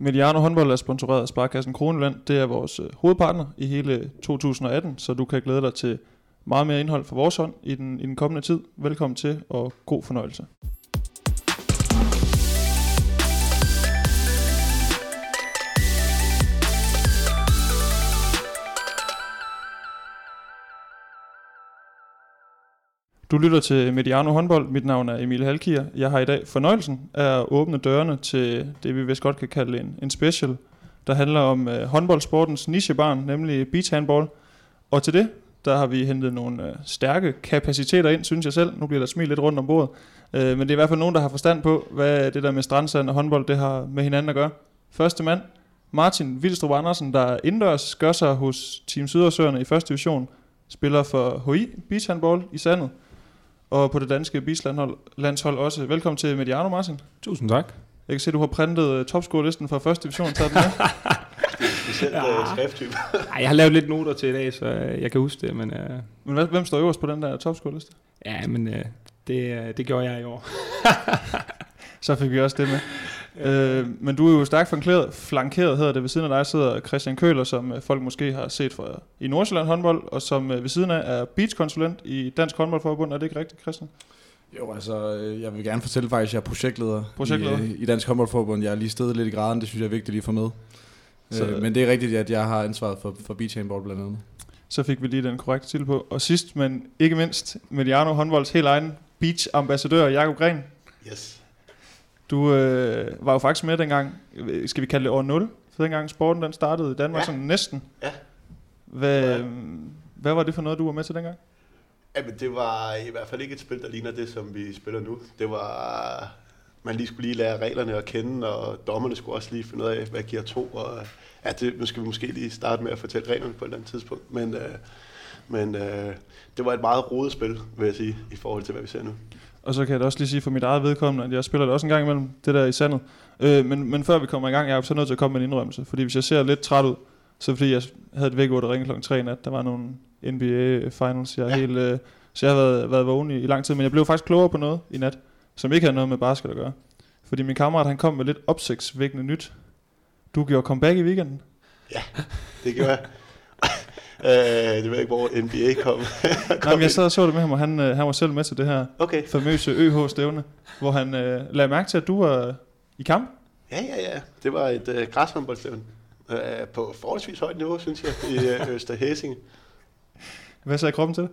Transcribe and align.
Mediano 0.00 0.38
håndbold 0.38 0.70
er 0.70 0.76
sponsoreret 0.76 1.22
af 1.22 1.28
Sparkassen 1.28 1.72
Kroneland. 1.72 2.14
Det 2.28 2.38
er 2.38 2.46
vores 2.46 2.80
øh, 2.80 2.86
hovedpartner 2.96 3.44
i 3.56 3.66
hele 3.66 4.10
2018, 4.22 4.98
så 4.98 5.14
du 5.14 5.24
kan 5.24 5.42
glæde 5.42 5.60
dig 5.60 5.74
til 5.74 5.98
meget 6.44 6.66
mere 6.66 6.80
indhold 6.80 7.04
fra 7.04 7.16
vores 7.16 7.36
hånd 7.36 7.54
i 7.62 7.74
den, 7.74 8.00
i 8.00 8.02
den 8.02 8.16
kommende 8.16 8.46
tid. 8.46 8.60
Velkommen 8.76 9.14
til, 9.14 9.42
og 9.48 9.72
god 9.86 10.02
fornøjelse. 10.02 10.44
Du 23.30 23.38
lytter 23.38 23.60
til 23.60 23.94
Mediano 23.94 24.32
håndbold. 24.32 24.68
Mit 24.68 24.84
navn 24.84 25.08
er 25.08 25.18
Emil 25.18 25.44
Halkier. 25.44 25.84
Jeg 25.96 26.10
har 26.10 26.18
i 26.18 26.24
dag 26.24 26.42
fornøjelsen 26.46 27.00
af 27.14 27.40
at 27.40 27.46
åbne 27.48 27.78
dørene 27.78 28.16
til 28.16 28.74
det, 28.82 28.96
vi 28.96 29.04
vist 29.04 29.20
godt 29.20 29.36
kan 29.36 29.48
kalde 29.48 29.80
en, 29.80 29.98
en 30.02 30.10
special, 30.10 30.56
der 31.06 31.14
handler 31.14 31.40
om 31.40 31.68
øh, 31.68 31.82
håndboldsportens 31.82 32.68
nichebarn, 32.68 33.18
nemlig 33.18 33.68
beach 33.68 33.94
handball. 33.94 34.26
Og 34.90 35.02
til 35.02 35.12
det, 35.12 35.28
der 35.64 35.76
har 35.76 35.86
vi 35.86 36.04
hentet 36.04 36.34
nogle 36.34 36.68
øh, 36.68 36.74
stærke 36.84 37.32
kapaciteter 37.32 38.10
ind, 38.10 38.24
synes 38.24 38.44
jeg 38.44 38.52
selv. 38.52 38.72
Nu 38.76 38.86
bliver 38.86 38.98
der 38.98 39.06
smidt 39.06 39.28
lidt 39.28 39.40
rundt 39.40 39.58
om 39.58 39.66
bordet. 39.66 39.88
Øh, 40.32 40.58
men 40.58 40.60
det 40.60 40.70
er 40.70 40.74
i 40.74 40.74
hvert 40.74 40.88
fald 40.88 41.00
nogen, 41.00 41.14
der 41.14 41.20
har 41.20 41.28
forstand 41.28 41.62
på, 41.62 41.88
hvad 41.90 42.30
det 42.30 42.42
der 42.42 42.50
med 42.50 42.62
strandsand 42.62 43.08
og 43.08 43.14
håndbold, 43.14 43.46
det 43.46 43.56
har 43.56 43.86
med 43.94 44.02
hinanden 44.02 44.28
at 44.28 44.34
gøre. 44.34 44.50
Første 44.90 45.22
mand, 45.22 45.40
Martin 45.90 46.42
Vildstrup 46.42 46.70
Andersen, 46.70 47.12
der 47.12 47.36
indendørs 47.44 47.94
gør 47.94 48.12
sig 48.12 48.34
hos 48.34 48.82
Team 48.86 49.08
Sydersøerne 49.08 49.60
i 49.60 49.64
første 49.64 49.88
division, 49.88 50.28
spiller 50.68 51.02
for 51.02 51.52
HI 51.52 51.68
Beach 51.88 52.10
Handball 52.10 52.42
i 52.52 52.58
sandet 52.58 52.90
og 53.70 53.90
på 53.90 53.98
det 53.98 54.08
danske 54.08 54.42
landshold 55.16 55.58
også. 55.58 55.86
Velkommen 55.86 56.16
til 56.16 56.36
Mediano, 56.36 56.68
Martin. 56.68 57.00
Tusind 57.22 57.48
tak. 57.48 57.72
Jeg 58.08 58.14
kan 58.14 58.20
se, 58.20 58.30
at 58.30 58.34
du 58.34 58.38
har 58.38 58.46
printet 58.46 59.00
uh, 59.00 59.06
topscore-listen 59.06 59.68
fra 59.68 59.78
første 59.78 60.02
division. 60.02 60.32
Taget 60.32 60.52
den 60.52 60.62
med. 60.62 60.86
Specielt 61.84 62.14
ja. 62.14 62.40
uh, 62.40 62.56
skrifttype. 62.56 62.92
Ej, 63.34 63.40
jeg 63.40 63.48
har 63.48 63.54
lavet 63.54 63.72
lidt 63.72 63.88
noter 63.88 64.12
til 64.12 64.28
i 64.28 64.32
dag, 64.32 64.52
så 64.52 64.64
uh, 64.64 65.02
jeg 65.02 65.12
kan 65.12 65.20
huske 65.20 65.46
det. 65.46 65.56
Men, 65.56 65.70
uh... 65.70 65.96
men 66.24 66.34
hvad, 66.34 66.46
hvem 66.46 66.64
står 66.64 66.78
øverst 66.78 67.00
på 67.00 67.06
den 67.06 67.22
der 67.22 67.36
topscore-liste? 67.36 67.92
Ja, 68.26 68.46
men 68.46 68.68
uh, 68.68 68.74
det, 69.26 69.58
uh, 69.58 69.74
det 69.76 69.86
gjorde 69.86 70.10
jeg 70.10 70.20
i 70.20 70.24
år. 70.24 70.48
så 72.06 72.14
fik 72.14 72.30
vi 72.30 72.40
også 72.40 72.56
det 72.58 72.68
med. 72.68 72.78
Øh, 73.40 73.86
men 74.00 74.16
du 74.16 74.28
er 74.28 74.38
jo 74.38 74.44
stærkt 74.44 74.68
flankeret, 74.68 75.14
flankeret 75.14 75.76
hedder 75.76 75.92
det. 75.92 76.02
Ved 76.02 76.08
siden 76.08 76.32
af 76.32 76.38
dig 76.38 76.46
sidder 76.46 76.80
Christian 76.80 77.16
Køler, 77.16 77.44
som 77.44 77.72
øh, 77.72 77.82
folk 77.82 78.02
måske 78.02 78.32
har 78.32 78.48
set 78.48 78.72
fra 78.72 79.00
i 79.20 79.28
Nordsjælland 79.28 79.66
håndbold, 79.66 80.02
og 80.12 80.22
som 80.22 80.50
øh, 80.50 80.62
ved 80.62 80.68
siden 80.68 80.90
af 80.90 81.20
er 81.20 81.24
beachkonsulent 81.24 82.00
i 82.04 82.30
Dansk 82.30 82.56
Håndboldforbund. 82.56 83.12
Er 83.12 83.18
det 83.18 83.26
ikke 83.26 83.38
rigtigt, 83.38 83.60
Christian? 83.60 83.88
Jo, 84.58 84.72
altså, 84.72 85.16
øh, 85.16 85.42
jeg 85.42 85.54
vil 85.54 85.64
gerne 85.64 85.82
fortælle 85.82 86.08
faktisk, 86.08 86.30
at 86.30 86.34
jeg 86.34 86.40
er 86.40 86.44
projektleder, 86.44 87.04
projektleder. 87.16 87.58
I, 87.58 87.76
i 87.78 87.86
Dansk 87.86 88.06
Håndboldforbund. 88.06 88.62
Jeg 88.62 88.70
er 88.70 88.76
lige 88.76 88.90
stedet 88.90 89.16
lidt 89.16 89.28
i 89.28 89.30
graden, 89.30 89.60
det 89.60 89.68
synes 89.68 89.80
jeg 89.80 89.86
er 89.86 89.90
vigtigt 89.90 90.08
lige 90.08 90.18
at 90.18 90.24
få 90.24 90.32
med. 90.32 90.48
Så, 91.30 91.44
øh, 91.44 91.62
men 91.62 91.74
det 91.74 91.82
er 91.82 91.90
rigtigt, 91.90 92.16
at 92.16 92.30
jeg 92.30 92.44
har 92.44 92.62
ansvaret 92.62 92.98
for, 93.02 93.16
for 93.26 93.34
beach 93.34 93.56
handball 93.56 93.82
blandt 93.82 94.02
andet. 94.02 94.18
Så 94.68 94.82
fik 94.82 95.02
vi 95.02 95.06
lige 95.06 95.22
den 95.22 95.38
korrekte 95.38 95.68
til 95.68 95.84
på. 95.84 96.06
Og 96.10 96.20
sidst, 96.20 96.56
men 96.56 96.86
ikke 96.98 97.16
mindst, 97.16 97.56
Mediano 97.70 98.12
håndbolds 98.12 98.50
helt 98.50 98.66
egen 98.66 98.92
beach-ambassadør, 99.18 100.08
Jakob 100.08 100.36
Gren. 100.36 100.64
Yes. 101.10 101.37
Du 102.30 102.54
øh, 102.54 103.26
var 103.26 103.32
jo 103.32 103.38
faktisk 103.38 103.64
med 103.64 103.78
dengang, 103.78 104.14
skal 104.66 104.80
vi 104.80 104.86
kalde 104.86 105.04
det 105.04 105.12
år 105.12 105.22
0, 105.22 105.48
for 105.76 105.82
dengang 105.82 106.10
sporten 106.10 106.42
den 106.42 106.52
startede 106.52 106.90
i 106.90 106.94
Danmark, 106.94 107.20
ja. 107.20 107.24
sådan 107.24 107.40
næsten. 107.40 107.82
Ja. 108.02 108.10
Hvad, 108.86 109.38
ja. 109.38 109.44
hvad 110.14 110.34
var 110.34 110.42
det 110.42 110.54
for 110.54 110.62
noget, 110.62 110.78
du 110.78 110.84
var 110.84 110.92
med 110.92 111.04
til 111.04 111.14
dengang? 111.14 111.36
Jamen, 112.16 112.38
det 112.40 112.54
var 112.54 112.94
i 112.94 113.10
hvert 113.10 113.28
fald 113.28 113.40
ikke 113.40 113.54
et 113.54 113.60
spil, 113.60 113.82
der 113.82 113.88
ligner 113.88 114.10
det, 114.10 114.28
som 114.28 114.54
vi 114.54 114.74
spiller 114.74 115.00
nu. 115.00 115.18
Det 115.38 115.50
var, 115.50 116.34
man 116.82 116.94
lige 116.94 117.06
skulle 117.06 117.22
lige 117.22 117.34
lære 117.34 117.58
reglerne 117.58 117.96
at 117.96 118.04
kende, 118.04 118.56
og 118.56 118.86
dommerne 118.86 119.16
skulle 119.16 119.36
også 119.36 119.48
lige 119.52 119.64
finde 119.64 119.84
ud 119.84 119.88
af, 119.88 120.06
hvad 120.06 120.22
giver 120.22 120.42
to, 120.42 120.64
og 120.64 121.06
ja, 121.44 121.52
det, 121.52 121.78
nu 121.78 121.86
skal 121.86 122.02
vi 122.02 122.06
måske 122.06 122.26
lige 122.26 122.50
starte 122.50 122.82
med 122.82 122.92
at 122.92 122.98
fortælle 122.98 123.28
reglerne 123.28 123.54
på 123.54 123.64
et 123.64 123.66
eller 123.66 123.76
andet 123.76 123.90
tidspunkt, 123.90 124.34
men, 124.34 124.54
øh, 124.54 124.74
men 125.48 125.74
øh, 125.74 126.14
det 126.56 126.64
var 126.64 126.72
et 126.72 126.80
meget 126.80 127.12
rodet 127.12 127.32
spil, 127.32 127.58
vil 127.76 127.86
jeg 127.86 127.94
sige, 127.94 128.16
i 128.32 128.36
forhold 128.36 128.62
til, 128.62 128.72
hvad 128.72 128.82
vi 128.82 128.88
ser 128.88 129.02
nu. 129.02 129.14
Og 129.68 129.74
så 129.74 129.84
kan 129.84 129.92
jeg 129.92 130.00
da 130.00 130.04
også 130.04 130.18
lige 130.18 130.28
sige 130.28 130.40
for 130.40 130.50
mit 130.50 130.62
eget 130.62 130.82
vedkommende, 130.82 131.24
at 131.24 131.32
jeg 131.32 131.44
spiller 131.44 131.64
det 131.64 131.72
også 131.72 131.86
en 131.86 131.88
gang 131.88 132.02
imellem, 132.02 132.30
det 132.44 132.54
der 132.54 132.66
i 132.66 132.72
sandet. 132.72 133.00
Øh, 133.40 133.64
men, 133.66 133.90
men 133.90 134.04
før 134.04 134.18
vi 134.18 134.26
kommer 134.26 134.48
i 134.48 134.52
gang, 134.52 134.68
jeg 134.68 134.76
er 134.76 134.80
så 134.80 134.94
nødt 134.94 135.06
til 135.06 135.14
at 135.14 135.18
komme 135.18 135.32
med 135.32 135.40
en 135.40 135.50
indrømmelse. 135.50 135.84
Fordi 135.84 136.02
hvis 136.02 136.14
jeg 136.14 136.24
ser 136.24 136.42
lidt 136.42 136.60
træt 136.60 136.84
ud, 136.84 136.94
så 137.38 137.56
fordi 137.56 137.72
jeg 137.72 137.82
havde 138.14 138.30
et 138.30 138.36
vækord, 138.36 138.62
der 138.62 138.72
ringede 138.72 138.94
kl. 138.94 139.00
3 139.00 139.22
nat, 139.22 139.44
der 139.44 139.50
var 139.50 139.62
nogle 139.62 139.84
NBA 140.22 140.88
finals, 140.88 141.38
jeg 141.38 141.48
ja. 141.48 141.56
helt, 141.56 141.78
øh, 141.78 141.98
så 142.32 142.46
jeg 142.46 142.54
har 142.54 142.62
været, 142.62 142.90
været 142.90 143.06
vågen 143.06 143.30
i, 143.30 143.38
i 143.38 143.46
lang 143.46 143.64
tid. 143.64 143.74
Men 143.74 143.82
jeg 143.82 143.90
blev 143.90 144.06
faktisk 144.06 144.24
klogere 144.24 144.48
på 144.48 144.58
noget 144.58 144.80
i 144.90 144.98
nat, 144.98 145.18
som 145.56 145.72
ikke 145.72 145.84
havde 145.84 145.94
noget 145.94 146.08
med 146.08 146.18
basket 146.18 146.50
at 146.50 146.56
gøre. 146.56 146.72
Fordi 147.24 147.42
min 147.42 147.56
kammerat, 147.56 147.86
han 147.86 147.96
kom 147.96 148.14
med 148.14 148.24
lidt 148.24 148.38
opsigtsvækkende 148.46 149.24
nyt. 149.24 149.52
Du 150.34 150.44
gjorde 150.44 150.66
comeback 150.66 150.98
i 150.98 151.02
weekenden. 151.02 151.40
Ja, 151.94 152.00
det 152.64 152.74
gjorde 152.74 152.90
jeg. 152.90 152.98
Øh, 154.24 154.30
det 154.30 154.84
ved 154.84 154.90
jeg 154.90 155.00
ikke, 155.00 155.06
hvor 155.06 155.28
NBA 155.42 155.82
kom. 155.82 155.98
kom 156.48 156.58
Nej, 156.64 156.74
men 156.74 156.82
jeg 156.82 156.90
sad 156.90 157.04
og 157.04 157.12
så 157.12 157.26
det 157.26 157.34
med 157.34 157.40
ham, 157.40 157.52
og 157.52 157.58
han, 157.58 157.80
øh, 157.80 157.96
han 157.96 158.06
var 158.06 158.12
selv 158.12 158.32
med 158.32 158.44
til 158.44 158.56
det 158.56 158.66
her 158.66 158.86
okay. 158.98 159.26
famøse 159.26 159.70
ØH-stævne, 159.70 160.44
hvor 160.80 160.90
han 160.90 161.14
øh, 161.14 161.54
lagde 161.54 161.68
mærke 161.68 161.88
til, 161.88 161.98
at 161.98 162.06
du 162.06 162.22
var 162.22 162.54
i 162.98 163.02
kamp. 163.02 163.30
Ja, 163.70 163.82
ja, 163.82 163.96
ja. 163.96 164.20
Det 164.42 164.52
var 164.52 164.68
et 164.68 164.88
øh, 164.88 165.08
græshåndboldstævne 165.08 165.80
øh, 166.30 166.66
på 166.72 166.94
forholdsvis 167.00 167.38
højt 167.38 167.56
niveau, 167.56 167.78
synes 167.78 168.02
jeg, 168.02 168.12
i 168.30 168.48
øh, 168.48 168.74
Østerhæsinge. 168.74 169.36
Hvad 170.64 170.78
sagde 170.78 170.92
kroppen 170.92 171.14
til 171.14 171.22
det? 171.22 171.30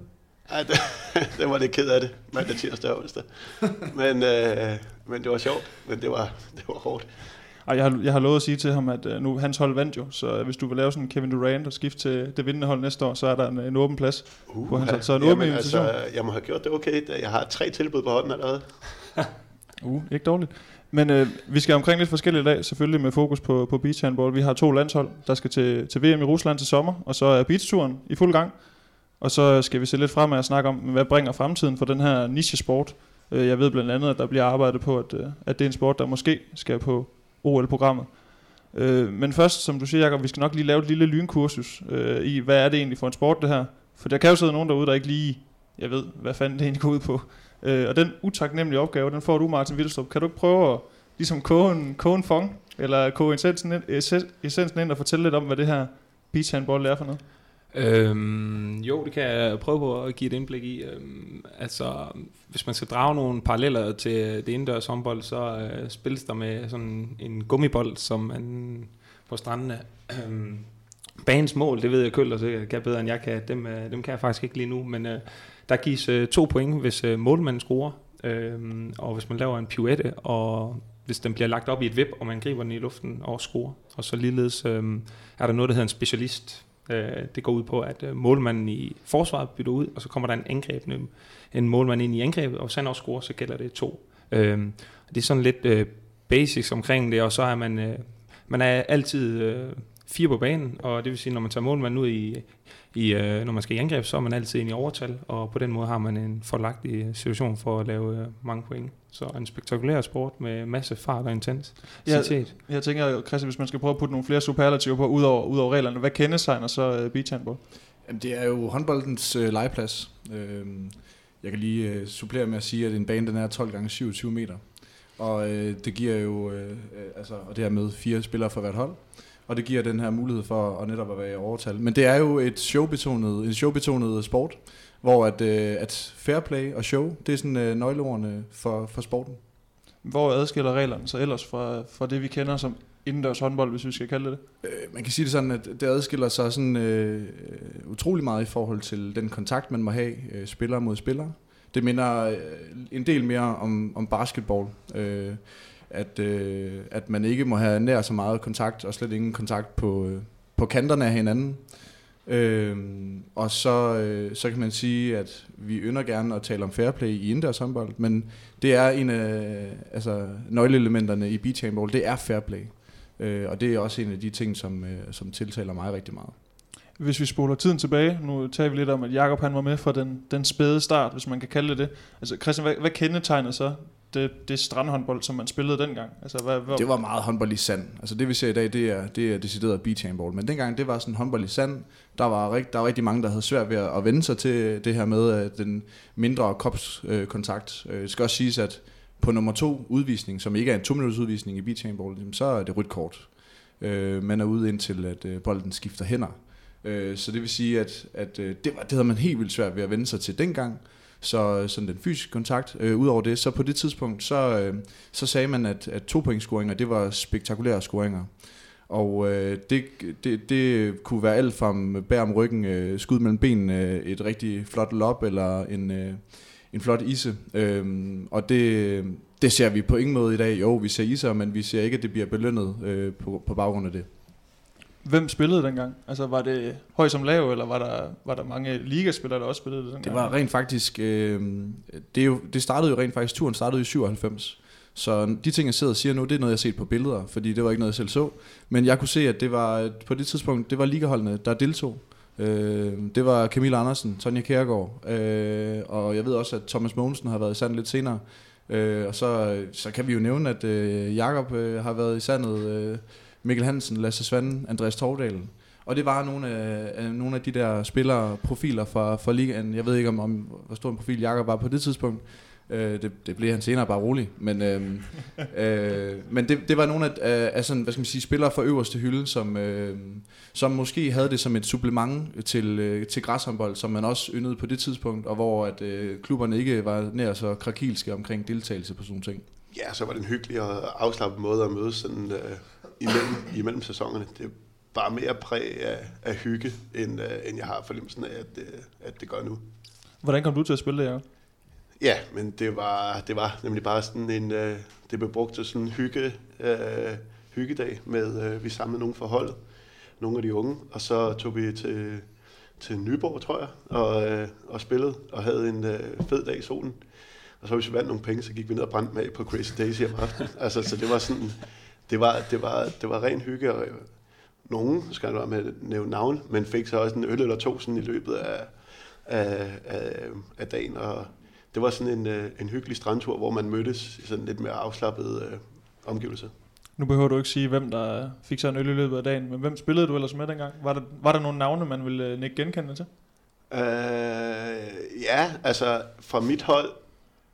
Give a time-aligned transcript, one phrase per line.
[0.51, 0.79] Ja, det,
[1.37, 3.23] det var lidt ked af det, mandag, tirsdag og onsdag.
[3.95, 7.07] Men, øh, men det var sjovt, men det var, det var hårdt.
[7.67, 9.75] Ej, jeg, har, jeg har lovet at sige til ham, at uh, nu hans hold
[9.75, 12.45] vandt jo, så hvis du vil lave sådan en Kevin Durant og skifte til det
[12.45, 15.01] vindende hold næste år, så er der en, en åben plads uh, på hans hold.
[15.01, 15.85] Så en åben invitation.
[15.85, 17.01] Altså, jeg må have gjort det okay.
[17.21, 18.61] Jeg har tre tilbud på hånden allerede.
[19.83, 20.51] uh, ikke dårligt.
[20.91, 24.03] Men øh, vi skal omkring lidt forskellige i dag, selvfølgelig med fokus på, på beach
[24.03, 24.35] handball.
[24.35, 27.25] Vi har to landshold, der skal til, til VM i Rusland til sommer, og så
[27.25, 28.51] er beachturen i fuld gang.
[29.19, 31.99] Og så skal vi se lidt frem og snakke om, hvad bringer fremtiden for den
[31.99, 32.95] her niche-sport.
[33.31, 35.69] Øh, jeg ved blandt andet, at der bliver arbejdet på, at, øh, at det er
[35.69, 37.09] en sport, der måske skal på
[37.45, 38.05] OL-programmet.
[38.73, 41.83] Øh, men først, som du siger, Jacob, vi skal nok lige lave et lille lynkursus
[41.89, 43.65] øh, i, hvad er det egentlig for en sport, det her?
[43.95, 45.37] For der kan jo sidde nogen derude, der ikke lige,
[45.79, 47.21] jeg ved, hvad fanden det egentlig går ud på.
[47.63, 50.09] Øh, og den utaknemmelige opgave, den får du, Martin Vildstrup.
[50.09, 50.79] Kan du ikke prøve at
[51.17, 53.83] ligesom koge en, koge en fong, eller koge essensen ind,
[54.43, 55.85] essensen ind og fortælle lidt om, hvad det her
[56.31, 57.21] beach handball er for noget?
[57.75, 60.83] Øhm, jo, det kan jeg prøve på at give et indblik i.
[60.83, 62.07] Øhm, altså,
[62.47, 66.69] hvis man skal drage nogle paralleller til det indendørs håndbold, så øh, spilles der med
[66.69, 68.85] sådan en gummibold, som man
[69.29, 69.79] på strandene.
[70.11, 70.57] Øhm,
[71.25, 73.41] banens mål, det ved jeg Køller sikkert kan bedre end jeg kan.
[73.47, 75.19] Dem, øh, dem kan jeg faktisk ikke lige nu, men øh,
[75.69, 77.91] der gives øh, to point, hvis øh, målmanden scorer,
[78.23, 78.59] øh,
[78.97, 82.07] og hvis man laver en pirouette, og hvis den bliver lagt op i et vip,
[82.19, 83.71] og man griber den i luften og scorer.
[83.95, 84.83] Og så ligeledes øh,
[85.39, 88.69] er der noget, der hedder en specialist, Øh, det går ud på, at øh, målmanden
[88.69, 90.99] i forsvaret bytter ud, og så kommer der en angrebende
[91.53, 94.09] en målmand ind i angrebet, og hvis han også scorer, så gælder det to.
[94.31, 94.73] Øhm,
[95.09, 95.85] det er sådan lidt øh,
[96.27, 97.97] basics omkring det, og så er man,
[98.47, 99.53] man er altid
[100.07, 102.41] fire på banen, og det vil sige, når man tager målmanden ud i,
[102.95, 105.51] i øh, når man skal i angreb, så er man altid ind i overtal, og
[105.51, 108.91] på den måde har man en forlagtig situation for at lave øh, mange point.
[109.11, 112.55] Så en spektakulær sport med masse fart og intensitet.
[112.69, 115.23] Jeg, jeg tænker, Christian, hvis man skal prøve at putte nogle flere superlativer på, ud
[115.23, 117.57] over, ud over reglerne, hvad kendetegner så uh, beach handball?
[118.07, 120.11] Jamen, det er jo håndboldens øh, legeplads.
[120.33, 120.65] Øh,
[121.43, 123.89] jeg kan lige øh, supplere med at sige, at en bane den er 12 gange
[123.89, 124.55] 27 meter.
[125.19, 126.77] Og øh, det giver jo, øh, øh,
[127.15, 128.95] altså, og det her med fire spillere for hvert hold,
[129.47, 131.79] og det giver den her mulighed for at netop at være i overtal.
[131.79, 134.57] Men det er jo et showbetonet, en showbetonet sport,
[135.01, 139.01] hvor at, øh, at fair play og show, det er sådan øh, nøgleordene for, for
[139.01, 139.33] sporten.
[140.01, 142.75] Hvor adskiller reglerne så ellers fra, fra det, vi kender som
[143.05, 145.83] indendørs håndbold, hvis vi skal kalde det Øh, man kan sige det sådan, at det
[145.83, 147.23] adskiller sig sådan øh,
[147.85, 151.27] utrolig meget i forhold til den kontakt, man må have øh, spiller mod spiller.
[151.75, 152.37] Det minder øh,
[152.91, 154.67] en del mere om, om basketball.
[154.95, 155.33] Øh,
[155.95, 159.75] at, øh, at man ikke må have nær så meget kontakt, og slet ingen kontakt
[159.75, 160.21] på, øh,
[160.57, 161.57] på kanterne af hinanden.
[162.27, 162.77] Øh,
[163.35, 166.91] og så, øh, så kan man sige, at vi ynder gerne at tale om fair
[166.91, 168.25] play i indendørs håndbold, men
[168.61, 172.61] det er en af altså, nøgleelementerne i beach handball, det er fair play.
[173.19, 176.13] Øh, og det er også en af de ting, som, øh, som tiltaler mig rigtig
[176.13, 176.29] meget.
[176.97, 179.77] Hvis vi spoler tiden tilbage, nu taler vi lidt om, at Jakob han var med
[179.77, 181.89] fra den, den spæde start, hvis man kan kalde det det.
[182.21, 183.73] Altså Christian, hvad, hvad kendetegnede så
[184.15, 186.11] det, det strandhåndbold, som man spillede dengang?
[186.21, 186.77] Altså, hvad, hvad...
[186.77, 187.87] Det var meget håndbold i sand.
[187.99, 190.33] Altså det vi ser i dag, det er, det er decideret beach handball.
[190.33, 191.83] Men dengang, det var sådan håndbold i sand.
[192.17, 194.85] Der var, rigt, der var rigtig mange, der havde svært ved at vende sig til
[194.85, 195.83] det her med uh, den
[196.15, 197.85] mindre kopskontakt.
[197.85, 198.81] Uh, øh, det skal også siges, at
[199.21, 202.45] på nummer to udvisning, som ikke er en to minutters udvisning i beach handball, så
[202.45, 203.27] er det rødt kort.
[203.81, 206.37] Uh, man er ude indtil, at øh, bolden skifter hænder.
[206.83, 209.75] Øh, så det vil sige, at, at det, var, det havde man helt vildt svært
[209.75, 210.79] ved at vende sig til dengang.
[211.25, 212.75] Så øh, sådan den fysiske kontakt.
[212.79, 214.75] Øh, Udover det, så på det tidspunkt, så, øh,
[215.11, 218.23] så sagde man, at, at to point scoringer, det var spektakulære scoringer.
[218.89, 219.85] Og øh, det,
[220.23, 224.25] det, det kunne være alt fra bær om ryggen, øh, skud mellem benene, øh, et
[224.25, 226.13] rigtig flot lob eller en, øh,
[226.73, 227.35] en flot ise.
[227.53, 227.85] Øh,
[228.31, 229.03] og det,
[229.41, 230.59] det ser vi på ingen måde i dag.
[230.59, 233.53] Jo, vi ser iser, men vi ser ikke, at det bliver belønnet øh, på, på
[233.53, 234.03] baggrund af det.
[235.09, 235.95] Hvem spillede dengang?
[236.07, 239.59] Altså var det høj som lav, eller var der, var der mange ligaspillere, der også
[239.59, 240.03] spillede det dengang?
[240.03, 241.41] Det var rent faktisk, øh,
[242.15, 244.61] det, er jo, det startede jo rent faktisk, turen startede i 97.
[244.93, 246.85] Så de ting, jeg sidder og siger nu, det er noget, jeg har set på
[246.85, 248.29] billeder, fordi det var ikke noget, jeg selv så.
[248.69, 251.97] Men jeg kunne se, at det var på det tidspunkt, det var ligaholdene, der deltog.
[252.39, 257.29] Øh, det var Camille Andersen, Tonja Kjærgaard, øh, og jeg ved også, at Thomas Mogensen
[257.29, 258.19] har været i sand lidt senere.
[258.69, 262.19] Øh, og så, så kan vi jo nævne, at øh, Jakob øh, har været i
[262.19, 262.97] sandet, øh,
[263.45, 265.41] Mikkel Hansen, Lasse Svanden, Andreas Tordal.
[265.85, 269.75] Og det var nogle af, nogle af de der spillere, profiler fra, fra ligaen.
[269.75, 270.31] Jeg ved ikke, om, om
[270.67, 272.21] hvor stor en profil Jakob var på det tidspunkt.
[272.69, 274.29] Øh, det, det blev han senere bare rolig.
[274.37, 274.81] Men, øh,
[275.65, 278.63] øh, men det, det var nogle af, af sådan, hvad skal man sige, spillere fra
[278.63, 279.97] øverste hylde, som, øh,
[280.53, 284.55] som måske havde det som et supplement til, øh, til græshåndbold, som man også yndede
[284.55, 288.93] på det tidspunkt, og hvor at, øh, klubberne ikke var nær så krakilske omkring deltagelse
[288.93, 289.43] på sådan ting.
[289.77, 292.51] Ja, så var det en hyggelig og afslappet måde at mødes sådan, øh,
[292.99, 294.27] imellem, imellem sæsonerne.
[294.37, 294.49] Det er
[294.93, 298.79] bare mere præg af, af hygge, end, øh, end jeg har fornemmelsen af, at, øh,
[299.01, 299.59] at det gør nu.
[300.21, 301.23] Hvordan kom du til at spille det, Jacob?
[302.01, 304.77] Ja, men det var, det var nemlig bare sådan en, øh,
[305.11, 307.17] det blev brugt til sådan en hygge, øh,
[307.55, 309.55] hyggedag med, øh, vi samlede nogle for holdet,
[310.19, 312.21] nogle af de unge, og så tog vi til,
[312.79, 316.61] til Nyborg, tror jeg, og, øh, og spillede, og havde en øh, fed dag i
[316.61, 316.93] solen.
[317.61, 319.43] Og så hvis vi vandt nogle penge, så gik vi ned og brændte med på
[319.43, 320.49] Crazy Daisy om aftenen.
[320.59, 321.51] altså, så det var sådan,
[322.09, 323.85] det var, det var, det var ren hygge, og
[324.65, 327.97] nogen, skal jeg med nævne navn, men fik så også en øl eller to sådan
[327.97, 328.65] i løbet af,
[329.25, 331.25] af, af, af dagen, og
[331.75, 334.73] det var sådan en, øh, en hyggelig strandtur, hvor man mødtes i sådan lidt mere
[334.73, 335.57] afslappet øh,
[336.05, 336.49] omgivelser.
[336.97, 339.49] Nu behøver du ikke sige, hvem der fik sig en øl i løbet af dagen,
[339.49, 340.73] men hvem spillede du ellers med dengang?
[340.83, 343.05] Var der, var der nogle navne, man ville øh, ikke genkende til?
[343.73, 343.79] Øh,
[345.23, 346.89] ja, altså fra mit hold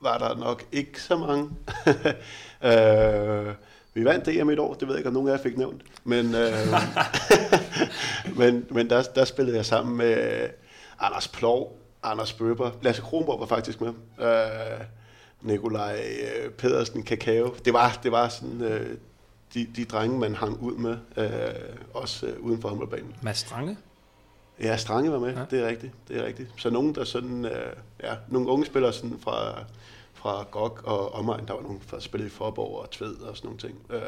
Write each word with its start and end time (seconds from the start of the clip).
var 0.01 0.17
der 0.17 0.37
nok 0.37 0.63
ikke 0.71 1.01
så 1.01 1.17
mange. 1.17 1.49
øh, 2.69 3.53
vi 3.93 4.05
vandt 4.05 4.25
DM 4.25 4.49
et 4.49 4.59
år, 4.59 4.73
det 4.73 4.87
ved 4.87 4.95
jeg 4.95 4.99
ikke, 4.99 5.07
om 5.07 5.13
nogen 5.13 5.29
af 5.29 5.37
jer 5.37 5.43
fik 5.43 5.57
nævnt. 5.57 5.81
Men, 6.03 6.35
øh, 6.35 6.51
men, 8.39 8.65
men 8.69 8.89
der, 8.89 9.03
der 9.15 9.25
spillede 9.25 9.57
jeg 9.57 9.65
sammen 9.65 9.97
med 9.97 10.49
Anders 10.99 11.27
Plov, 11.27 11.77
Anders 12.03 12.33
Bøber, 12.33 12.71
Lasse 12.81 13.01
Kronborg 13.01 13.39
var 13.39 13.45
faktisk 13.45 13.81
med, 13.81 13.93
øh, 14.19 14.85
Nikolaj 15.41 16.01
øh, 16.21 16.51
Pedersen, 16.51 17.03
Kakao. 17.03 17.55
Det 17.65 17.73
var, 17.73 17.99
det 18.03 18.11
var 18.11 18.27
sådan 18.27 18.61
øh, 18.61 18.97
de, 19.53 19.67
de 19.75 19.85
drenge, 19.85 20.19
man 20.19 20.35
hang 20.35 20.61
ud 20.61 20.75
med, 20.75 20.97
øh, 21.17 21.29
også 21.93 22.25
øh, 22.27 22.39
uden 22.39 22.61
for 22.61 22.69
håndboldbanen. 22.69 23.15
Mads 23.21 23.37
Strange? 23.37 23.77
Ja, 24.59 24.77
Strange 24.77 25.11
var 25.11 25.19
med, 25.19 25.33
ja. 25.33 25.45
det 25.51 25.63
er 25.63 25.67
rigtigt, 25.67 25.93
det 26.07 26.17
er 26.17 26.25
rigtigt. 26.25 26.49
Så 26.57 26.69
nogen, 26.69 26.95
der 26.95 27.03
sådan, 27.03 27.45
øh, 27.45 27.73
ja, 28.03 28.15
nogle 28.29 28.47
unge 28.47 28.65
spillere 28.65 28.93
sådan 28.93 29.19
fra, 29.23 29.63
fra 30.21 30.43
GOG 30.51 30.79
og 30.83 31.15
omegn, 31.15 31.47
der 31.47 31.53
var 31.53 31.61
nogen, 31.61 31.81
der 31.91 31.99
spillede 31.99 32.27
i 32.27 32.31
Forborg 32.31 32.81
og 32.81 32.91
Tved 32.91 33.15
og 33.15 33.37
sådan 33.37 33.47
nogle 33.47 33.59
ting. 33.59 33.77
Øh, 33.89 34.01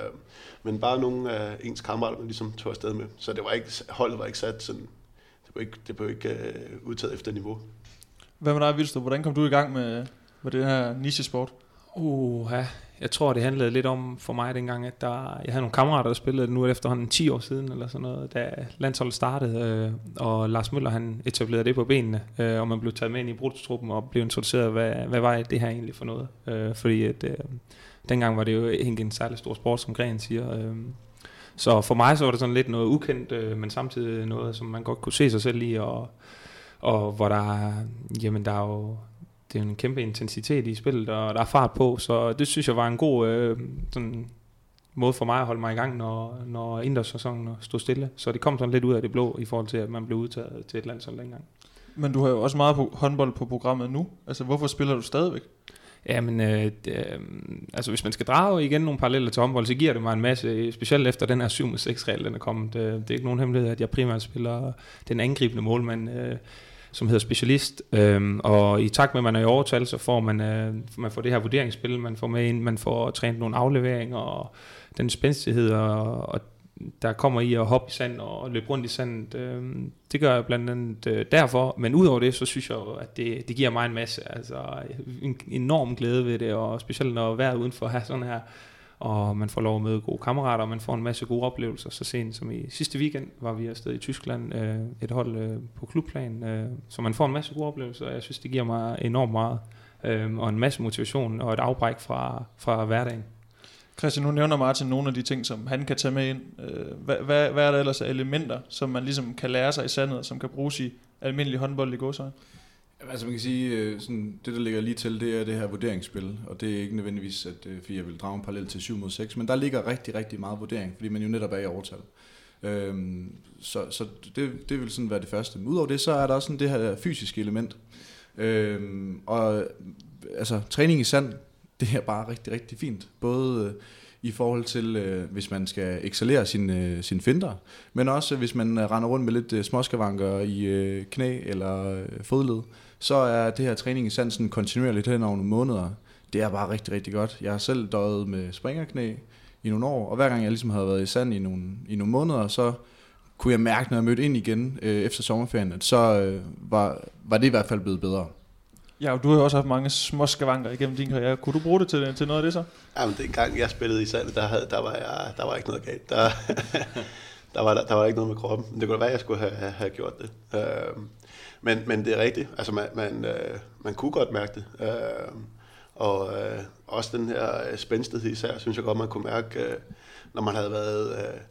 men 0.64 0.80
bare 0.80 1.00
nogle 1.00 1.32
af 1.32 1.58
ens 1.64 1.82
kammerater, 1.82 2.18
man 2.18 2.28
ligesom 2.28 2.52
tog 2.52 2.70
afsted 2.70 2.94
med. 2.94 3.06
Så 3.18 3.34
det 3.34 3.44
var 3.44 3.52
ikke, 3.52 3.68
holdet 3.90 4.20
var 4.20 4.26
ikke 4.26 4.38
sat 4.38 4.64
sådan, 4.64 4.88
det 5.46 5.54
blev 5.54 5.68
ikke, 5.68 5.78
det 5.88 5.96
blev 5.96 6.10
ikke 6.10 6.30
øh, 6.30 6.70
udtaget 6.84 7.14
efter 7.14 7.32
niveau. 7.32 7.60
Hvad 8.40 8.54
med 8.54 8.68
dig, 8.68 8.78
Vildstrup? 8.78 9.04
Hvordan 9.04 9.24
kom 9.24 9.34
du 9.34 9.46
i 9.46 9.50
gang 9.50 9.74
med, 9.74 10.06
med 10.42 10.52
det 10.52 10.66
her 10.66 10.94
niche-sport? 10.98 11.54
Uh, 11.96 12.52
ja. 12.52 12.68
Jeg 13.02 13.12
tror, 13.12 13.34
det 13.34 13.44
handlede 13.44 13.72
lidt 13.72 13.86
om 13.86 14.18
for 14.18 14.34
mig 14.34 14.56
dengang, 14.56 14.86
at 14.86 15.02
der, 15.02 15.42
jeg 15.46 15.54
havde 15.54 15.62
nogle 15.62 15.72
kammerater, 15.72 16.10
der 16.10 16.14
spillede 16.14 16.54
nu 16.54 16.68
efterhånden 16.68 17.08
10 17.08 17.30
år 17.30 17.40
siden, 17.40 17.72
eller 17.72 17.88
sådan 17.88 18.02
noget, 18.02 18.34
da 18.34 18.50
landsholdet 18.78 19.14
startede, 19.14 19.60
øh, 19.60 19.92
og 20.28 20.50
Lars 20.50 20.72
Møller, 20.72 20.90
han 20.90 21.22
etablerede 21.26 21.64
det 21.64 21.76
på 21.76 21.84
benene, 21.84 22.22
øh, 22.38 22.60
og 22.60 22.68
man 22.68 22.80
blev 22.80 22.94
taget 22.94 23.12
med 23.12 23.20
ind 23.20 23.30
i 23.30 23.34
brudstruppen 23.34 23.92
og 23.92 24.10
blev 24.10 24.24
introduceret, 24.24 24.72
hvad, 24.72 24.94
hvad 24.94 25.20
var 25.20 25.42
det 25.42 25.60
her 25.60 25.70
egentlig 25.70 25.96
for 25.96 26.06
noget? 26.06 26.28
Øh, 26.48 26.76
fordi 26.76 27.04
at, 27.04 27.24
øh, 27.24 27.38
dengang 28.10 28.38
var 28.38 28.44
det 28.44 28.54
jo 28.54 28.68
ikke 28.68 29.02
en 29.02 29.12
særlig 29.12 29.38
stor 29.38 29.54
sport, 29.54 29.82
som 29.82 29.94
Gren 29.94 30.20
siger. 30.20 30.58
Øh, 30.58 30.76
så 31.56 31.82
for 31.82 31.96
mig 31.96 32.18
så 32.18 32.24
var 32.26 32.32
det 32.32 32.40
sådan 32.40 32.56
lidt 32.56 32.70
noget 32.70 32.86
ukendt, 32.86 33.32
øh, 33.32 33.58
men 33.58 33.70
samtidig 33.70 34.26
noget, 34.26 34.56
som 34.56 34.68
man 34.68 34.84
godt 34.84 35.02
kunne 35.02 35.14
se 35.14 35.30
sig 35.30 35.42
selv 35.42 35.62
i, 35.62 35.74
og, 35.74 36.08
og 36.80 37.12
hvor 37.12 37.30
der, 37.30 37.74
jamen 38.24 38.46
der 38.46 38.52
er 38.52 38.68
jo 38.68 38.98
det 39.54 39.60
er 39.60 39.64
en 39.64 39.76
kæmpe 39.76 40.02
intensitet 40.02 40.68
i 40.68 40.76
spillet, 40.76 41.10
og 41.10 41.34
der 41.34 41.42
er 41.42 41.46
fart 41.46 41.72
på, 41.72 41.98
så 41.98 42.34
det 42.34 42.48
synes 42.48 42.68
jeg 42.68 42.76
var 42.76 42.88
en 42.88 42.98
god 42.98 43.28
øh, 43.28 43.60
sådan, 43.92 44.30
måde 44.96 45.14
for 45.14 45.26
mig 45.26 45.40
at 45.40 45.46
holde 45.46 45.62
mig 45.62 45.74
i 45.74 45.76
gang, 45.76 45.98
når, 45.98 46.44
når 46.46 46.80
indendørssæsonen 46.80 47.50
stod 47.60 47.80
stille. 47.80 48.10
Så 48.16 48.32
det 48.32 48.42
kom 48.42 48.60
sådan 48.60 48.72
lidt 48.72 48.84
ud 48.84 48.94
af 48.94 49.02
det 49.02 49.12
blå, 49.12 49.38
i 49.40 49.46
forhold 49.46 49.68
til, 49.68 49.78
at 49.78 49.90
man 49.90 50.06
blev 50.06 50.18
udtaget 50.18 50.66
til 50.68 50.78
et 50.78 50.86
landshold 50.86 51.18
dengang. 51.18 51.46
Men 51.96 52.12
du 52.12 52.24
har 52.24 52.30
jo 52.30 52.42
også 52.42 52.58
meget 52.58 52.76
på 52.76 52.90
håndbold 52.94 53.34
på 53.34 53.46
programmet 53.46 53.92
nu. 53.92 54.08
Altså, 54.28 54.44
hvorfor 54.44 54.68
spiller 54.68 54.96
du 54.96 55.02
stadigvæk? 55.02 55.42
Ja, 56.06 56.22
men 56.22 56.42
øh, 56.42 56.72
det, 56.86 56.88
øh, 56.88 57.20
altså 57.74 57.92
hvis 57.92 58.04
man 58.04 58.14
skal 58.14 58.26
drage 58.26 58.66
igen 58.66 58.82
nogle 58.82 59.00
paralleller 59.00 59.32
til 59.32 59.42
håndbold, 59.42 59.66
så 59.66 59.74
giver 59.74 59.94
det 59.94 60.02
mig 60.02 60.14
en 60.14 60.22
masse, 60.22 60.72
specielt 60.72 61.08
efter 61.08 61.26
den 61.26 61.42
her 61.42 61.48
7 61.48 61.78
6 61.78 62.08
regel 62.08 62.26
den 62.26 62.36
er 62.36 62.40
kommet. 62.40 62.74
Det, 62.74 62.82
det 62.84 63.10
er 63.10 63.14
ikke 63.14 63.26
nogen 63.26 63.40
hemmelighed, 63.40 63.70
at 63.72 63.82
jeg 63.82 63.90
primært 63.90 64.22
spiller 64.22 64.72
den 65.08 65.20
angribende 65.20 65.62
målmand, 65.62 66.10
øh, 66.10 66.36
som 66.94 67.08
hedder 67.08 67.20
specialist. 67.20 67.82
Øhm, 67.92 68.40
og 68.44 68.82
i 68.82 68.90
takt 68.90 69.14
med, 69.14 69.20
at 69.20 69.24
man 69.24 69.36
er 69.36 69.40
i 69.40 69.46
overtal, 69.46 69.88
så 69.88 69.98
får 69.98 70.20
man, 70.20 70.42
øh, 70.42 70.74
man 70.98 71.12
får 71.12 71.22
det 71.22 71.32
her 71.32 71.40
vurderingsspil, 71.40 72.00
man 72.00 72.18
får 72.18 72.28
med 72.28 72.46
ind, 72.46 72.62
man 72.62 72.78
får 72.78 73.12
trænet 73.12 73.40
nogle 73.40 73.58
afleveringer, 73.58 74.18
og 74.18 74.56
den 74.98 75.10
spændstighed 75.10 75.70
og, 75.72 76.30
og 76.30 76.42
der 77.02 77.14
kommer 77.14 77.42
i 77.42 77.54
at 77.54 77.66
hoppe 77.66 77.90
i 77.90 77.92
sand 77.92 78.20
og 78.20 78.52
løbe 78.52 78.70
rundt 78.70 78.86
i 78.86 78.88
sandet. 78.88 79.36
Øh, 79.36 79.64
det 80.12 80.20
gør 80.20 80.34
jeg 80.34 80.46
blandt 80.46 80.70
andet 80.70 81.08
øh, 81.08 81.26
derfor, 81.32 81.76
men 81.78 81.96
udover 81.96 82.20
det, 82.20 82.34
så 82.34 82.46
synes 82.46 82.70
jeg 82.70 82.76
jo, 82.76 82.94
at 82.94 83.18
det, 83.18 83.48
det 83.48 83.56
giver 83.56 83.70
mig 83.70 83.86
en 83.86 83.94
masse, 83.94 84.34
altså 84.36 84.64
en 85.22 85.38
enorm 85.48 85.96
glæde 85.96 86.26
ved 86.26 86.40
det, 86.40 86.54
og 86.54 86.82
specielt 86.82 87.14
når 87.14 87.36
vejret 87.36 87.58
udenfor 87.58 87.88
har 87.88 88.00
sådan 88.00 88.24
her, 88.24 88.40
og 89.04 89.38
man 89.38 89.50
får 89.50 89.62
lov 89.62 89.76
at 89.76 89.82
møde 89.82 90.02
gode 90.02 90.18
kammerater, 90.18 90.62
og 90.62 90.70
man 90.70 90.80
får 90.80 90.94
en 90.94 91.04
masse 91.04 91.26
gode 91.26 91.44
oplevelser. 91.44 91.90
Så 91.90 92.04
sent 92.04 92.36
som 92.36 92.52
i 92.52 92.70
sidste 92.70 93.00
weekend 93.00 93.28
var 93.42 93.54
vi 93.54 93.68
afsted 93.68 93.94
i 93.94 93.98
Tyskland, 93.98 94.56
øh, 94.56 94.76
et 95.02 95.12
hold 95.12 95.36
øh, 95.36 95.58
på 95.76 95.86
klubplan, 95.86 96.44
øh, 96.44 96.70
så 96.90 97.02
man 97.02 97.14
får 97.14 97.26
en 97.26 97.32
masse 97.32 97.54
gode 97.54 97.68
oplevelser, 97.68 98.06
og 98.06 98.14
jeg 98.14 98.24
synes, 98.24 98.40
det 98.40 98.52
giver 98.52 98.64
mig 98.64 98.98
enormt 99.02 99.32
meget, 99.32 99.60
øh, 100.04 100.38
og 100.38 100.50
en 100.50 100.60
masse 100.60 100.82
motivation 100.82 101.42
og 101.42 101.54
et 101.54 101.60
afbræk 101.60 102.00
fra, 102.00 102.44
fra 102.58 102.86
hverdagen. 102.86 103.24
Christian, 104.00 104.26
nu 104.26 104.32
nævner 104.32 104.58
Martin 104.58 104.88
nogle 104.88 105.08
af 105.08 105.14
de 105.14 105.22
ting, 105.22 105.46
som 105.46 105.68
han 105.68 105.86
kan 105.86 105.96
tage 105.96 106.14
med 106.14 106.28
ind. 106.30 106.42
Øh, 106.60 106.98
hvad, 106.98 107.16
hvad, 107.16 107.50
hvad 107.50 107.68
er 107.68 107.72
der 107.72 107.80
ellers 107.80 108.02
af 108.02 108.10
elementer, 108.10 108.60
som 108.70 108.90
man 108.90 109.04
ligesom 109.04 109.34
kan 109.34 109.50
lære 109.50 109.72
sig 109.72 109.86
i 109.86 109.88
sandet, 109.88 110.26
som 110.26 110.40
kan 110.40 110.50
bruges 110.50 110.80
i 110.80 110.94
almindelig 111.22 111.60
håndbold 111.60 111.94
i 111.94 111.98
godsøjne? 111.98 112.32
Altså 113.10 113.26
man 113.26 113.34
kan 113.34 113.40
sige, 113.40 113.78
øh, 113.78 114.00
sådan, 114.00 114.40
det 114.46 114.54
der 114.54 114.60
ligger 114.60 114.82
lige 114.82 114.96
til, 114.96 115.20
det 115.20 115.40
er 115.40 115.44
det 115.44 115.56
her 115.56 115.68
vurderingsspil, 115.68 116.38
og 116.48 116.62
det 116.62 116.78
er 116.78 116.82
ikke 116.82 116.96
nødvendigvis, 116.96 117.46
at, 117.46 117.66
øh, 117.66 117.82
fordi 117.82 117.96
jeg 117.96 118.08
vil 118.08 118.18
drage 118.18 118.36
en 118.36 118.42
parallel 118.42 118.68
til 118.68 118.82
7 118.82 118.98
mod 118.98 119.10
6, 119.10 119.38
men 119.38 119.48
der 119.48 119.56
ligger 119.56 119.88
rigtig, 119.88 120.16
rigtig 120.16 120.40
meget 120.40 120.60
vurdering, 120.60 120.94
fordi 120.98 121.10
man 121.10 121.22
jo 121.22 121.28
netop 121.28 121.54
er 121.54 121.58
i 121.58 121.66
overtal. 121.66 121.98
Øhm, 122.64 123.36
så 123.60 123.86
så 123.90 124.06
det, 124.36 124.70
det 124.70 124.80
vil 124.80 124.90
sådan 124.90 125.10
være 125.10 125.20
det 125.20 125.30
første. 125.30 125.60
Men 125.60 125.68
udover 125.68 125.88
det, 125.88 126.00
så 126.00 126.12
er 126.12 126.28
der 126.28 126.34
også 126.34 126.46
sådan 126.46 126.60
det 126.60 126.70
her 126.70 126.96
fysiske 126.96 127.42
element. 127.42 127.78
Øhm, 128.38 129.22
og 129.26 129.66
altså, 130.38 130.62
træning 130.70 131.00
i 131.00 131.04
sand, 131.04 131.34
det 131.80 131.96
er 131.96 132.02
bare 132.02 132.30
rigtig, 132.30 132.54
rigtig 132.54 132.78
fint. 132.78 133.08
Både 133.20 133.66
øh, 133.66 133.74
i 134.22 134.32
forhold 134.32 134.64
til, 134.64 134.96
øh, 134.96 135.32
hvis 135.32 135.52
man 135.52 135.68
skal 135.68 136.00
excellere 136.04 136.46
sine 136.46 136.86
øh, 136.86 137.04
sin 137.04 137.22
finder, 137.22 137.54
men 137.94 138.10
også 138.10 138.36
hvis 138.36 138.56
man 138.56 138.78
øh, 138.78 138.92
render 138.92 139.10
rundt 139.10 139.26
med 139.26 139.34
lidt 139.34 139.54
øh, 139.54 139.64
småskavanker 139.64 140.40
i 140.40 140.66
øh, 140.66 141.06
knæ 141.06 141.40
eller 141.46 142.00
øh, 142.00 142.06
fodled, 142.22 142.62
så 143.04 143.16
er 143.16 143.50
det 143.50 143.66
her 143.66 143.76
træning 143.76 144.08
i 144.08 144.10
sansen 144.10 144.50
kontinuerligt 144.50 145.08
hen 145.08 145.24
over 145.24 145.36
nogle 145.36 145.50
måneder. 145.50 145.90
Det 146.34 146.42
er 146.42 146.50
bare 146.50 146.70
rigtig, 146.70 146.94
rigtig 146.94 147.14
godt. 147.14 147.38
Jeg 147.42 147.52
har 147.52 147.58
selv 147.58 147.88
døjet 147.88 148.28
med 148.28 148.54
springerknæ 148.54 149.14
i 149.64 149.70
nogle 149.70 149.86
år, 149.86 150.10
og 150.10 150.16
hver 150.16 150.30
gang 150.30 150.42
jeg 150.44 150.52
ligesom 150.52 150.70
havde 150.70 150.88
været 150.88 151.02
i 151.02 151.06
sand 151.06 151.34
i 151.34 151.40
nogle, 151.40 151.64
i 151.90 151.96
nogle 151.96 152.12
måneder, 152.12 152.48
så 152.48 152.74
kunne 153.38 153.52
jeg 153.52 153.60
mærke, 153.60 153.90
når 153.90 153.98
jeg 153.98 154.04
mødte 154.04 154.24
ind 154.24 154.38
igen 154.38 154.80
øh, 154.82 155.02
efter 155.02 155.24
sommerferien, 155.24 155.72
at 155.72 155.84
så 155.84 156.22
øh, 156.22 156.42
var, 156.72 157.02
var 157.24 157.38
det 157.38 157.48
i 157.48 157.50
hvert 157.50 157.66
fald 157.66 157.80
blevet 157.80 158.02
bedre. 158.02 158.28
Ja, 159.02 159.12
og 159.12 159.24
du 159.24 159.30
har 159.30 159.38
jo 159.38 159.44
også 159.44 159.58
haft 159.58 159.68
mange 159.68 159.90
små 159.90 160.28
skavanker 160.28 160.72
igennem 160.72 160.96
din 160.96 161.10
karriere. 161.10 161.38
Kunne 161.38 161.54
du 161.54 161.60
bruge 161.60 161.80
det 161.80 161.88
til, 161.88 162.16
til 162.16 162.28
noget 162.28 162.40
af 162.40 162.44
det 162.44 162.54
så? 162.54 162.64
Jamen, 163.00 163.16
gang 163.34 163.60
jeg 163.60 163.70
spillede 163.70 164.02
i 164.02 164.06
sandet, 164.06 164.36
der, 164.36 164.48
havde, 164.48 164.68
der, 164.70 164.82
var 164.82 164.94
jeg, 164.94 165.34
der 165.38 165.46
var 165.46 165.56
ikke 165.56 165.70
noget 165.70 165.86
galt. 165.86 166.10
Der, 166.10 166.30
der, 167.56 167.62
var, 167.62 167.74
der, 167.74 167.86
der 167.86 167.94
var 167.94 168.06
ikke 168.06 168.16
noget 168.20 168.30
med 168.30 168.38
kroppen. 168.38 168.80
Det 168.80 168.88
kunne 168.88 168.94
da 168.94 169.00
være, 169.00 169.08
at 169.08 169.12
jeg 169.12 169.20
skulle 169.20 169.40
have, 169.40 169.72
have 169.72 169.90
gjort 169.90 170.14
det. 170.22 170.30
Øh, 170.54 171.04
men, 171.64 171.84
men 171.88 172.06
det 172.06 172.14
er 172.18 172.22
rigtigt. 172.22 172.50
Altså, 172.58 172.72
man, 172.72 172.88
man, 172.96 173.26
øh, 173.26 173.60
man 173.80 173.94
kunne 173.94 174.12
godt 174.12 174.32
mærke 174.32 174.52
det. 174.56 174.66
Øh, 174.80 175.34
og 175.96 176.42
øh, 176.42 176.60
også 176.88 177.18
den 177.18 177.28
her 177.28 177.76
spændstighed 177.76 178.32
især, 178.32 178.58
synes 178.58 178.78
jeg 178.78 178.86
godt, 178.86 178.98
man 178.98 179.08
kunne 179.08 179.24
mærke, 179.24 179.60
øh, 179.60 179.78
når 180.34 180.42
man 180.42 180.56
havde 180.56 180.72
været 180.72 181.18
øh, 181.18 181.42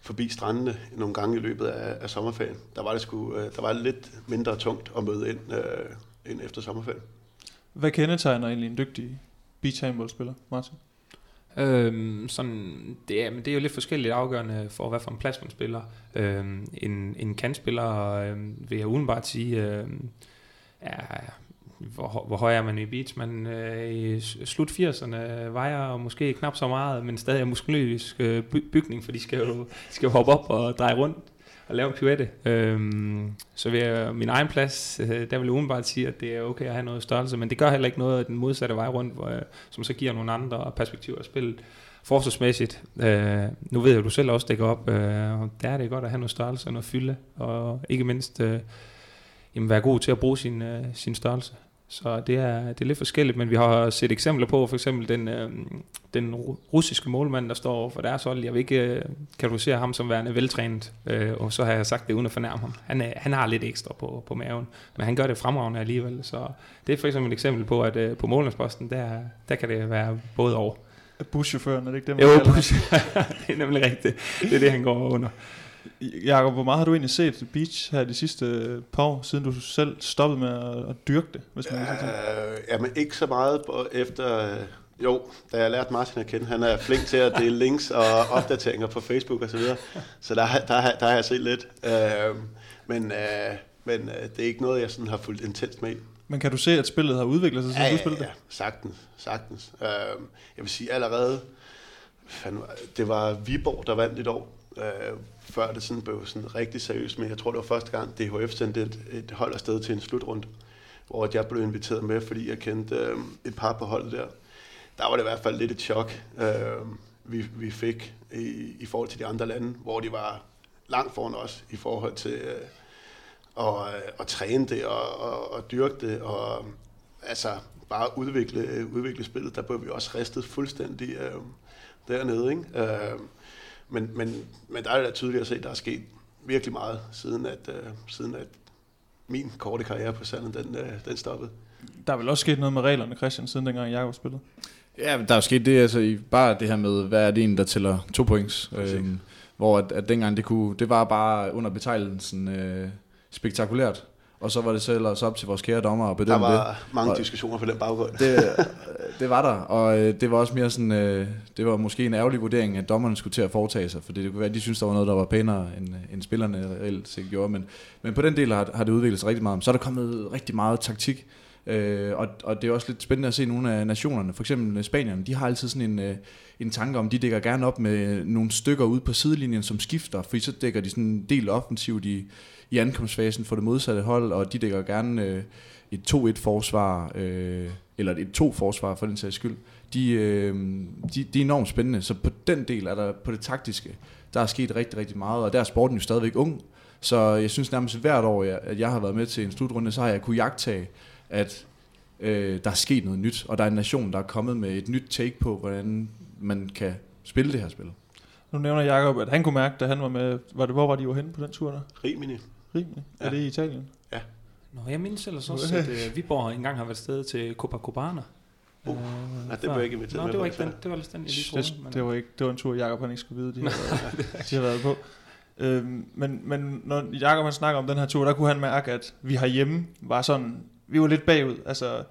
forbi 0.00 0.28
strandene 0.28 0.76
nogle 0.96 1.14
gange 1.14 1.36
i 1.36 1.40
løbet 1.40 1.66
af, 1.66 2.02
af 2.02 2.10
sommerferien. 2.10 2.56
Der 2.76 2.82
var 2.82 2.92
det 2.92 3.00
sgu, 3.00 3.36
øh, 3.36 3.54
der 3.56 3.62
var 3.62 3.72
det 3.72 3.82
lidt 3.82 4.10
mindre 4.28 4.56
tungt 4.56 4.92
at 4.96 5.04
møde 5.04 5.28
ind, 5.28 5.52
øh, 5.52 5.96
ind 6.26 6.40
efter 6.40 6.60
sommerferien. 6.60 7.02
Hvad 7.72 7.90
kendetegner 7.90 8.46
egentlig 8.46 8.66
en 8.66 8.78
dygtig 8.78 9.20
beach 9.60 9.84
handballspiller, 9.84 10.34
Martin? 10.50 10.74
Øhm, 11.56 12.28
sådan, 12.28 12.96
det, 13.08 13.24
er, 13.24 13.30
men 13.30 13.38
det 13.38 13.48
er 13.48 13.54
jo 13.54 13.60
lidt 13.60 13.72
forskelligt 13.72 14.14
afgørende 14.14 14.66
for, 14.70 14.88
hvad 14.88 15.00
for 15.00 15.10
en 15.10 15.16
plads 15.16 15.40
man 15.40 15.50
spiller. 15.50 15.80
Øhm, 16.14 16.66
en, 16.74 17.16
en 17.18 17.34
kantspiller, 17.34 18.12
øhm, 18.14 18.56
vil 18.68 18.78
jeg 18.78 18.86
udenbart 18.86 19.26
sige, 19.26 19.62
øhm, 19.62 20.08
er, 20.80 21.20
hvor, 21.78 22.24
hvor 22.26 22.36
høj 22.36 22.54
er 22.54 22.62
man 22.62 22.78
i 22.78 22.86
beach? 22.86 23.18
Man 23.18 23.46
øh, 23.46 23.94
i 23.94 24.20
slut 24.20 24.70
80'erne 24.70 25.16
vejer 25.52 25.96
måske 25.96 26.32
knap 26.32 26.56
så 26.56 26.68
meget, 26.68 27.06
men 27.06 27.18
stadig 27.18 27.40
er 27.40 27.44
muskuløs 27.44 28.16
øh, 28.18 28.42
bygning, 28.72 29.04
for 29.04 29.12
de 29.12 29.20
skal 29.20 29.38
jo, 29.38 29.58
de 29.64 29.66
skal 29.90 30.06
jo 30.06 30.10
hoppe 30.10 30.32
op 30.32 30.50
og 30.50 30.78
dreje 30.78 30.94
rundt 30.96 31.18
at 31.70 31.76
lave 31.76 31.88
en 31.88 31.94
pivette. 31.94 32.28
Øhm, 32.44 33.32
så 33.54 33.70
ved 33.70 33.84
jeg 33.84 34.14
min 34.14 34.28
egen 34.28 34.48
plads, 34.48 35.00
øh, 35.02 35.08
der 35.08 35.38
vil 35.38 35.46
jeg 35.46 35.50
umiddelbart 35.50 35.86
sige, 35.86 36.08
at 36.08 36.20
det 36.20 36.36
er 36.36 36.42
okay 36.42 36.64
at 36.64 36.72
have 36.72 36.84
noget 36.84 37.02
størrelse, 37.02 37.36
men 37.36 37.50
det 37.50 37.58
gør 37.58 37.70
heller 37.70 37.86
ikke 37.86 37.98
noget 37.98 38.18
af 38.18 38.24
den 38.24 38.36
modsatte 38.36 38.76
vej 38.76 38.88
rundt, 38.88 39.14
hvor, 39.14 39.26
øh, 39.26 39.42
som 39.70 39.84
så 39.84 39.92
giver 39.92 40.12
nogle 40.12 40.32
andre 40.32 40.72
perspektiver 40.76 41.18
at 41.18 41.24
spillet. 41.24 41.60
Forsvarsmæssigt, 42.02 42.82
øh, 43.00 43.42
nu 43.70 43.80
ved 43.80 43.90
jeg, 43.90 43.98
at 43.98 44.04
du 44.04 44.10
selv 44.10 44.30
også 44.30 44.46
dækker 44.48 44.64
op, 44.64 44.88
øh, 44.88 45.40
og 45.40 45.50
der 45.62 45.68
er 45.68 45.78
det 45.78 45.90
godt 45.90 46.04
at 46.04 46.10
have 46.10 46.18
noget 46.18 46.30
størrelse 46.30 46.68
og 46.68 46.72
noget 46.72 46.84
fylde, 46.84 47.16
og 47.36 47.80
ikke 47.88 48.04
mindst 48.04 48.40
øh, 48.40 48.60
jamen, 49.54 49.68
være 49.68 49.80
god 49.80 50.00
til 50.00 50.10
at 50.10 50.18
bruge 50.18 50.38
sin, 50.38 50.62
øh, 50.62 50.84
sin 50.94 51.14
størrelse. 51.14 51.52
Så 51.88 52.20
det 52.26 52.36
er, 52.36 52.66
det 52.68 52.80
er 52.80 52.84
lidt 52.84 52.98
forskelligt, 52.98 53.38
men 53.38 53.50
vi 53.50 53.56
har 53.56 53.90
set 53.90 54.12
eksempler 54.12 54.46
på, 54.46 54.66
for 54.66 54.76
eksempel 54.76 55.08
den, 55.08 55.28
øh, 55.28 55.50
den 56.14 56.34
russiske 56.34 57.10
målmand, 57.10 57.48
der 57.48 57.54
står 57.54 57.88
for 57.88 58.00
deres 58.00 58.24
hold. 58.24 58.44
Jeg 58.44 58.52
vil 58.52 58.58
ikke 58.58 58.78
øh, 58.78 59.02
kategorisere 59.38 59.78
ham 59.78 59.92
som 59.92 60.08
værende 60.08 60.34
veltrænet, 60.34 60.92
øh, 61.06 61.32
og 61.34 61.52
så 61.52 61.64
har 61.64 61.72
jeg 61.72 61.86
sagt 61.86 62.08
det 62.08 62.14
uden 62.14 62.26
at 62.26 62.32
fornærme 62.32 62.58
ham. 62.58 62.74
Han, 62.86 63.00
er, 63.00 63.12
han 63.16 63.32
har 63.32 63.46
lidt 63.46 63.64
ekstra 63.64 63.94
på, 63.98 64.24
på 64.26 64.34
maven, 64.34 64.68
men 64.96 65.04
han 65.04 65.16
gør 65.16 65.26
det 65.26 65.38
fremragende 65.38 65.80
alligevel. 65.80 66.18
Så 66.22 66.46
det 66.86 66.92
er 66.92 66.96
for 66.96 67.06
eksempel 67.06 67.28
et 67.28 67.32
eksempel 67.32 67.64
på, 67.64 67.82
at 67.82 67.96
øh, 67.96 68.16
på 68.16 68.26
målmandsposten, 68.26 68.90
der, 68.90 69.18
der 69.48 69.54
kan 69.54 69.68
det 69.68 69.90
være 69.90 70.20
både 70.36 70.56
over. 70.56 70.74
Buschaufføren, 71.30 71.86
er 71.86 71.90
det 71.90 71.96
ikke 71.98 72.06
det, 72.06 72.16
man 72.16 72.24
Jo, 72.26 72.44
bus- 72.44 72.72
det 73.46 73.52
er 73.54 73.56
nemlig 73.56 73.84
rigtigt. 73.84 74.16
Det 74.40 74.54
er 74.54 74.58
det, 74.58 74.70
han 74.72 74.82
går 74.82 75.08
under. 75.08 75.28
Jakob, 76.24 76.52
hvor 76.52 76.62
meget 76.62 76.78
har 76.78 76.84
du 76.84 76.92
egentlig 76.92 77.10
set 77.10 77.46
Beach 77.52 77.92
her 77.92 78.04
de 78.04 78.14
sidste 78.14 78.76
par 78.92 79.02
år, 79.02 79.22
siden 79.22 79.44
du 79.44 79.52
selv 79.52 79.96
stoppede 80.00 80.40
med 80.40 80.48
at, 80.88 81.08
dyrke 81.08 81.26
det? 81.32 81.40
Hvis 81.54 81.66
man 81.70 81.80
øh, 81.80 81.86
jamen 82.70 82.90
ikke 82.96 83.16
så 83.16 83.26
meget 83.26 83.62
efter... 83.92 84.48
Jo, 85.04 85.22
da 85.52 85.62
jeg 85.62 85.70
lærte 85.70 85.92
Martin 85.92 86.20
at 86.20 86.26
kende, 86.26 86.46
han 86.46 86.62
er 86.62 86.76
flink 86.76 87.06
til 87.06 87.16
at 87.16 87.32
dele 87.38 87.58
links 87.58 87.90
og 87.90 88.04
opdateringer 88.30 88.86
på 88.86 89.00
Facebook 89.00 89.42
osv., 89.42 89.50
så, 89.50 89.56
videre. 89.56 89.76
så 90.20 90.34
der, 90.34 90.46
der, 90.46 90.98
der 90.98 91.06
har 91.06 91.14
jeg 91.14 91.24
set 91.24 91.40
lidt. 91.40 91.68
Øh, 91.84 92.36
men 92.86 93.12
øh, 93.12 93.56
men 93.84 94.08
øh, 94.08 94.22
det 94.36 94.38
er 94.38 94.46
ikke 94.46 94.62
noget, 94.62 94.80
jeg 94.80 94.90
sådan 94.90 95.08
har 95.08 95.16
fulgt 95.16 95.40
intens 95.40 95.82
med 95.82 95.96
Men 96.28 96.40
kan 96.40 96.50
du 96.50 96.56
se, 96.56 96.78
at 96.78 96.86
spillet 96.86 97.16
har 97.16 97.24
udviklet 97.24 97.64
sig, 97.64 97.72
siden 97.72 97.86
ja, 97.86 97.92
du 97.92 97.98
spillede 97.98 98.22
ja, 98.22 98.28
ja, 98.28 98.34
sagtens, 98.48 98.96
sagtens. 99.16 99.72
Øh, 99.82 99.88
jeg 100.56 100.62
vil 100.62 100.68
sige 100.68 100.92
allerede, 100.92 101.40
fandme, 102.26 102.62
det 102.96 103.08
var 103.08 103.32
Viborg, 103.32 103.86
der 103.86 103.94
vandt 103.94 104.18
et 104.18 104.26
år, 104.26 104.48
øh, 104.76 104.82
før 105.40 105.72
det 105.72 105.82
sådan 105.82 106.02
blev 106.02 106.26
sådan 106.26 106.54
rigtig 106.54 106.80
seriøst. 106.80 107.18
Men 107.18 107.28
jeg 107.28 107.38
tror, 107.38 107.50
det 107.50 107.56
var 107.56 107.64
første 107.64 107.90
gang, 107.90 108.18
DHF 108.18 108.52
sendte 108.52 108.82
et, 108.82 108.98
et 109.12 109.30
hold 109.30 109.54
afsted 109.54 109.80
til 109.80 109.94
en 109.94 110.00
slutrunde, 110.00 110.48
hvor 111.06 111.28
jeg 111.34 111.46
blev 111.46 111.62
inviteret 111.62 112.02
med, 112.02 112.20
fordi 112.20 112.48
jeg 112.48 112.58
kendte 112.58 112.94
øh, 112.94 113.16
et 113.44 113.56
par 113.56 113.72
på 113.72 113.84
holdet 113.84 114.12
der. 114.12 114.26
Der 115.00 115.08
var 115.08 115.16
det 115.16 115.22
i 115.22 115.28
hvert 115.28 115.40
fald 115.40 115.56
lidt 115.56 115.70
et 115.70 115.80
chok, 115.80 116.22
øh, 116.38 116.86
vi, 117.24 117.46
vi 117.56 117.70
fik 117.70 118.14
i, 118.32 118.76
i 118.80 118.86
forhold 118.86 119.08
til 119.08 119.18
de 119.18 119.26
andre 119.26 119.46
lande, 119.46 119.68
hvor 119.68 120.00
de 120.00 120.12
var 120.12 120.42
langt 120.88 121.14
foran 121.14 121.34
os 121.34 121.64
i 121.70 121.76
forhold 121.76 122.14
til 122.14 122.32
øh, 122.32 122.60
at, 123.58 123.94
øh, 123.94 124.02
at 124.20 124.26
træne 124.26 124.66
det 124.66 124.84
og, 124.86 125.20
og, 125.20 125.52
og 125.52 125.70
dyrke 125.70 126.06
det, 126.06 126.20
og 126.22 126.64
altså 127.22 127.48
bare 127.88 128.18
udvikle, 128.18 128.86
udvikle 128.92 129.24
spillet. 129.24 129.56
Der 129.56 129.62
blev 129.62 129.84
vi 129.84 129.90
også 129.90 130.10
ristet 130.14 130.44
fuldstændig 130.44 131.14
øh, 131.14 131.34
dernede. 132.08 132.50
Ikke? 132.50 132.64
Øh, 132.74 133.20
men, 133.88 134.10
men, 134.16 134.44
men 134.68 134.84
der 134.84 134.90
er 134.90 134.96
det 134.96 135.06
da 135.06 135.10
tydeligt 135.12 135.40
at 135.40 135.46
se, 135.46 135.56
at 135.56 135.62
der 135.62 135.70
er 135.70 135.74
sket 135.74 136.02
virkelig 136.44 136.72
meget, 136.72 137.00
siden 137.12 137.46
at, 137.46 137.68
øh, 137.68 137.90
siden 138.08 138.34
at 138.34 138.48
min 139.28 139.52
korte 139.58 139.84
karriere 139.84 140.12
på 140.12 140.24
Sanden, 140.24 140.54
den, 140.54 140.76
øh, 140.76 141.04
den 141.04 141.16
stoppede. 141.16 141.50
Der 142.06 142.12
er 142.12 142.16
vel 142.16 142.28
også 142.28 142.40
sket 142.40 142.58
noget 142.58 142.72
med 142.72 142.82
reglerne, 142.82 143.16
Christian, 143.16 143.46
siden 143.46 143.66
dengang 143.66 143.92
Jakob 143.92 144.14
spillede? 144.14 144.40
Ja, 145.02 145.18
der 145.28 145.34
er 145.34 145.40
sket 145.40 145.66
det, 145.66 145.78
altså 145.80 146.16
bare 146.30 146.56
det 146.60 146.68
her 146.68 146.76
med, 146.76 147.04
hvad 147.04 147.26
er 147.26 147.30
det 147.30 147.44
en, 147.44 147.56
der 147.56 147.64
tæller 147.64 147.98
to 148.14 148.22
points. 148.22 148.70
Øhm, 148.76 149.18
hvor 149.56 149.78
at, 149.78 149.92
at 149.92 150.08
dengang 150.08 150.36
det 150.36 150.44
kunne, 150.44 150.74
det 150.78 150.88
var 150.88 151.04
bare 151.04 151.54
under 151.54 151.70
betegnelsen 151.70 152.48
øh, 152.48 152.88
spektakulært. 153.30 154.04
Og 154.40 154.50
så 154.50 154.60
var 154.60 154.72
det 154.72 154.82
så 154.82 154.92
ellers 154.94 155.22
op 155.22 155.36
til 155.36 155.46
vores 155.46 155.62
kære 155.62 155.80
dommer 155.80 156.04
at 156.10 156.18
Der 156.18 156.24
bedømme 156.24 156.46
det. 156.46 156.54
var 156.54 156.82
mange 156.92 157.10
Og- 157.12 157.18
diskussioner 157.18 157.58
på 157.58 157.64
den 157.64 157.76
baggrund. 157.78 158.10
det, 158.18 158.36
det 159.20 159.30
var 159.30 159.42
der, 159.42 159.48
og 159.60 159.98
øh, 159.98 160.14
det 160.20 160.30
var 160.30 160.36
også 160.38 160.54
mere 160.54 160.70
sådan, 160.70 160.92
øh, 160.92 161.26
det 161.56 161.66
var 161.66 161.76
måske 161.76 162.06
en 162.06 162.14
ærgerlig 162.14 162.40
vurdering, 162.40 162.76
at 162.76 162.88
dommerne 162.88 163.16
skulle 163.16 163.32
til 163.34 163.42
at 163.42 163.50
foretage 163.50 163.88
sig, 163.88 164.02
for 164.02 164.12
det 164.12 164.30
kunne 164.30 164.40
være, 164.40 164.48
at 164.48 164.54
de 164.54 164.60
synes 164.60 164.78
der 164.78 164.86
var 164.86 164.92
noget, 164.92 165.08
der 165.08 165.14
var 165.14 165.24
pænere, 165.24 165.66
end, 165.78 165.88
end 166.12 166.22
spillerne 166.22 166.76
reelt 166.82 167.08
set 167.08 167.24
gjorde, 167.30 167.48
men, 167.52 167.64
men 168.02 168.14
på 168.14 168.22
den 168.22 168.36
del 168.36 168.52
har, 168.52 168.70
har 168.74 168.84
det 168.84 168.92
udviklet 168.92 169.20
sig 169.20 169.28
rigtig 169.28 169.42
meget. 169.42 169.64
Så 169.64 169.70
er 169.70 169.72
der 169.72 169.78
kommet 169.78 170.28
rigtig 170.32 170.54
meget 170.54 170.80
taktik, 170.80 171.26
øh, 171.70 172.18
og, 172.18 172.28
og 172.44 172.62
det 172.62 172.68
er 172.68 172.72
også 172.74 172.86
lidt 172.88 173.02
spændende 173.02 173.28
at 173.28 173.34
se 173.34 173.46
nogle 173.46 173.72
af 173.72 173.86
nationerne, 173.86 174.32
for 174.32 174.42
eksempel 174.42 174.76
øh, 174.76 174.84
Spanierne, 174.84 175.22
de 175.26 175.34
har 175.34 175.46
altid 175.46 175.68
sådan 175.68 175.90
en, 175.90 175.98
øh, 175.98 176.16
en 176.60 176.70
tanke 176.70 176.98
om, 176.98 177.08
de 177.08 177.18
dækker 177.18 177.40
gerne 177.40 177.66
op 177.66 177.78
med 177.78 177.98
øh, 177.98 178.26
nogle 178.26 178.50
stykker 178.50 178.84
ud 178.84 179.00
på 179.00 179.12
sidelinjen, 179.12 179.62
som 179.62 179.80
skifter, 179.80 180.22
for 180.22 180.38
så 180.40 180.52
dækker 180.52 180.80
de 180.80 180.90
sådan 180.90 181.04
en 181.04 181.26
del 181.28 181.48
offensivt 181.48 182.04
i, 182.04 182.26
i 182.70 182.78
ankomstfasen 182.78 183.44
for 183.44 183.54
det 183.56 183.64
modsatte 183.64 184.02
hold, 184.02 184.32
og 184.32 184.52
de 184.52 184.58
dækker 184.58 184.82
gerne 184.82 185.24
øh, 185.24 185.42
et 185.90 186.14
2-1-forsvar, 186.14 187.12
øh, 187.14 187.68
eller 187.98 188.14
et 188.18 188.40
2-forsvar 188.42 188.94
for 188.94 189.06
den 189.06 189.16
sags 189.16 189.34
skyld. 189.34 189.56
De, 189.94 190.10
øh, 190.10 190.54
de, 191.14 191.24
de 191.24 191.38
er 191.40 191.44
enormt 191.44 191.68
spændende, 191.68 192.02
så 192.02 192.14
på 192.14 192.30
den 192.46 192.64
del 192.64 192.86
er 192.86 192.94
der 192.94 193.12
på 193.24 193.32
det 193.32 193.40
taktiske, 193.40 193.96
der 194.34 194.40
er 194.40 194.46
sket 194.46 194.76
rigtig, 194.76 194.98
rigtig 194.98 195.18
meget, 195.18 195.44
og 195.44 195.52
der 195.52 195.60
er 195.60 195.64
sporten 195.64 195.96
jo 195.96 196.02
stadigvæk 196.02 196.36
ung, 196.36 196.60
så 197.00 197.20
jeg 197.34 197.50
synes 197.50 197.72
nærmest 197.72 197.96
hvert 197.96 198.24
år, 198.24 198.44
jeg- 198.44 198.60
at 198.62 198.78
jeg 198.78 198.90
har 198.90 199.00
været 199.00 199.14
med 199.14 199.26
til 199.26 199.44
en 199.44 199.52
slutrunde, 199.52 199.92
så 199.92 200.00
har 200.00 200.08
jeg 200.08 200.22
kunne 200.22 200.36
jagtage, 200.36 200.88
at 201.30 201.66
øh, 202.20 202.60
der 202.64 202.70
er 202.70 202.74
sket 202.74 203.04
noget 203.04 203.18
nyt, 203.20 203.46
og 203.48 203.58
der 203.58 203.64
er 203.64 203.68
en 203.68 203.74
nation, 203.74 204.12
der 204.12 204.18
er 204.18 204.22
kommet 204.22 204.56
med 204.56 204.70
et 204.70 204.88
nyt 204.88 205.04
take 205.10 205.38
på, 205.38 205.56
hvordan 205.58 206.08
man 206.40 206.70
kan 206.74 206.94
spille 207.24 207.52
det 207.52 207.60
her 207.60 207.68
spil. 207.68 207.86
Nu 208.52 208.58
nævner 208.58 208.82
Jacob, 208.82 209.18
at 209.18 209.28
han 209.28 209.42
kunne 209.42 209.54
mærke, 209.54 209.74
da 209.80 209.86
han 209.86 210.00
var 210.00 210.08
med, 210.08 210.38
var 210.54 210.66
det, 210.66 210.74
hvor 210.74 210.86
var 210.86 210.96
de 210.96 211.02
jo 211.02 211.12
henne 211.14 211.32
på 211.32 211.42
den 211.42 211.50
tur 211.52 211.70
der? 211.70 211.80
Rimini. 212.04 212.36
Rimelig. 212.74 213.02
Ja. 213.20 213.24
Er 213.24 213.30
Ja. 213.30 213.36
det 213.36 213.42
i 213.42 213.46
Italien? 213.46 213.88
Nå, 214.72 214.80
jeg 214.90 215.00
mindes 215.00 215.26
ellers 215.26 215.50
også, 215.50 215.76
at 215.76 215.88
uh, 215.88 216.16
Viborg 216.16 216.52
engang 216.54 216.76
har 216.76 216.84
været 216.84 216.96
sted 216.96 217.24
til 217.24 217.54
Copacabana. 217.54 218.22
Uh, 218.86 218.96
Øh, 218.96 219.02
nej, 219.48 219.56
det 219.56 219.60
blev 219.60 219.72
jeg 219.72 219.84
ikke 219.84 219.94
inviteret 219.96 220.16
Nå, 220.20 220.22
med 220.26 220.32
det 220.32 220.40
var 220.40 220.46
ikke 220.46 220.62
den, 220.62 220.72
det 220.82 220.90
var 220.90 220.96
lidt 220.96 221.12
den, 221.12 221.20
jeg 221.22 221.30
lige 221.30 221.44
troede. 221.50 221.64
Det, 221.66 221.74
men- 221.82 221.92
det, 221.92 222.04
var 222.04 222.14
ikke, 222.14 222.28
det 222.38 222.44
var 222.46 222.50
en 222.52 222.56
tur, 222.58 222.74
Jacob 222.74 223.00
han 223.00 223.10
ikke 223.10 223.20
skulle 223.20 223.42
vide, 223.42 223.54
de 223.54 223.60
har, 223.62 224.00
været, 224.00 224.46
de 224.50 224.54
har 224.54 224.62
været 224.62 224.80
på. 224.82 224.96
Øhm, 225.58 226.06
men, 226.14 226.40
men 226.44 226.82
når 226.84 227.04
Jacob 227.20 227.44
han 227.44 227.52
snakker 227.52 227.78
om 227.78 227.86
den 227.86 227.96
her 227.98 228.06
tur, 228.06 228.24
der 228.24 228.32
kunne 228.32 228.48
han 228.48 228.60
mærke, 228.60 228.92
at 228.92 229.14
vi 229.22 229.36
herhjemme 229.36 229.86
var 230.00 230.22
sådan, 230.22 230.56
vi 230.90 231.00
var 231.00 231.06
lidt 231.06 231.26
bagud. 231.26 231.56
Altså, 231.66 232.02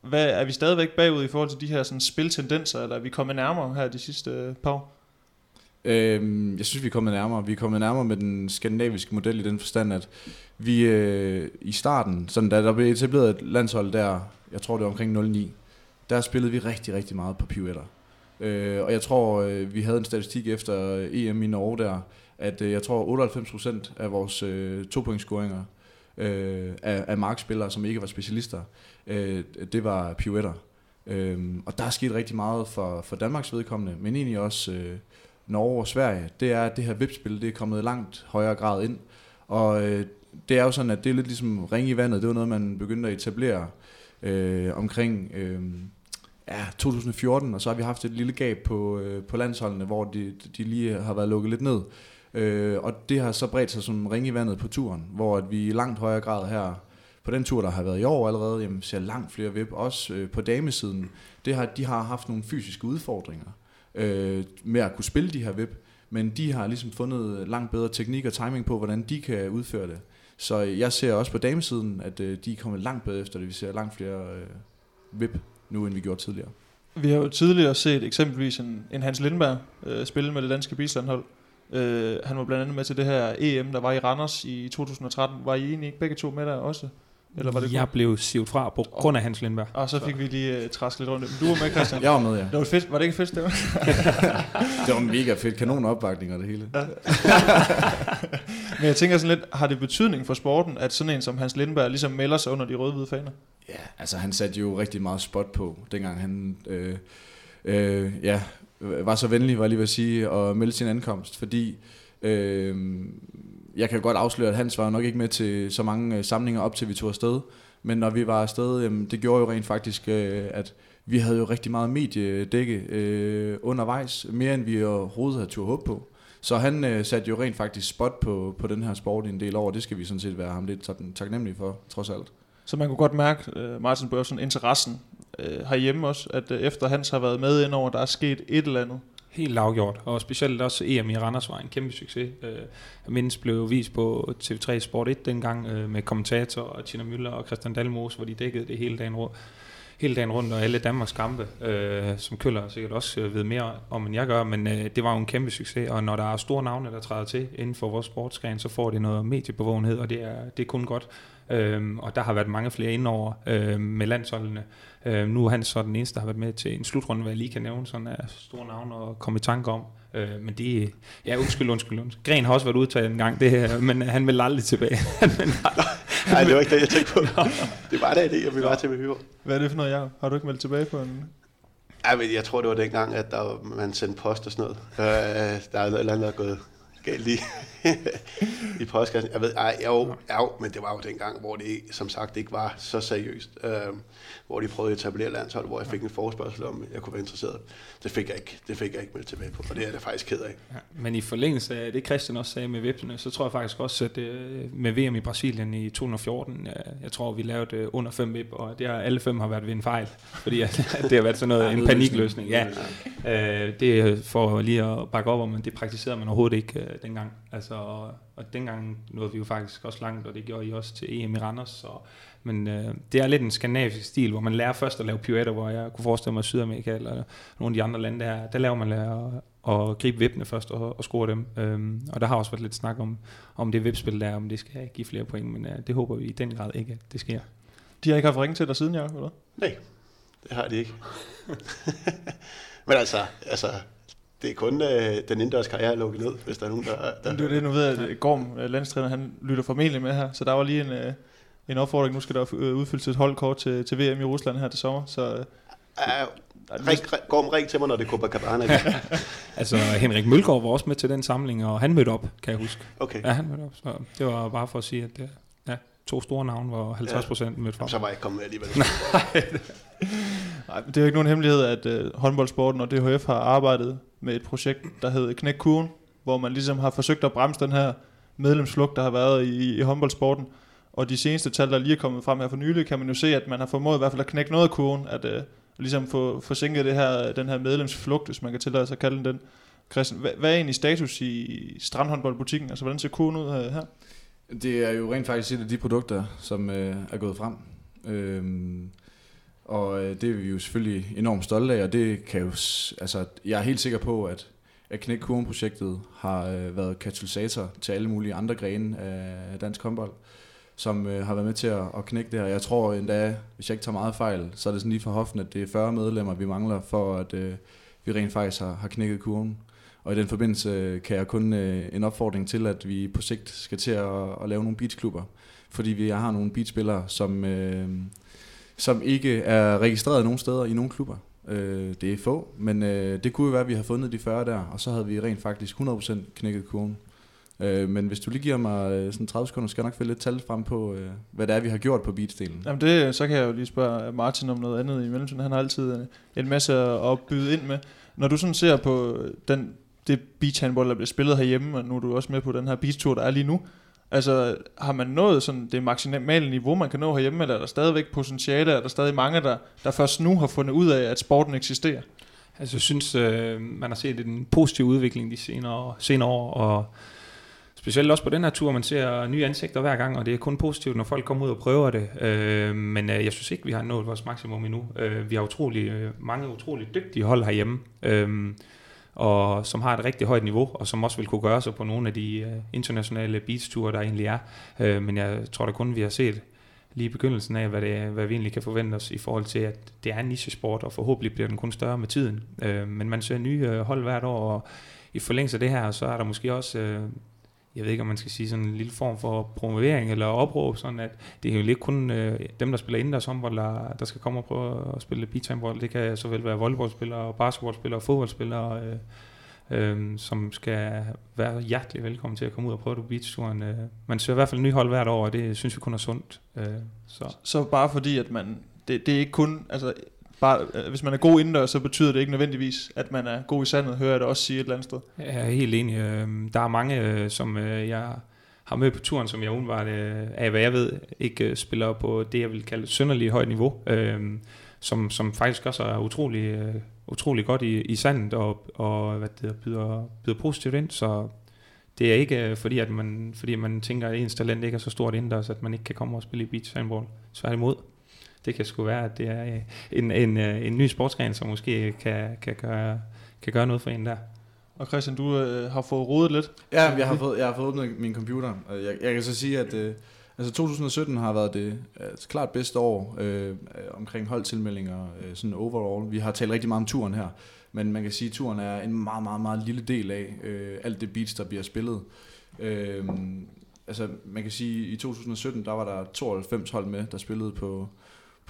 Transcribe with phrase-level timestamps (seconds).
[0.00, 3.08] hvad, er vi stadigvæk bagud i forhold til de her sådan, spiltendenser, eller er vi
[3.08, 4.96] kommet nærmere her de sidste øh, par år?
[5.84, 7.46] Øhm, jeg synes, vi er kommet nærmere.
[7.46, 10.08] Vi er kommet nærmere med den skandinaviske model i den forstand, at
[10.58, 14.20] vi øh, i starten, sådan da der blev etableret et landshold der,
[14.52, 15.52] jeg tror det var omkring 09,
[16.10, 17.82] der spillede vi rigtig, rigtig meget på pivetter.
[18.40, 22.00] Øh, og jeg tror, øh, vi havde en statistik efter øh, EM i Norge der,
[22.38, 25.64] at øh, jeg tror 98% af vores øh, topointscoringer
[26.20, 28.60] øh, af, af markspillere, som ikke var specialister,
[29.06, 30.52] øh, det var pivetter.
[31.06, 34.98] Øh, og der er sket rigtig meget for, for Danmarks vedkommende, men egentlig også øh,
[35.46, 38.84] Norge og Sverige, det er, at det her vipspil, det er kommet langt højere grad
[38.84, 38.98] ind.
[39.48, 40.06] Og øh,
[40.48, 42.22] det er jo sådan, at det er lidt ligesom ring i vandet.
[42.22, 43.66] Det var noget, man begyndte at etablere
[44.22, 45.62] øh, omkring øh,
[46.48, 50.04] ja, 2014, og så har vi haft et lille gab på, øh, på landsholdene, hvor
[50.04, 51.80] de, de lige har været lukket lidt ned.
[52.34, 55.50] Øh, og det har så bredt sig som ring i vandet på turen, hvor at
[55.50, 56.74] vi i langt højere grad her
[57.24, 60.14] på den tur, der har været i år allerede, jamen, ser langt flere vip, også
[60.14, 61.10] øh, på damesiden.
[61.44, 63.46] Det har, de har haft nogle fysiske udfordringer
[63.94, 67.88] øh, med at kunne spille de her vip, men de har ligesom fundet langt bedre
[67.88, 69.98] teknik og timing på, hvordan de kan udføre det.
[70.36, 73.48] Så jeg ser også på damesiden, at øh, de er kommet langt bedre efter det.
[73.48, 74.46] Vi ser langt flere øh,
[75.20, 75.38] vip
[75.70, 76.48] nu, end vi gjorde tidligere.
[76.94, 80.74] Vi har jo tidligere set eksempelvis en, en Hans Lindberg øh, spille med det danske
[80.74, 81.24] bistandshold.
[81.72, 84.68] Øh, han var blandt andet med til det her EM, der var i Randers i
[84.68, 85.36] 2013.
[85.44, 86.88] Var I egentlig ikke begge to med der også?
[87.38, 87.88] Eller var det jeg kun?
[87.92, 89.66] blev sivet fra på grund af Hans Lindberg.
[89.74, 91.22] Og så fik vi lige uh, træsk lidt rundt.
[91.22, 92.02] Men du var med, Christian.
[92.02, 92.44] Jeg var med, ja.
[92.44, 92.92] Det var, fedt.
[92.92, 93.48] var det ikke fedt, det var?
[94.86, 95.56] Det var mega fedt.
[95.56, 96.68] Kanon opbakning og det hele.
[98.78, 101.56] Men jeg tænker sådan lidt, har det betydning for sporten, at sådan en som Hans
[101.56, 103.30] Lindberg ligesom melder sig under de røde-hvide faner?
[103.68, 106.96] Ja, altså han satte jo rigtig meget spot på, dengang han øh,
[107.64, 108.40] øh, ja,
[108.80, 111.76] Øh, var så venlig, var jeg lige ved at sige, at melde sin ankomst, fordi
[112.22, 112.76] øh,
[113.76, 116.60] jeg kan godt afsløre, at Hans var nok ikke med til så mange øh, samlinger
[116.60, 117.40] op til vi tog afsted,
[117.82, 120.74] men når vi var afsted, jamen, det gjorde jo rent faktisk, øh, at
[121.06, 125.84] vi havde jo rigtig meget mediedække øh, undervejs, mere end vi overhovedet havde tur håb
[125.84, 126.08] på.
[126.40, 129.40] Så han øh, satte jo rent faktisk spot på, på den her sport i en
[129.40, 132.32] del år, og det skal vi sådan set være ham lidt taknemmelige for, trods alt.
[132.64, 135.00] Så man kunne godt mærke, øh, Martin Børsen, interessen
[135.42, 138.66] øh, herhjemme også, at øh, efter Hans har været med indover, der er sket et
[138.66, 139.00] eller andet.
[139.30, 142.30] Helt lavgjort, og specielt også EM i Randers var en kæmpe succes.
[142.42, 142.58] Øh,
[143.08, 147.46] mindes blev vist på TV3 Sport 1 dengang øh, med kommentator og Tina Møller og
[147.46, 149.36] Christian Dalmos, hvor de dækkede det hele dagen rundt
[150.00, 153.72] hele dagen rundt, og alle Danmarks kampe, øh, som Køller sikkert også øh, ved mere
[153.90, 156.32] om, end jeg gør, men øh, det var jo en kæmpe succes, og når der
[156.32, 159.98] er store navne, der træder til inden for vores sportsgren, så får det noget mediebevågenhed,
[159.98, 161.08] og det er, det er kun godt.
[161.50, 164.64] Øh, og der har været mange flere indover øh, med landsholdene.
[165.06, 167.32] Øh, nu er han så den eneste, der har været med til en slutrunde, hvad
[167.32, 169.82] jeg lige kan nævne, sådan af store navne og komme i tanke om.
[170.14, 170.92] Øh, men det
[171.26, 172.24] ja, undskyld, undskyld, undskyld.
[172.24, 174.96] Gren har også været udtaget en gang, det, her, men han vil aldrig tilbage.
[174.96, 175.84] Han vil aldrig-
[176.32, 177.20] Nej, det var ikke det, jeg tænkte på.
[177.90, 179.16] Det var da en idé, at vi var til med Hyre.
[179.42, 180.10] Hvad er det for noget, Jacob?
[180.20, 181.24] Har du ikke meldt tilbage på en...
[182.06, 184.62] Ja, men jeg tror, det var dengang, at der, var- man sendte post og sådan
[184.62, 184.78] noget.
[184.98, 186.58] Øh, der er noget eller andet, der er gået
[187.04, 187.38] galt i,
[188.80, 189.32] i postkassen.
[189.32, 192.52] Jeg ved, ej, jo, jo, men det var jo dengang, hvor det som sagt ikke
[192.52, 193.50] var så seriøst.
[193.64, 193.70] Øh,
[194.50, 197.20] hvor de prøvede at etablere landshold, hvor jeg fik en forespørgsel om, jeg kunne være
[197.20, 197.60] interesseret.
[198.02, 199.92] Det fik jeg ikke, det fik jeg ikke meldt tilbage på, og det er jeg
[199.92, 200.54] da faktisk ked af.
[200.70, 203.80] Ja, men i forlængelse af det, Christian også sagde med vipsene, så tror jeg faktisk
[203.80, 207.88] også, at øh, med VM i Brasilien i 2014, øh, jeg tror, vi lavede øh,
[207.92, 210.78] under fem vip, og det har, alle fem har været ved en fejl, fordi at,
[210.98, 212.48] at det har været sådan noget, en panikløsning.
[212.48, 212.66] Ja,
[213.26, 216.86] øh, det for lige at bakke op om, men det praktiserede man overhovedet ikke øh,
[217.02, 217.32] dengang.
[217.52, 217.74] Altså,
[218.36, 221.22] og, og dengang nåede vi jo faktisk også langt, og det gjorde I også til
[221.22, 221.70] EM i Randers.
[221.70, 221.88] Så,
[222.42, 225.52] men øh, det er lidt en skandinavisk stil, hvor man lærer først at lave pirouetter,
[225.52, 227.22] hvor jeg kunne forestille mig Sydamerika eller
[227.58, 230.70] nogle af de andre lande der, der laver man lærer at, at gribe vippene først
[230.70, 231.46] og, og score dem.
[231.56, 233.18] Øhm, og der har også været lidt snak om,
[233.56, 236.24] om det vipspil der, om det skal give flere point, men øh, det håber vi
[236.24, 237.40] i den grad ikke, at det sker.
[238.04, 239.30] De har ikke haft ringe til dig siden, Jacob, eller?
[239.56, 239.76] Nej,
[240.42, 240.92] det har de ikke.
[242.86, 243.66] Men altså, altså
[244.42, 246.96] det er kun øh, den indendørs karriere lukket ned, hvis der er nogen, der...
[247.24, 250.12] der det er det, nu ved jeg, at Gorm, øh, landstræner, han lytter formentlig med
[250.12, 251.12] her, så der var lige en, øh,
[251.68, 252.14] en opfordring.
[252.14, 255.02] Nu skal der øh, udfyldes et holdkort til, til VM i Rusland her til sommer,
[255.06, 255.34] så...
[255.34, 255.44] Øh,
[256.70, 258.64] ring, Gorm, ring til mig, når det er Copacabana.
[259.56, 262.60] altså, Henrik Mølgaard var også med til den samling, og han mødte op, kan jeg
[262.60, 262.82] huske.
[263.00, 263.22] Okay.
[263.22, 265.28] Ja, han mødte op, så det var bare for at sige, at
[265.68, 265.76] ja,
[266.06, 267.62] to store navne, hvor 50 procent ja.
[267.62, 267.88] mødte fra.
[267.88, 268.68] Så var jeg ikke kommet med alligevel.
[270.68, 274.36] Nej, det er jo ikke nogen hemmelighed, at øh, håndboldsporten og DHF har arbejdet med
[274.36, 275.88] et projekt, der hedder Knæk Kurven,
[276.24, 277.92] hvor man ligesom har forsøgt at bremse den her
[278.36, 280.46] medlemsflugt, der har været i, i håndboldsporten.
[280.92, 283.14] Og de seneste tal, der lige er kommet frem her for nylig, kan man jo
[283.14, 285.42] se, at man har formået i hvert fald at knække noget af kurven, at øh,
[285.78, 289.24] ligesom få forsinket det her, den her medlemsflugt, hvis man kan tillade sig at kalde
[289.24, 289.40] den.
[289.92, 292.70] Christian, hvad, hvad er egentlig status i strandhåndboldbutikken?
[292.70, 293.82] Altså, hvordan ser kurven ud øh, her?
[294.62, 297.56] Det er jo rent faktisk et af de produkter, som øh, er gået frem.
[298.06, 298.42] Øh,
[299.70, 302.46] og øh, det er vi jo selvfølgelig enormt stolte af, og det kan jo,
[303.00, 304.48] altså, jeg er helt sikker på, at,
[304.90, 310.12] at Knæk projektet har øh, været katalysator til alle mulige andre grene af dansk håndbold,
[310.76, 312.46] som øh, har været med til at, at knække det her.
[312.46, 315.10] Jeg tror endda, hvis jeg ikke tager meget fejl, så er det sådan lige for
[315.10, 317.54] hoften, at det er 40 medlemmer, vi mangler, for at øh,
[318.04, 319.58] vi rent faktisk har, har knækket kurven.
[320.04, 323.22] Og i den forbindelse øh, kan jeg kun øh, en opfordring til, at vi på
[323.22, 325.22] sigt skal til at, at lave nogle beachklubber.
[325.70, 327.88] Fordi vi har nogle beachspillere, som, øh,
[328.80, 331.16] som ikke er registreret nogen steder i nogen klubber.
[331.48, 334.18] Øh, det er få, men øh, det kunne jo være, at vi har fundet de
[334.18, 336.96] 40 der, og så havde vi rent faktisk 100% knækket kurven.
[337.60, 340.10] Øh, men hvis du lige giver mig øh, sådan 30 sekunder, skal jeg nok finde
[340.10, 342.62] lidt tal frem på, øh, hvad det er, vi har gjort på beatstelen.
[342.66, 345.42] Jamen det, så kan jeg jo lige spørge Martin om noget andet i mellemtiden.
[345.42, 347.78] Han har altid øh, en masse at byde ind med.
[348.16, 349.74] Når du sådan ser på øh, den,
[350.06, 352.68] det beach handball, der bliver spillet herhjemme, og nu er du også med på den
[352.68, 353.60] her beach tour, der er lige nu,
[354.10, 357.66] Altså, har man nået sådan det maksimale niveau, man kan nå herhjemme, eller er der
[357.66, 361.18] stadigvæk potentiale, er der stadig mange, der, der først nu har fundet ud af, at
[361.18, 362.02] sporten eksisterer?
[362.58, 366.86] Altså, jeg synes, øh, man har set en positiv udvikling de senere, senere år, og
[367.74, 370.38] specielt også på den her tur, man ser nye ansigter hver gang, og det er
[370.38, 372.08] kun positivt, når folk kommer ud og prøver det.
[372.20, 374.84] Øh, men øh, jeg synes ikke, vi har nået vores maksimum endnu.
[374.98, 377.78] Øh, vi har utrolig, øh, mange utrolig dygtige hold herhjemme.
[378.02, 378.54] Øh,
[379.14, 381.84] og som har et rigtig højt niveau, og som også vil kunne gøre sig på
[381.84, 384.38] nogle af de øh, internationale beachture, der egentlig er.
[384.80, 386.40] Øh, men jeg tror da kun, vi har set
[386.94, 389.58] lige i begyndelsen af, hvad, det, hvad vi egentlig kan forvente os i forhold til,
[389.58, 392.42] at det er en nichesport, og forhåbentlig bliver den kun større med tiden.
[392.62, 394.66] Øh, men man ser nye hold hvert år, og
[395.12, 397.00] i forlængelse af det her, så er der måske også
[397.76, 400.76] jeg ved ikke, om man skal sige sådan en lille form for promovering eller opråb,
[400.76, 401.10] sådan at
[401.42, 404.40] det er jo ikke kun øh, dem, der spiller indendørs håndbold, der, der skal komme
[404.40, 405.80] og prøve at spille beach handball.
[405.80, 408.96] Det kan såvel være volleyballspillere, basketballspillere og fodboldspillere, øh,
[409.70, 411.04] øh, som skal
[411.36, 413.62] være hjertelig velkommen til at komme ud og prøve det på beachturen.
[413.62, 413.76] Øh.
[414.06, 415.98] Man søger i hvert fald nye hold hvert år, og det synes vi kun er
[415.98, 416.40] sundt.
[416.56, 416.66] Øh,
[417.06, 417.36] så.
[417.42, 419.94] så bare fordi, at man, det, det er ikke kun, altså
[420.40, 423.42] bare, øh, hvis man er god indendørs, så betyder det ikke nødvendigvis, at man er
[423.42, 425.00] god i sandet, hører jeg det også sige et eller andet sted.
[425.18, 425.96] Jeg er helt enig.
[425.96, 428.14] Øhm, der er mange, øh, som øh, jeg
[428.64, 432.40] har mødt på turen, som jeg udenbart, af, hvad jeg ved, ikke spiller på det,
[432.40, 434.40] jeg vil kalde synderligt højt niveau, øhm,
[434.80, 436.74] som, som faktisk også er utrolig,
[437.06, 441.28] utrolig godt i, i sandet og, og hvad det byder, byder positivt ind, så
[441.98, 444.90] det er ikke fordi, at man, fordi man tænker, at ens talent ikke er så
[444.90, 447.06] stort indendørs, at man ikke kan komme og spille i beach handball.
[447.34, 447.74] Tværtimod
[448.44, 449.60] det kan sgu være, at det er øh,
[449.92, 453.00] en, en, øh, en ny sportsgren, som måske kan, kan, gøre,
[453.42, 454.16] kan gøre noget for en der.
[454.80, 456.52] Og Christian, du øh, har fået rodet lidt.
[456.72, 458.54] Ja, jeg har fået, jeg har fået åbnet min computer.
[458.70, 459.94] Jeg, jeg kan så sige, at øh,
[460.38, 463.56] altså 2017 har været det altså, klart bedste år øh,
[463.90, 466.12] omkring holdtilmeldinger, øh, sådan overall.
[466.12, 467.28] Vi har talt rigtig meget om turen her,
[467.72, 470.78] men man kan sige, at turen er en meget, meget, meget lille del af øh,
[470.84, 472.00] alt det beats, der bliver spillet.
[472.58, 473.04] Øh,
[473.86, 477.52] altså man kan sige, at i 2017, der var der 92 hold med, der spillede
[477.52, 477.88] på,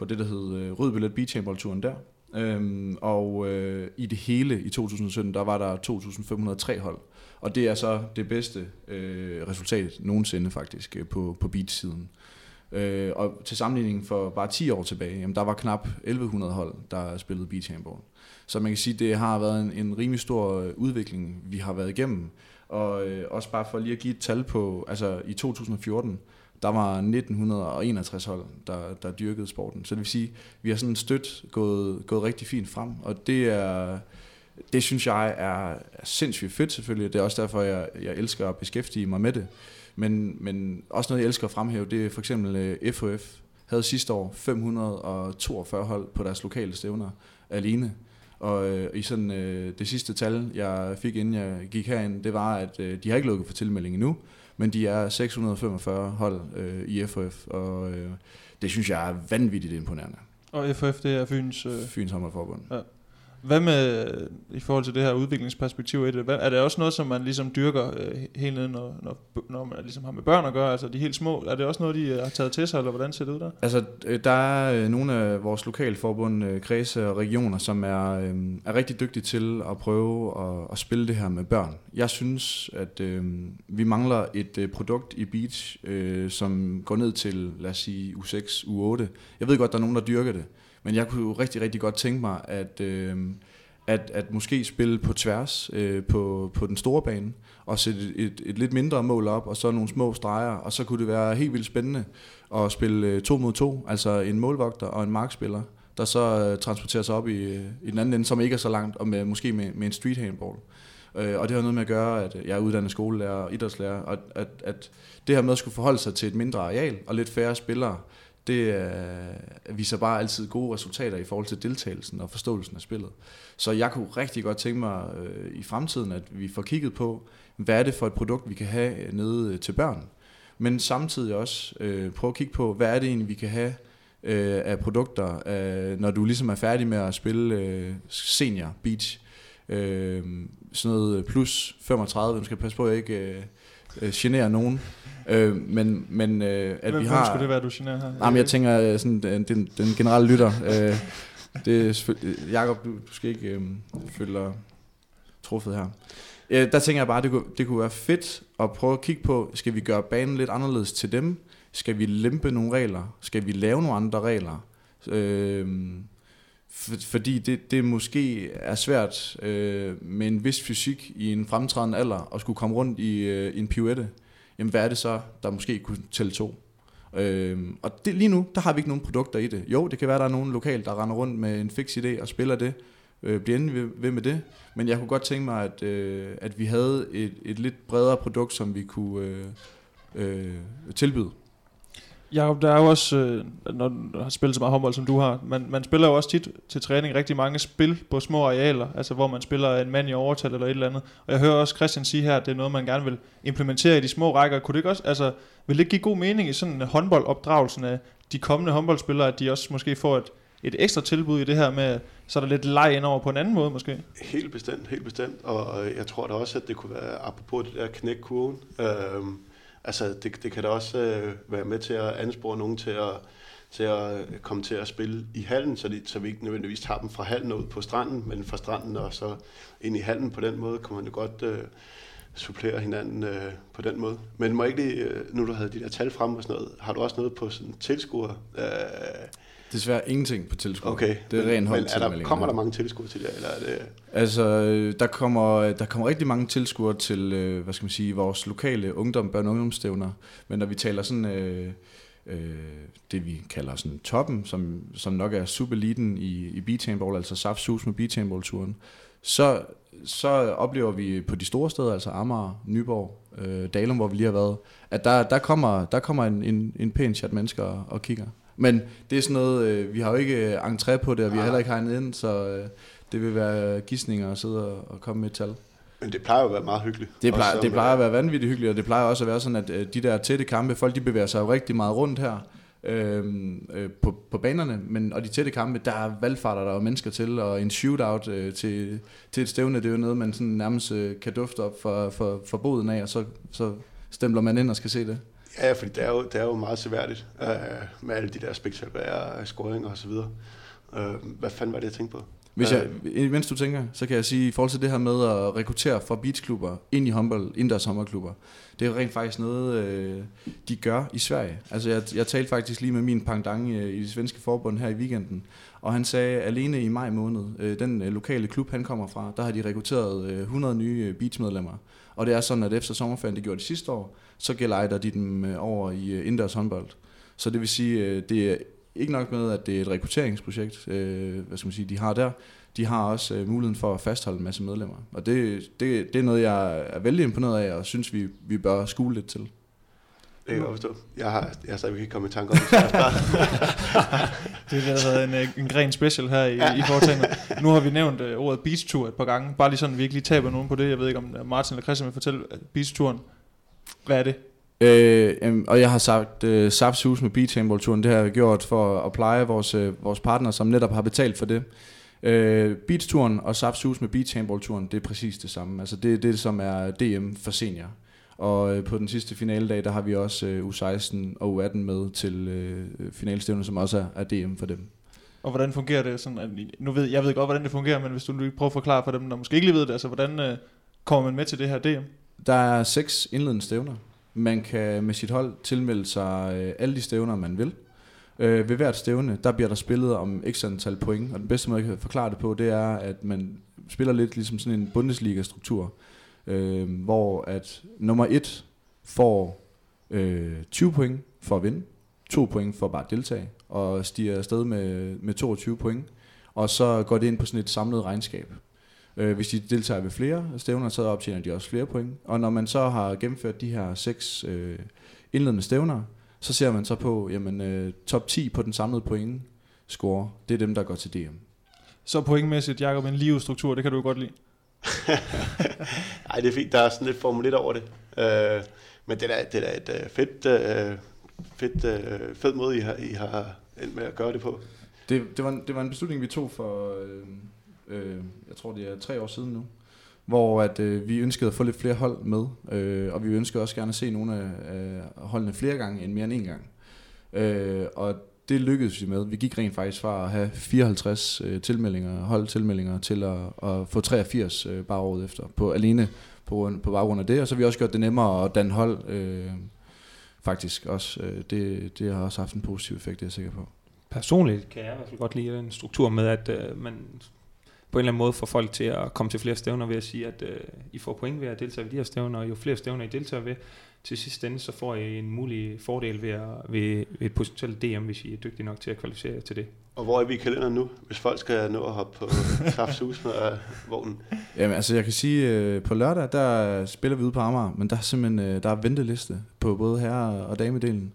[0.00, 1.94] på det, der hed øh, Rød Billet Beach Handball-turen der.
[2.34, 5.76] Øhm, og øh, i det hele i 2017, der var der
[6.76, 6.98] 2.503 hold.
[7.40, 12.10] Og det er så det bedste øh, resultat nogensinde faktisk øh, på, på beat-siden.
[12.72, 16.74] Øh, og til sammenligning for bare 10 år tilbage, jamen, der var knap 1.100 hold,
[16.90, 17.70] der spillede beach.
[18.46, 21.72] Så man kan sige, det har været en, en rimelig stor øh, udvikling, vi har
[21.72, 22.30] været igennem.
[22.68, 26.18] Og øh, også bare for lige at give et tal på, altså i 2014,
[26.62, 29.84] der var 1961 hold, der, der dyrkede sporten.
[29.84, 33.48] Så det vil sige, vi har sådan stødt gået, gået rigtig fint frem, og det
[33.48, 33.98] er
[34.72, 37.12] det synes jeg er, sindssygt fedt selvfølgelig.
[37.12, 39.46] Det er også derfor, jeg, jeg elsker at beskæftige mig med det.
[39.96, 43.36] Men, men også noget, jeg elsker at fremhæve, det er for eksempel øh, FHF, FOF
[43.66, 47.10] havde sidste år 542 hold på deres lokale stævner
[47.50, 47.94] alene.
[48.38, 52.32] Og øh, i sådan øh, det sidste tal, jeg fik inden jeg gik herind, det
[52.32, 54.16] var, at øh, de har ikke lukket for tilmelding endnu,
[54.60, 58.10] men de er 645 hold øh, i FF, og øh,
[58.62, 60.16] det synes jeg er vanvittigt imponerende.
[60.52, 61.66] Og FF, det er Fyns...
[61.66, 61.86] Øh...
[61.86, 62.60] Fyns Håndboldforbund.
[62.70, 62.80] Ja.
[63.42, 66.80] Hvad med, øh, i forhold til det her udviklingsperspektiv i det, hvad, er det også
[66.80, 70.22] noget, som man ligesom dyrker øh, helt ned, når, når, når man ligesom har med
[70.22, 72.52] børn at gøre, altså de helt små, er det også noget, de øh, har taget
[72.52, 73.50] til sig, eller hvordan ser det ud der?
[73.62, 78.74] Altså, øh, der er nogle af vores lokalforbund, kredse og regioner, som er, øh, er
[78.74, 81.74] rigtig dygtige til at prøve at, at spille det her med børn.
[81.94, 83.24] Jeg synes, at øh,
[83.68, 88.14] vi mangler et øh, produkt i Beach, øh, som går ned til, lad os sige,
[88.14, 89.06] U6, U8.
[89.40, 90.44] Jeg ved godt, der er nogen, der dyrker det,
[90.82, 93.16] men jeg kunne jo rigtig, rigtig godt tænke mig, at, øh,
[93.86, 97.32] at, at måske spille på tværs øh, på, på den store bane,
[97.66, 100.72] og sætte et, et, et lidt mindre mål op, og så nogle små streger, og
[100.72, 102.04] så kunne det være helt vildt spændende
[102.54, 105.62] at spille øh, to mod to, altså en målvogter og en markspiller,
[105.96, 108.58] der så øh, transporterer sig op i, øh, i den anden ende, som ikke er
[108.58, 110.56] så langt, og med, måske med, med en street handball.
[111.14, 114.00] Øh, og det har noget med at gøre, at jeg er uddannet skolelærer og idrætslærer,
[114.00, 114.90] og at, at
[115.26, 117.96] det her med at skulle forholde sig til et mindre areal og lidt færre spillere,
[118.46, 123.10] det øh, viser bare altid gode resultater i forhold til deltagelsen og forståelsen af spillet.
[123.56, 127.28] Så jeg kunne rigtig godt tænke mig øh, i fremtiden, at vi får kigget på,
[127.56, 130.04] hvad er det for et produkt, vi kan have nede øh, til børn.
[130.58, 133.74] Men samtidig også øh, prøve at kigge på, hvad er det egentlig, vi kan have
[134.22, 139.20] øh, af produkter, øh, når du ligesom er færdig med at spille øh, senior beach.
[139.68, 140.22] Øh,
[140.72, 143.42] sådan noget plus 35, man skal passe på, at jeg ikke øh,
[144.02, 144.80] øh, generer nogen.
[145.28, 147.26] Øh, men men øh, at Hvem vi har...
[147.26, 148.12] skulle det være, du generer her?
[148.18, 150.52] Nej, men jeg tænker øh, sådan, den, den, den generelle lytter.
[150.64, 150.96] Øh,
[151.64, 152.52] det er selvfølgelig...
[152.52, 153.60] Jacob, du, du skal ikke øh,
[154.12, 154.52] føle dig
[155.42, 155.86] truffet her.
[156.50, 159.22] Øh, der tænker jeg bare, det kunne, det kunne være fedt at prøve at kigge
[159.22, 161.36] på, skal vi gøre banen lidt anderledes til dem?
[161.72, 163.16] Skal vi lempe nogle regler?
[163.20, 164.64] Skal vi lave nogle andre regler?
[165.06, 165.68] Øh,
[166.70, 171.98] for, fordi det, det måske er svært øh, med en vis fysik i en fremtrædende
[171.98, 174.08] alder at skulle komme rundt i, øh, i en pirouette.
[174.58, 176.54] jamen hvad er det så, der måske kunne tælle to?
[177.16, 179.64] Øh, og det, lige nu, der har vi ikke nogen produkter i det.
[179.68, 182.20] Jo, det kan være, der er nogen lokalt, der render rundt med en fix idé
[182.20, 182.74] og spiller det,
[183.22, 184.42] øh, bliver endelig ved, ved med det.
[184.76, 188.16] Men jeg kunne godt tænke mig, at, øh, at vi havde et, et lidt bredere
[188.16, 189.46] produkt, som vi kunne øh,
[190.14, 190.54] øh,
[190.94, 191.30] tilbyde.
[192.32, 195.18] Ja, der er jo også, øh, når du har spillet så meget håndbold, som du
[195.18, 198.88] har, man, man spiller jo også tit til træning rigtig mange spil på små arealer,
[198.96, 201.02] altså hvor man spiller en mand i overtal eller et eller andet.
[201.26, 203.98] Og jeg hører også Christian sige her, at det er noget, man gerne vil implementere
[203.98, 204.58] i de små rækker.
[204.58, 205.32] Kunne det ikke også, altså,
[205.66, 207.98] vil det ikke give god mening i sådan en håndboldopdragelsen af
[208.32, 210.30] de kommende håndboldspillere, at de også måske får et,
[210.62, 213.30] et ekstra tilbud i det her med, så er der lidt leg ind over på
[213.30, 214.02] en anden måde måske?
[214.22, 215.44] Helt bestemt, helt bestemt.
[215.44, 218.86] Og øh, jeg tror da også, at det kunne være, apropos det der knækkurven, øh,
[219.84, 223.14] altså det, det kan da også øh, være med til at anspore nogen til at,
[223.70, 226.80] til at øh, komme til at spille i hallen, så, de, så vi ikke nødvendigvis
[226.80, 229.36] tager dem fra hallen ud på stranden, men fra stranden og så
[229.80, 231.58] ind i hallen på den måde, kan man jo godt øh,
[232.34, 234.18] supplere hinanden øh, på den måde.
[234.38, 236.72] Men må ikke lige, øh, nu du havde de der tal frem og sådan noget,
[236.80, 238.42] har du også noget på sådan tilskuer?
[238.58, 238.64] Øh,
[239.72, 240.92] Desværre ingenting på tilskuer.
[240.92, 241.16] Okay.
[241.30, 243.86] Det er ren Men er der, kommer der mange tilskuere til det, eller er det...
[244.12, 244.62] Altså,
[244.98, 248.96] der kommer, der kommer rigtig mange tilskuere til, øh, hvad skal man sige, vores lokale
[248.96, 250.10] ungdom, børn- og ungdomsstævner.
[250.48, 251.72] Men når vi taler sådan, øh,
[252.26, 252.38] øh,
[253.12, 257.36] det vi kalder sådan toppen, som, som nok er supereliten i, i beach handball, altså
[257.36, 258.76] saft sus med beach handball-turen,
[259.22, 259.62] så,
[260.04, 264.24] så oplever vi på de store steder, altså Amager, Nyborg, øh, Dalum, hvor vi lige
[264.24, 264.56] har været,
[264.90, 268.26] at der, der kommer, der kommer en, en, en pæn chat mennesker og, og kigger.
[268.56, 271.32] Men det er sådan noget, øh, vi har jo ikke øh, entré på det, og
[271.32, 272.68] vi har heller ikke hegnet ind, så øh,
[273.12, 275.54] det vil være gissninger at sidde og, og komme med et tal.
[276.00, 277.10] Men det plejer jo at være meget hyggeligt.
[277.22, 279.56] Det plejer, det plejer at være vanvittigt hyggeligt, og det plejer også at være sådan,
[279.56, 282.38] at øh, de der tætte kampe, folk de bevæger sig jo rigtig meget rundt her
[282.84, 283.24] øh,
[283.72, 287.10] øh, på, på banerne, men, og de tætte kampe, der er valgfarter, der er mennesker
[287.10, 289.00] til, og en shootout øh, til,
[289.32, 292.10] til et stævne, det er jo noget, man sådan nærmest øh, kan dufte op for,
[292.10, 293.74] for, for boden af, og så, så
[294.10, 295.18] stempler man ind og skal se det.
[295.58, 297.46] Ja, fordi det er jo, det er jo meget seværdigt uh,
[298.06, 300.30] med alle de der spektakulære scoringer og så videre.
[300.92, 302.24] Uh, hvad fanden var det, jeg tænkte på?
[302.54, 302.88] Hvis jeg,
[303.30, 306.00] mens du tænker, så kan jeg sige, i forhold til det her med at rekruttere
[306.00, 308.32] fra beachklubber ind i håndbold, indendørs håndboldklubber,
[308.78, 310.22] det er jo rent faktisk noget, øh,
[310.68, 311.58] de gør i Sverige.
[311.70, 314.88] Altså jeg, jeg talte faktisk lige med min pangdang øh, i det svenske forbund her
[314.88, 315.46] i weekenden,
[315.80, 319.32] og han sagde, alene i maj måned, øh, den øh, lokale klub, han kommer fra,
[319.36, 321.78] der har de rekrutteret øh, 100 nye øh, beachmedlemmer.
[322.16, 325.10] Og det er sådan, at efter sommerferien, det gjorde de sidste år, så gelejder de
[325.10, 326.86] dem øh, over i øh, indendørs håndbold.
[327.36, 328.56] Så det vil sige, øh, det er
[328.94, 332.12] ikke nok med, at det er et rekrutteringsprojekt, øh, hvad skal man sige, de har
[332.12, 332.30] der,
[332.76, 334.94] de har også øh, muligheden for at fastholde en masse medlemmer.
[335.12, 338.58] Og det, det, det er noget, jeg er vældig imponeret af, og synes, vi, vi
[338.58, 339.40] bør skule lidt til.
[339.40, 340.96] Det kan jeg forstå.
[341.16, 342.68] Jeg har, jeg har stadigvæk ikke kommet i tanke om det.
[342.68, 343.12] så jeg bare-
[344.70, 346.74] Det har været en, en gren special her i, ja.
[346.78, 347.28] i foretagendet.
[347.62, 349.54] Nu har vi nævnt uh, ordet beach tour et par gange.
[349.58, 350.90] Bare lige sådan, vi ikke lige taber nogen på det.
[350.90, 352.40] Jeg ved ikke, om Martin eller Christian vil fortælle
[352.72, 353.18] beach touren.
[354.10, 354.34] Hvad er det?
[354.80, 358.62] Øh, jamen, og jeg har sagt øh, Saps hus med Touren, det har jeg gjort
[358.62, 361.62] for at pleje vores, øh, vores partner, som netop har betalt for det.
[362.22, 365.82] Øh, Beach Touren og Saps hus med Touren, det er præcis det samme.
[365.82, 367.86] Altså det er det, som er DM for senior.
[368.38, 372.10] Og øh, på den sidste finaledag, der har vi også øh, U16 og U18 med
[372.12, 374.78] til øh, finalestævnet, som også er, er DM for dem.
[375.42, 376.20] Og hvordan fungerer det?
[376.20, 378.68] Sådan, at, nu ved, jeg ved godt, hvordan det fungerer, men hvis du lige prøver
[378.68, 380.56] at forklare for dem, der måske ikke lige ved det, altså hvordan uh,
[381.04, 382.04] kommer man med til det her DM?
[382.46, 383.94] Der er seks indledende stævner.
[384.34, 387.74] Man kan med sit hold tilmelde sig øh, alle de stævner, man vil.
[388.38, 391.70] Øh, ved hvert stævne, der bliver der spillet om x antal point, og den bedste
[391.70, 394.90] måde, jeg kan forklare det på, det er, at man spiller lidt ligesom sådan en
[394.94, 395.94] Bundesliga-struktur,
[396.46, 398.64] øh, hvor at nummer 1
[399.04, 399.66] får
[400.10, 401.82] øh, 20 point for at vinde,
[402.30, 406.04] 2 point for bare at deltage, og stiger afsted med, med 22 point,
[406.54, 408.52] og så går det ind på sådan et samlet regnskab.
[409.20, 412.14] Øh, hvis de deltager ved flere stævner, så optjener de også flere point.
[412.24, 414.78] Og når man så har gennemført de her seks øh,
[415.32, 416.02] indledende stævner,
[416.40, 419.42] så ser man så på, jamen øh, top 10 på den samlede point
[419.86, 421.34] score, det er dem, der går til DM.
[422.04, 424.30] Så pointmæssigt, Jacob, en livstruktur, det kan du jo godt lide.
[426.30, 426.72] Ej, det er fint.
[426.72, 427.82] Der er sådan lidt Formel 1 over det.
[428.18, 428.62] Øh,
[429.06, 430.98] men det er, det er et øh, fedt, øh,
[431.56, 434.60] fedt, øh, fed måde, I har, I har endt med at gøre det på.
[435.08, 437.26] Det, det, var, en- det var en beslutning, vi tog for, øh,
[437.90, 438.16] øh,
[438.48, 439.64] jeg tror det er tre år siden nu,
[440.24, 443.62] hvor at, øh, vi ønskede at få lidt flere hold med, øh, og vi ønskede
[443.62, 446.70] også gerne at se nogle af øh, holdene flere gange end mere end en gang.
[447.32, 448.14] Øh, og
[448.48, 449.26] det lykkedes vi med.
[449.26, 454.00] Vi gik rent faktisk fra at have 54 øh, tilmeldinger, holdtilmeldinger, til at, at få
[454.00, 456.08] 83 øh, bare året efter, på, alene
[456.46, 457.40] på, på baggrund af det.
[457.40, 459.50] Og så har vi også gjort det nemmere at danne hold, øh,
[460.42, 461.22] faktisk også.
[461.22, 463.68] Øh, det, det har også haft en positiv effekt, det er jeg sikker på.
[464.10, 466.94] Personligt kan jeg i hvert fald godt lide den struktur med, at øh, man
[467.90, 470.04] på en eller anden måde får folk til at komme til flere stævner ved at
[470.04, 470.56] sige, at øh,
[470.92, 473.08] I får point ved at deltage ved de her stævner, og jo flere stævner I
[473.08, 473.54] deltager ved,
[474.04, 477.82] til sidst ende, så får I en mulig fordel ved, at, ved, ved et potentielt
[477.82, 479.66] DM, hvis I er dygtige nok til at kvalificere jer til det.
[479.96, 482.28] Og hvor er vi i kalenderen nu, hvis folk skal nå at hoppe på
[482.76, 483.58] Saftsus med øh,
[483.90, 484.22] vognen?
[484.56, 487.90] Jamen altså jeg kan sige, øh, på lørdag, der spiller vi ude på Amager, men
[487.90, 491.12] der er simpelthen øh, der er venteliste på både herre- og damedelen.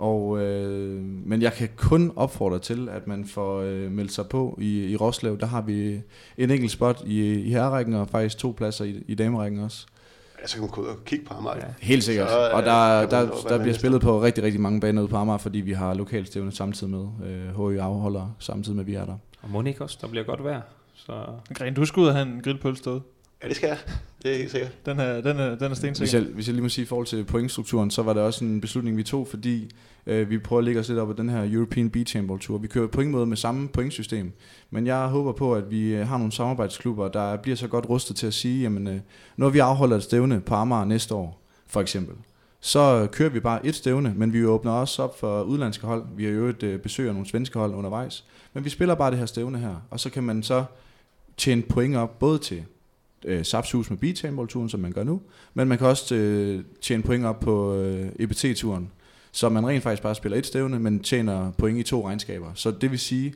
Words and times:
Og, 0.00 0.42
øh, 0.42 1.02
men 1.02 1.42
jeg 1.42 1.52
kan 1.52 1.68
kun 1.76 2.12
opfordre 2.16 2.58
til, 2.58 2.88
at 2.88 3.06
man 3.06 3.24
får 3.24 3.60
øh, 3.60 3.92
meldt 3.92 4.12
sig 4.12 4.28
på 4.28 4.58
i, 4.60 4.84
i 4.84 4.96
Roslev. 4.96 5.38
Der 5.38 5.46
har 5.46 5.60
vi 5.60 6.00
en 6.38 6.50
enkelt 6.50 6.70
spot 6.70 7.02
i, 7.06 7.34
i 7.34 7.50
herrerækken, 7.50 7.94
og 7.94 8.08
faktisk 8.08 8.38
to 8.38 8.54
pladser 8.56 8.84
i, 8.84 9.04
i 9.06 9.14
damerækken 9.14 9.60
også. 9.60 9.86
Ja, 10.42 10.46
så 10.46 10.54
kan 10.54 10.60
man 10.62 10.70
gå 10.70 10.80
ud 10.80 10.86
og 10.86 10.96
kigge 11.04 11.24
på 11.24 11.34
Amager. 11.34 11.56
Ja. 11.56 11.64
Helt 11.80 12.04
sikkert. 12.04 12.30
Så, 12.30 12.48
øh, 12.48 12.56
og 12.56 12.62
der, 12.62 13.06
der, 13.06 13.20
der 13.20 13.50
man 13.50 13.60
bliver 13.60 13.74
spillet 13.74 14.00
på 14.00 14.22
rigtig, 14.22 14.44
rigtig 14.44 14.60
mange 14.60 14.80
baner 14.80 15.02
ude 15.02 15.10
på 15.10 15.16
Amager, 15.16 15.38
fordi 15.38 15.60
vi 15.60 15.72
har 15.72 15.94
lokalstævne 15.94 16.52
samtidig 16.52 16.92
med. 16.92 17.06
Øh, 17.26 17.70
HI 17.70 17.78
afholder 17.78 18.36
samtidig 18.38 18.76
med, 18.76 18.84
vi 18.84 18.94
er 18.94 19.04
der. 19.04 19.16
Og 19.42 19.50
må 19.50 19.62
ikke 19.62 19.82
også, 19.82 19.98
der 20.00 20.08
bliver 20.08 20.24
godt 20.24 20.44
vejr. 20.44 20.60
Så 20.94 21.12
Gren, 21.54 21.74
du 21.74 21.84
skal 21.84 22.00
ud 22.00 22.06
og 22.06 22.14
have 22.14 22.26
en 22.26 22.40
grillpølse 22.44 22.84
derude. 22.84 23.02
Ja, 23.42 23.48
det 23.48 23.56
skal 23.56 23.68
jeg. 23.68 23.78
Det 24.22 24.32
er 24.32 24.36
helt 24.36 24.50
sikkert. 24.50 24.86
Den 24.86 24.98
er, 25.00 25.20
den 25.20 25.36
er, 25.36 25.48
den 25.54 25.62
er 25.62 25.68
Hvis 25.68 25.78
stensikker. 25.78 26.18
jeg, 26.18 26.28
hvis 26.34 26.46
jeg 26.46 26.54
lige 26.54 26.62
må 26.62 26.68
sige 26.68 26.82
i 26.82 26.86
forhold 26.86 27.06
til 27.06 27.24
pointstrukturen, 27.24 27.90
så 27.90 28.02
var 28.02 28.12
det 28.12 28.22
også 28.22 28.44
en 28.44 28.60
beslutning, 28.60 28.96
vi 28.96 29.02
tog, 29.02 29.28
fordi 29.28 29.70
øh, 30.06 30.30
vi 30.30 30.38
prøver 30.38 30.58
at 30.58 30.64
lægge 30.64 30.80
os 30.80 30.88
lidt 30.88 30.98
op 30.98 31.10
ad 31.10 31.14
den 31.14 31.28
her 31.28 31.48
European 31.52 31.90
Beach 31.90 32.16
Handball 32.16 32.40
Tour. 32.40 32.58
Vi 32.58 32.66
kører 32.68 32.86
på 32.86 33.00
ingen 33.00 33.12
måde 33.12 33.26
med 33.26 33.36
samme 33.36 33.68
pointsystem, 33.68 34.32
men 34.70 34.86
jeg 34.86 35.06
håber 35.06 35.32
på, 35.32 35.54
at 35.54 35.70
vi 35.70 35.94
øh, 35.94 36.08
har 36.08 36.18
nogle 36.18 36.32
samarbejdsklubber, 36.32 37.08
der 37.08 37.36
bliver 37.36 37.56
så 37.56 37.68
godt 37.68 37.88
rustet 37.88 38.16
til 38.16 38.26
at 38.26 38.34
sige, 38.34 38.62
jamen, 38.62 38.86
øh, 38.86 39.00
når 39.36 39.48
vi 39.48 39.58
afholder 39.58 39.96
et 39.96 40.02
stævne 40.02 40.40
på 40.40 40.54
Amager 40.54 40.84
næste 40.84 41.14
år, 41.14 41.42
for 41.66 41.80
eksempel, 41.80 42.14
så 42.60 43.02
øh, 43.02 43.08
kører 43.08 43.30
vi 43.30 43.40
bare 43.40 43.66
et 43.66 43.74
stævne, 43.74 44.14
men 44.16 44.32
vi 44.32 44.44
åbner 44.44 44.72
også 44.72 45.02
op 45.02 45.18
for 45.18 45.42
udlandske 45.42 45.86
hold. 45.86 46.04
Vi 46.16 46.24
har 46.24 46.32
jo 46.32 46.46
et 46.48 46.62
øh, 46.62 46.80
besøg 46.80 47.08
af 47.08 47.14
nogle 47.14 47.28
svenske 47.28 47.58
hold 47.58 47.74
undervejs, 47.74 48.24
men 48.54 48.64
vi 48.64 48.70
spiller 48.70 48.94
bare 48.94 49.10
det 49.10 49.18
her 49.18 49.26
stævne 49.26 49.58
her, 49.58 49.74
og 49.90 50.00
så 50.00 50.10
kan 50.10 50.22
man 50.22 50.42
så 50.42 50.64
tjene 51.36 51.62
point 51.62 51.96
op, 51.96 52.18
både 52.18 52.38
til 52.38 52.64
øh, 53.24 53.44
Sapshus 53.44 53.90
med 53.90 53.98
Beach 53.98 54.24
Handball-turen, 54.24 54.68
som 54.68 54.80
man 54.80 54.92
gør 54.92 55.04
nu, 55.04 55.20
men 55.54 55.68
man 55.68 55.78
kan 55.78 55.86
også 55.86 56.14
øh, 56.14 56.64
tjene 56.80 57.02
point 57.02 57.24
op 57.24 57.40
på 57.40 57.74
øh, 57.74 58.08
EBT-turen, 58.18 58.90
så 59.32 59.48
man 59.48 59.66
rent 59.66 59.82
faktisk 59.82 60.02
bare 60.02 60.14
spiller 60.14 60.38
et 60.38 60.46
stævne, 60.46 60.78
men 60.78 61.00
tjener 61.00 61.50
point 61.58 61.78
i 61.78 61.82
to 61.82 62.06
regnskaber. 62.06 62.50
Så 62.54 62.70
det 62.70 62.90
vil 62.90 62.98
sige, 62.98 63.34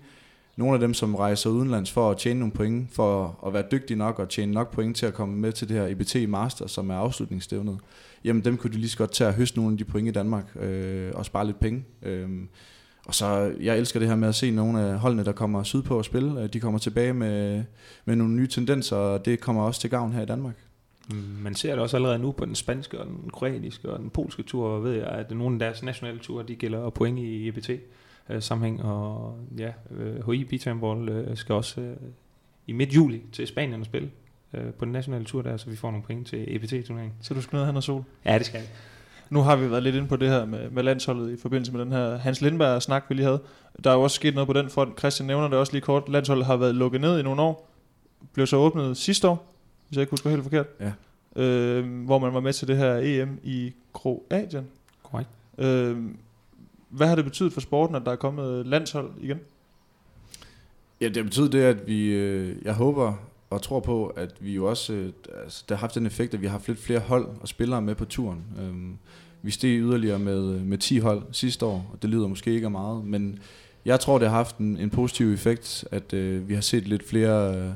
nogle 0.57 0.75
af 0.75 0.81
dem, 0.81 0.95
som 0.95 1.15
rejser 1.15 1.51
udenlands 1.51 1.91
for 1.91 2.11
at 2.11 2.17
tjene 2.17 2.41
nogle 2.41 2.53
point, 2.53 2.95
for 2.95 3.41
at 3.47 3.53
være 3.53 3.65
dygtige 3.73 3.97
nok 3.97 4.19
og 4.19 4.29
tjene 4.29 4.53
nok 4.53 4.73
point 4.73 4.97
til 4.97 5.07
at 5.07 5.15
komme 5.15 5.37
med 5.37 5.53
til 5.53 5.69
det 5.69 5.77
her 5.77 5.87
EBT 5.87 6.29
Master, 6.29 6.67
som 6.67 6.91
er 6.91 6.95
afslutningsstævnet, 6.95 7.79
jamen 8.25 8.45
dem 8.45 8.57
kunne 8.57 8.73
de 8.73 8.79
lige 8.79 8.89
så 8.89 8.99
godt 8.99 9.13
tage 9.13 9.29
at 9.29 9.35
høste 9.35 9.59
nogle 9.59 9.73
af 9.73 9.79
de 9.79 9.85
point 9.85 10.09
i 10.09 10.11
Danmark 10.11 10.57
øh, 10.61 11.13
og 11.15 11.27
spare 11.27 11.47
lidt 11.47 11.61
penge. 11.61 11.85
Øh, 12.03 12.29
og 13.07 13.15
så, 13.15 13.55
jeg 13.61 13.79
elsker 13.79 14.01
det 14.01 14.09
her 14.09 14.17
med 14.17 14.29
at 14.29 14.35
se 14.35 14.51
nogle 14.51 14.81
af 14.81 14.99
holdene, 14.99 15.25
der 15.25 15.33
kommer 15.33 15.63
sydpå 15.63 15.99
at 15.99 16.05
spille. 16.05 16.43
øh, 16.43 16.49
De 16.49 16.61
kommer 16.61 16.79
tilbage 16.79 17.13
med, 17.15 17.65
med 18.05 18.17
nogle 18.17 18.35
nye 18.35 18.47
tendenser, 18.49 18.97
og 18.97 19.25
det 19.25 19.41
kommer 19.41 19.63
også 19.63 19.81
til 19.81 19.91
gavn 19.91 20.13
her 20.13 20.23
i 20.23 20.27
Danmark. 20.27 20.55
man 21.43 21.55
ser 21.55 21.71
det 21.71 21.79
også 21.83 21.97
allerede 21.97 22.19
nu 22.19 22.33
på 22.33 22.45
den 22.45 22.55
spanske 22.55 23.01
og 23.01 23.07
den 23.07 23.31
kroatiske 23.33 23.91
og 23.91 23.99
den 23.99 24.11
polske 24.11 24.43
tur, 24.43 24.79
ved 24.79 24.93
jeg, 24.93 25.07
at 25.07 25.31
nogle 25.31 25.55
af 25.55 25.59
deres 25.59 25.83
nationale 25.83 26.19
ture, 26.19 26.45
de 26.49 26.55
gælder 26.55 26.91
point 26.91 27.19
i 27.19 27.49
EBT 27.49 27.71
øh, 28.31 28.43
sammenhæng, 28.43 28.83
og 28.83 29.39
ja, 29.59 29.73
HI 30.27 30.45
Beach 30.45 30.69
Handball 30.69 31.09
øh, 31.09 31.37
skal 31.37 31.55
også 31.55 31.95
i 32.67 32.73
midt 32.73 32.95
juli 32.95 33.23
til 33.33 33.47
Spanien 33.47 33.81
at 33.81 33.87
spille 33.87 34.11
på 34.79 34.85
den 34.85 34.93
nationale 34.93 35.25
tur 35.25 35.43
der, 35.43 35.57
så 35.57 35.71
vi 35.71 35.77
får 35.77 35.91
nogle 35.91 36.05
point 36.05 36.27
til 36.27 36.57
EBT-turneringen. 36.57 37.13
Så 37.21 37.35
du 37.35 37.41
skal 37.43 37.57
ned 37.57 37.61
og 37.61 37.67
have 37.67 37.73
noget 37.73 37.85
sol. 37.85 38.05
Ja, 38.25 38.39
det 38.39 38.47
skal 38.47 38.59
jeg. 38.59 38.69
Nu 39.31 39.41
har 39.41 39.57
vi 39.57 39.71
været 39.71 39.83
lidt 39.83 39.95
inde 39.95 40.09
på 40.09 40.17
det 40.17 40.29
her 40.29 40.45
med, 40.45 40.71
med 40.71 40.83
landsholdet 40.83 41.31
i 41.31 41.37
forbindelse 41.37 41.73
med 41.73 41.81
den 41.81 41.93
her 41.93 42.17
Hans 42.17 42.41
Lindberg-snak, 42.41 43.05
vi 43.09 43.15
lige 43.15 43.25
havde. 43.25 43.41
Der 43.85 43.91
er 43.91 43.95
jo 43.95 44.03
også 44.03 44.15
sket 44.15 44.35
noget 44.35 44.47
på 44.47 44.53
den 44.53 44.71
front. 44.71 44.99
Christian 44.99 45.27
nævner 45.27 45.49
det 45.49 45.59
også 45.59 45.73
lige 45.73 45.83
kort. 45.83 46.09
Landsholdet 46.09 46.47
har 46.47 46.57
været 46.57 46.75
lukket 46.75 47.01
ned 47.01 47.19
i 47.19 47.23
nogle 47.23 47.43
år. 47.43 47.71
Blev 48.33 48.47
så 48.47 48.57
åbnet 48.57 48.97
sidste 48.97 49.29
år, 49.29 49.55
hvis 49.89 49.97
jeg 49.97 50.03
ikke 50.03 50.11
husker 50.11 50.31
helt 50.31 50.43
forkert. 50.43 50.67
Ja. 50.81 50.93
Øh, 51.43 52.05
hvor 52.05 52.19
man 52.19 52.35
var 52.35 52.41
med 52.41 52.53
til 52.53 52.69
det 52.69 52.77
her 52.77 52.97
EM 53.03 53.41
i 53.43 53.73
Kroatien. 53.93 54.67
Korrekt. 55.03 55.31
Øh, 55.59 55.97
hvad 56.89 57.07
har 57.07 57.15
det 57.15 57.25
betydet 57.25 57.53
for 57.53 57.61
sporten, 57.61 57.97
at 57.97 58.03
der 58.07 58.13
er 58.13 58.17
kommet 58.17 58.67
landshold 58.67 59.11
igen? 59.21 59.41
Ja, 61.01 61.09
det 61.09 61.25
betyder 61.25 61.51
det, 61.51 61.63
at 61.63 61.87
vi, 61.87 62.07
øh, 62.07 62.57
jeg 62.65 62.75
håber 62.75 63.13
og 63.55 63.63
tror 63.63 63.81
på, 63.81 64.07
at 64.07 64.35
vi 64.41 64.55
jo 64.55 64.67
også, 64.67 64.93
øh, 64.93 65.13
altså, 65.43 65.65
der 65.69 65.75
har 65.75 65.81
haft 65.81 65.95
den 65.95 66.07
effekt, 66.07 66.35
at 66.35 66.41
vi 66.41 66.47
har 66.47 66.53
haft 66.53 66.69
lidt 66.69 66.79
flere 66.79 67.01
hold 67.01 67.29
og 67.41 67.49
spillere 67.49 67.83
med 67.83 67.95
på 67.95 68.05
turen. 68.05 68.45
Øhm, 68.61 68.97
vi 69.43 69.51
steg 69.51 69.79
yderligere 69.81 70.19
med, 70.19 70.55
øh, 70.55 70.61
med 70.67 70.79
10 70.79 70.99
hold 70.99 71.23
sidste 71.33 71.67
år, 71.67 71.91
og 71.93 72.03
det 72.03 72.11
lyder 72.11 72.27
måske 72.27 72.55
ikke 72.55 72.65
af 72.65 72.71
meget, 72.71 73.05
men 73.05 73.39
jeg 73.85 74.01
tror, 74.01 74.19
det 74.19 74.29
har 74.29 74.37
haft 74.37 74.59
en, 74.59 74.77
en 74.77 74.91
positiv 74.91 75.33
effekt, 75.33 75.85
at 75.91 76.13
øh, 76.13 76.49
vi 76.49 76.55
har 76.55 76.61
set 76.61 76.89
lidt 76.89 77.09
flere, 77.09 77.57
øh, 77.57 77.69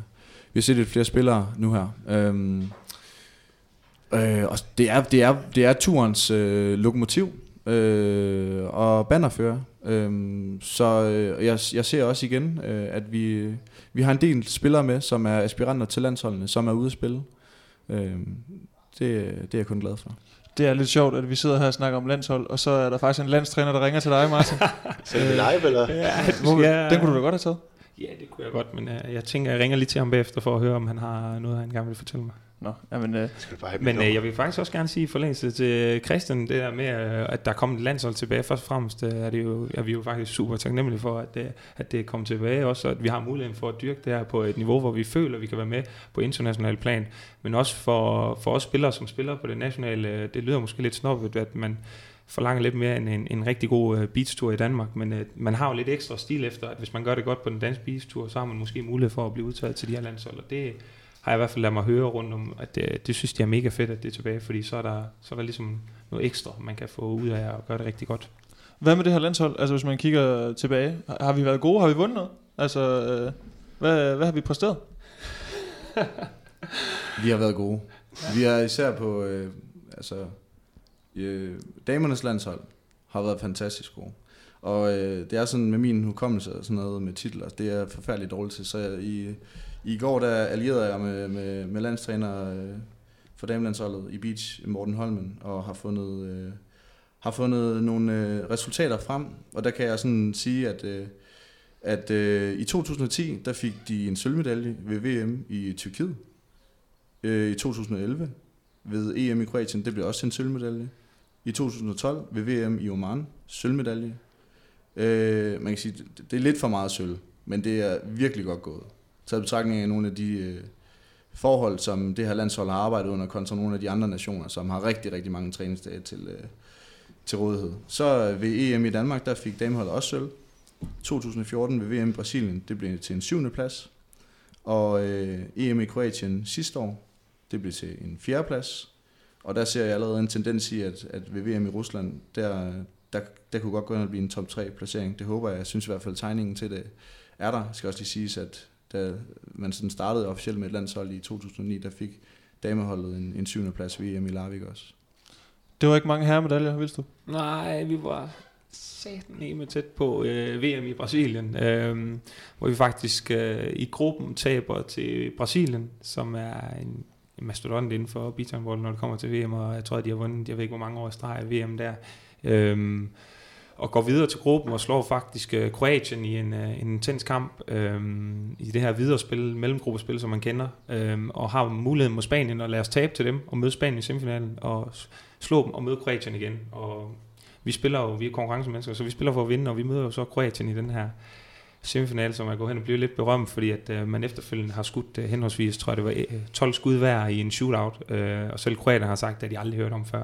vi 0.52 0.54
har 0.54 0.60
set 0.60 0.76
lidt 0.76 0.88
flere 0.88 1.04
spillere 1.04 1.52
nu 1.56 1.72
her. 1.72 1.88
Øhm, 2.08 2.62
øh, 4.12 4.44
og 4.44 4.58
det 4.78 4.90
er, 4.90 5.02
det 5.02 5.22
er, 5.22 5.36
det 5.54 5.64
er 5.64 5.72
turens 5.72 6.30
øh, 6.30 6.78
lokomotiv 6.78 7.32
øh, 7.68 8.64
og 8.64 9.08
bannerfører. 9.08 9.58
Øhm, 9.84 10.58
så 10.60 11.02
øh, 11.02 11.44
jeg, 11.44 11.58
jeg 11.74 11.84
ser 11.84 12.04
også 12.04 12.26
igen, 12.26 12.60
øh, 12.64 12.88
at 12.90 13.12
vi, 13.12 13.54
vi 13.92 14.02
har 14.02 14.12
en 14.12 14.20
del 14.20 14.48
spillere 14.48 14.82
med, 14.82 15.00
som 15.00 15.26
er 15.26 15.38
aspiranter 15.38 15.86
til 15.86 16.02
landsholdene, 16.02 16.48
som 16.48 16.68
er 16.68 16.72
ude 16.72 16.86
at 16.86 16.92
spille. 16.92 17.22
Øhm, 17.88 18.36
det, 18.98 19.34
det 19.42 19.54
er 19.54 19.58
jeg 19.58 19.66
kun 19.66 19.80
glad 19.80 19.96
for. 19.96 20.14
Det 20.58 20.66
er 20.66 20.74
lidt 20.74 20.88
sjovt, 20.88 21.16
at 21.16 21.30
vi 21.30 21.34
sidder 21.34 21.58
her 21.58 21.66
og 21.66 21.74
snakker 21.74 21.98
om 21.98 22.06
landshold, 22.06 22.50
og 22.50 22.58
så 22.58 22.70
er 22.70 22.90
der 22.90 22.98
faktisk 22.98 23.24
en 23.24 23.30
landstræner, 23.30 23.72
der 23.72 23.84
ringer 23.84 24.00
til 24.00 24.10
dig, 24.10 24.30
Martin. 24.30 24.58
Så 25.04 25.18
er 25.18 25.22
det 25.22 25.34
live, 25.34 25.66
eller? 25.66 25.94
Ja, 25.94 26.10
Hvor, 26.42 26.62
ja. 26.62 26.88
Den 26.90 27.00
kunne 27.00 27.10
du 27.10 27.16
da 27.16 27.20
godt 27.20 27.32
have 27.32 27.38
taget. 27.38 27.56
Ja, 27.98 28.06
det 28.20 28.30
kunne 28.30 28.44
jeg 28.44 28.52
godt, 28.52 28.74
men 28.74 28.88
uh, 28.88 29.14
jeg 29.14 29.24
tænker, 29.24 29.50
jeg 29.50 29.60
ringer 29.60 29.76
lige 29.76 29.86
til 29.86 29.98
ham 29.98 30.10
bagefter 30.10 30.40
for 30.40 30.54
at 30.54 30.60
høre, 30.60 30.74
om 30.74 30.86
han 30.86 30.98
har 30.98 31.38
noget, 31.38 31.58
han 31.58 31.70
gerne 31.70 31.86
vil 31.86 31.96
fortælle 31.96 32.24
mig. 32.24 32.34
Nå, 32.60 32.72
jamen, 32.92 33.14
øh, 33.14 33.28
bare 33.60 33.78
Men 33.80 33.98
øh, 33.98 34.14
jeg 34.14 34.22
vil 34.22 34.32
faktisk 34.32 34.58
også 34.58 34.72
gerne 34.72 34.88
sige 34.88 35.04
i 35.04 35.06
forlængelse 35.06 35.50
til 35.50 36.04
Christian, 36.04 36.40
det 36.40 36.48
der 36.48 36.74
med, 36.74 36.88
øh, 36.88 37.26
at 37.28 37.44
der 37.44 37.50
er 37.50 37.54
kommet 37.54 37.76
et 37.76 37.82
landshold 37.82 38.14
tilbage. 38.14 38.42
Først 38.42 38.62
og 38.62 38.66
fremmest 38.66 39.02
øh, 39.02 39.12
er, 39.12 39.30
det 39.30 39.44
jo, 39.44 39.68
er 39.74 39.82
vi 39.82 39.92
jo 39.92 40.02
faktisk 40.02 40.34
super 40.34 40.56
taknemmelige 40.56 41.00
for, 41.00 41.18
at, 41.18 41.36
øh, 41.36 41.46
at 41.76 41.92
det 41.92 42.00
er 42.00 42.04
kommet 42.04 42.26
tilbage 42.26 42.66
også, 42.66 42.88
og 42.88 42.92
at 42.92 43.02
vi 43.02 43.08
har 43.08 43.20
muligheden 43.20 43.56
for 43.56 43.68
at 43.68 43.74
dyrke 43.82 44.00
det 44.04 44.12
her 44.12 44.24
på 44.24 44.42
et 44.42 44.56
niveau, 44.56 44.80
hvor 44.80 44.90
vi 44.90 45.04
føler, 45.04 45.34
at 45.34 45.42
vi 45.42 45.46
kan 45.46 45.58
være 45.58 45.66
med 45.66 45.82
på 46.12 46.20
international 46.20 46.76
plan. 46.76 47.06
Men 47.42 47.54
også 47.54 47.76
for, 47.76 48.34
for 48.42 48.50
os 48.50 48.62
spillere, 48.62 48.92
som 48.92 49.06
spiller 49.06 49.36
på 49.36 49.46
det 49.46 49.58
nationale, 49.58 50.26
det 50.26 50.44
lyder 50.44 50.58
måske 50.58 50.82
lidt 50.82 50.94
snobbet, 50.94 51.36
at 51.36 51.54
man 51.54 51.78
forlanger 52.26 52.62
lidt 52.62 52.74
mere 52.74 52.96
end 52.96 53.08
en, 53.08 53.26
en 53.30 53.46
rigtig 53.46 53.68
god 53.68 54.06
beachtur 54.06 54.52
i 54.52 54.56
Danmark, 54.56 54.96
men 54.96 55.12
øh, 55.12 55.24
man 55.36 55.54
har 55.54 55.68
jo 55.68 55.74
lidt 55.74 55.88
ekstra 55.88 56.16
stil 56.16 56.44
efter, 56.44 56.68
at 56.68 56.78
hvis 56.78 56.92
man 56.92 57.04
gør 57.04 57.14
det 57.14 57.24
godt 57.24 57.42
på 57.42 57.50
den 57.50 57.58
danske 57.58 57.84
beachtur, 57.84 58.28
så 58.28 58.38
har 58.38 58.46
man 58.46 58.56
måske 58.56 58.82
mulighed 58.82 59.10
for 59.10 59.26
at 59.26 59.32
blive 59.32 59.46
udtaget 59.46 59.76
til 59.76 59.88
de 59.88 59.94
her 59.94 60.02
landshold, 60.02 60.36
og 60.36 60.50
det 60.50 60.72
har 61.28 61.34
jeg 61.34 61.38
i 61.38 61.40
hvert 61.40 61.50
fald 61.50 61.62
ladet 61.62 61.72
mig 61.74 61.82
høre 61.82 62.04
rundt 62.06 62.34
om, 62.34 62.54
at 62.60 62.74
det, 62.74 63.06
det 63.06 63.14
synes 63.14 63.32
de 63.32 63.42
er 63.42 63.46
mega 63.46 63.68
fedt, 63.68 63.90
at 63.90 64.02
det 64.02 64.08
er 64.08 64.12
tilbage, 64.12 64.40
fordi 64.40 64.62
så 64.62 64.76
er 64.76 64.82
der, 64.82 65.04
så 65.20 65.34
er 65.34 65.36
der 65.36 65.42
ligesom 65.44 65.80
noget 66.10 66.26
ekstra, 66.26 66.50
man 66.60 66.76
kan 66.76 66.88
få 66.88 67.02
ud 67.12 67.28
af 67.28 67.48
at 67.54 67.66
gøre 67.66 67.78
det 67.78 67.86
rigtig 67.86 68.08
godt. 68.08 68.30
hvad 68.78 68.96
med 68.96 69.04
det 69.04 69.12
her 69.12 69.18
landshold? 69.18 69.56
Altså, 69.58 69.74
hvis 69.74 69.84
man 69.84 69.98
kigger 69.98 70.52
tilbage. 70.52 70.98
Har- 71.06 71.16
Har 71.20 71.32
vi 71.32 71.44
været 71.44 71.60
gode? 71.60 71.80
Har 71.80 71.88
vi 71.88 71.94
vundet 71.94 72.14
noget? 72.14 72.30
Altså, 72.58 72.80
øh, 72.80 73.32
hvad, 73.78 74.16
hvad 74.16 74.26
har 74.26 74.32
vi 74.32 74.40
præsteret? 74.40 74.76
Vi 77.24 77.30
har 77.30 77.36
været 77.36 77.54
gode. 77.54 77.80
Vi 78.36 78.44
er 78.44 78.58
især 78.58 78.96
på, 78.96 79.24
øh, 79.24 79.50
altså, 79.96 80.24
øh, 81.16 81.54
damernes 81.86 82.24
landshold 82.24 82.60
har 83.06 83.22
været 83.22 83.40
fantastisk 83.40 83.94
gode. 83.94 84.12
Og 84.62 84.92
øh, 84.98 85.30
det 85.30 85.38
er 85.38 85.44
sådan 85.44 85.70
med 85.70 85.78
min 85.78 86.04
hukommelse 86.04 86.52
og 86.58 86.64
sådan 86.64 86.76
noget 86.76 87.02
med 87.02 87.12
titler, 87.12 87.48
det 87.48 87.72
er 87.72 87.78
jeg 87.78 87.88
forfærdeligt 87.90 88.30
dårligt 88.30 88.54
til. 88.54 88.64
Så 88.66 88.78
jeg, 88.78 89.02
i, 89.02 89.34
i 89.88 89.96
går 89.96 90.18
der 90.18 90.34
allierede 90.34 90.92
jeg 90.92 91.00
med, 91.00 91.28
med, 91.28 91.66
med 91.66 91.80
landstræner 91.80 92.52
øh, 92.52 92.76
for 93.36 93.46
damelandsholdet 93.46 94.12
i 94.12 94.18
Beach, 94.18 94.68
Morten 94.68 94.94
Holmen, 94.94 95.38
og 95.40 95.64
har 95.64 95.72
fundet, 95.72 96.28
øh, 96.28 96.52
har 97.18 97.30
fundet 97.30 97.82
nogle 97.82 98.12
øh, 98.12 98.50
resultater 98.50 98.98
frem. 98.98 99.26
Og 99.54 99.64
der 99.64 99.70
kan 99.70 99.86
jeg 99.86 99.98
sådan 99.98 100.34
sige, 100.34 100.68
at, 100.68 100.84
øh, 100.84 101.06
at 101.82 102.10
øh, 102.10 102.58
i 102.58 102.64
2010, 102.64 103.38
der 103.44 103.52
fik 103.52 103.72
de 103.88 104.08
en 104.08 104.16
sølvmedalje 104.16 104.76
ved 104.80 104.98
VM 104.98 105.44
i 105.48 105.72
Tyrkiet. 105.72 106.16
Øh, 107.22 107.50
I 107.50 107.54
2011 107.54 108.30
ved 108.84 109.16
EM 109.16 109.42
i 109.42 109.44
Kroatien, 109.44 109.84
det 109.84 109.94
blev 109.94 110.06
også 110.06 110.26
en 110.26 110.32
sølvmedalje. 110.32 110.88
I 111.44 111.52
2012 111.52 112.26
ved 112.30 112.42
VM 112.42 112.78
i 112.80 112.88
Oman, 112.88 113.26
sølvmedalje. 113.46 114.14
Øh, 114.96 115.62
man 115.62 115.72
kan 115.72 115.78
sige, 115.78 115.94
det, 116.16 116.30
det 116.30 116.36
er 116.36 116.40
lidt 116.40 116.60
for 116.60 116.68
meget 116.68 116.90
sølv, 116.90 117.16
men 117.46 117.64
det 117.64 117.80
er 117.80 117.98
virkelig 118.04 118.44
godt 118.44 118.62
gået. 118.62 118.84
Taget 119.28 119.42
betragtning 119.42 119.80
af 119.80 119.88
nogle 119.88 120.08
af 120.08 120.14
de 120.14 120.32
øh, 120.32 120.64
forhold, 121.32 121.78
som 121.78 122.14
det 122.14 122.26
her 122.26 122.34
landshold 122.34 122.68
har 122.68 122.76
arbejdet 122.76 123.10
under, 123.10 123.26
kontra 123.26 123.56
nogle 123.56 123.74
af 123.74 123.80
de 123.80 123.90
andre 123.90 124.08
nationer, 124.08 124.48
som 124.48 124.70
har 124.70 124.84
rigtig, 124.84 125.12
rigtig 125.12 125.32
mange 125.32 125.52
træningsdage 125.52 126.00
til, 126.00 126.28
øh, 126.28 126.44
til 127.26 127.38
rådighed. 127.38 127.72
Så 127.86 128.30
øh, 128.30 128.42
ved 128.42 128.74
EM 128.74 128.84
i 128.84 128.90
Danmark, 128.90 129.26
der 129.26 129.34
fik 129.34 129.60
dameholdet 129.60 129.92
også 129.92 130.08
sølv. 130.08 130.28
2014 131.02 131.80
ved 131.80 131.86
VM 131.88 132.08
i 132.08 132.12
Brasilien, 132.12 132.64
det 132.68 132.78
blev 132.78 132.98
til 132.98 133.14
en 133.14 133.20
syvende 133.20 133.50
plads. 133.50 133.90
Og 134.64 135.04
øh, 135.06 135.40
EM 135.56 135.80
i 135.80 135.84
Kroatien 135.84 136.46
sidste 136.46 136.78
år, 136.78 137.08
det 137.50 137.60
blev 137.60 137.72
til 137.72 137.96
en 138.00 138.16
fjerde 138.20 138.44
plads. 138.44 138.92
Og 139.44 139.54
der 139.54 139.64
ser 139.64 139.84
jeg 139.84 139.94
allerede 139.94 140.18
en 140.18 140.28
tendens 140.28 140.72
i, 140.72 140.82
at, 140.82 141.04
at 141.10 141.34
ved 141.34 141.42
VM 141.42 141.66
i 141.66 141.70
Rusland, 141.70 142.20
der, 142.34 142.72
der, 143.12 143.20
der 143.52 143.58
kunne 143.58 143.72
godt 143.72 143.86
gå 143.86 143.94
ind 143.94 144.02
og 144.02 144.08
blive 144.08 144.22
en 144.22 144.28
top 144.28 144.48
3 144.48 144.70
placering. 144.70 145.18
Det 145.18 145.26
håber 145.26 145.48
jeg. 145.48 145.58
Jeg 145.58 145.66
synes 145.66 145.86
i 145.86 145.90
hvert 145.90 146.02
fald, 146.02 146.14
at 146.14 146.18
tegningen 146.18 146.56
til 146.56 146.70
det 146.70 146.84
er 147.38 147.50
der. 147.50 147.58
Jeg 147.58 147.74
skal 147.74 147.88
også 147.88 148.00
lige 148.00 148.08
siges, 148.08 148.36
at 148.36 148.68
da 148.92 149.12
man 149.42 149.72
sådan 149.72 149.90
startede 149.90 150.28
officielt 150.28 150.58
med 150.58 150.66
et 150.66 150.72
landshold 150.72 151.12
i 151.12 151.18
2009, 151.18 151.78
der 151.78 151.90
fik 151.90 152.20
dameholdet 152.62 153.16
en, 153.16 153.32
en 153.36 153.46
syvende 153.46 153.72
plads 153.72 154.00
ved 154.00 154.16
EM 154.16 154.26
i 154.26 154.30
Larvik 154.30 154.62
også. 154.62 154.92
Det 155.80 155.88
var 155.88 155.94
ikke 155.94 156.08
mange 156.08 156.26
herremedaljer, 156.26 156.76
vidste 156.76 157.02
du? 157.02 157.32
Nej, 157.32 157.84
vi 157.84 158.02
var 158.02 158.30
satan 158.70 159.56
med 159.56 159.66
tæt 159.66 159.84
på 159.84 160.24
øh, 160.24 160.62
VM 160.62 160.86
i 160.86 160.94
Brasilien, 160.94 161.56
øh, 161.56 162.18
hvor 162.58 162.68
vi 162.68 162.74
faktisk 162.74 163.30
øh, 163.30 163.72
i 163.76 163.84
gruppen 163.84 164.34
taber 164.34 164.82
til 164.82 165.32
Brasilien, 165.36 165.90
som 166.02 166.34
er 166.34 166.60
en, 166.80 167.04
en 167.38 167.46
mastodont 167.46 167.92
inden 167.92 168.08
for 168.08 168.30
beachhandball, 168.30 168.80
når 168.80 168.90
det 168.90 168.98
kommer 168.98 169.16
til 169.16 169.32
VM, 169.32 169.52
og 169.52 169.74
jeg 169.74 169.84
tror, 169.84 169.96
at 169.96 170.04
de 170.04 170.10
har 170.10 170.16
vundet, 170.16 170.48
jeg 170.48 170.56
ved 170.56 170.62
ikke, 170.62 170.70
hvor 170.72 170.86
mange 170.86 171.00
år 171.00 171.10
streg 171.10 171.50
VM 171.50 171.76
der. 171.76 171.94
Øh, 172.44 173.00
og 173.78 173.90
går 173.90 174.02
videre 174.02 174.26
til 174.26 174.38
gruppen 174.38 174.72
og 174.72 174.80
slår 174.80 175.02
faktisk 175.02 175.54
øh, 175.54 175.72
Kroatien 175.72 176.24
i 176.24 176.38
en, 176.38 176.52
øh, 176.52 176.82
en 176.82 176.92
intens 176.92 177.22
kamp 177.22 177.52
øh, 177.68 178.00
i 178.58 178.70
det 178.70 178.80
her 178.80 178.92
videre 178.92 179.18
spil, 179.18 179.56
mellemgruppespil, 179.56 180.20
som 180.20 180.30
man 180.30 180.40
kender, 180.40 180.68
øh, 180.88 181.18
og 181.28 181.50
har 181.50 181.68
muligheden 181.68 182.14
mod 182.14 182.22
Spanien 182.22 182.60
og 182.60 182.70
lade 182.70 182.80
os 182.80 182.88
tabe 182.88 183.14
til 183.14 183.24
dem, 183.24 183.40
og 183.46 183.58
møde 183.58 183.70
Spanien 183.70 183.98
i 183.98 184.02
semifinalen, 184.02 184.58
og 184.62 184.92
slå 185.40 185.64
dem 185.64 185.74
og 185.74 185.82
møde 185.82 185.96
Kroatien 185.96 186.34
igen. 186.34 186.58
Og 186.72 187.14
vi 187.64 187.72
spiller 187.72 188.00
jo, 188.00 188.14
vi 188.14 188.26
er 188.26 188.30
konkurrencemennesker, 188.30 188.94
så 188.94 189.04
vi 189.04 189.10
spiller 189.10 189.32
for 189.32 189.42
at 189.42 189.48
vinde, 189.48 189.70
og 189.70 189.76
vi 189.76 189.82
møder 189.82 190.02
jo 190.02 190.10
så 190.10 190.24
Kroatien 190.24 190.68
i 190.68 190.74
den 190.74 190.90
her 190.90 191.08
semifinale, 191.82 192.34
som 192.34 192.48
er 192.48 192.56
gået 192.56 192.68
hen 192.70 192.78
og 192.78 192.84
blevet 192.84 193.00
lidt 193.00 193.16
berømt, 193.16 193.50
fordi 193.50 193.70
at 193.70 193.90
øh, 193.90 194.08
man 194.08 194.24
efterfølgende 194.24 194.72
har 194.72 194.82
skudt 194.82 195.18
øh, 195.18 195.24
henholdsvis, 195.24 195.78
tror 195.78 195.92
jeg 195.92 195.96
det 195.96 196.04
var 196.04 196.12
øh, 196.16 196.40
12 196.52 196.72
skud 196.72 196.98
hver 196.98 197.26
i 197.26 197.40
en 197.40 197.50
shootout, 197.50 198.10
øh, 198.10 198.50
og 198.52 198.60
selv 198.60 198.76
kroaterne 198.76 199.06
har 199.06 199.14
sagt, 199.14 199.42
at 199.42 199.50
de 199.50 199.58
aldrig 199.58 199.80
hørt 199.80 199.92
om 199.92 200.06
før. 200.06 200.22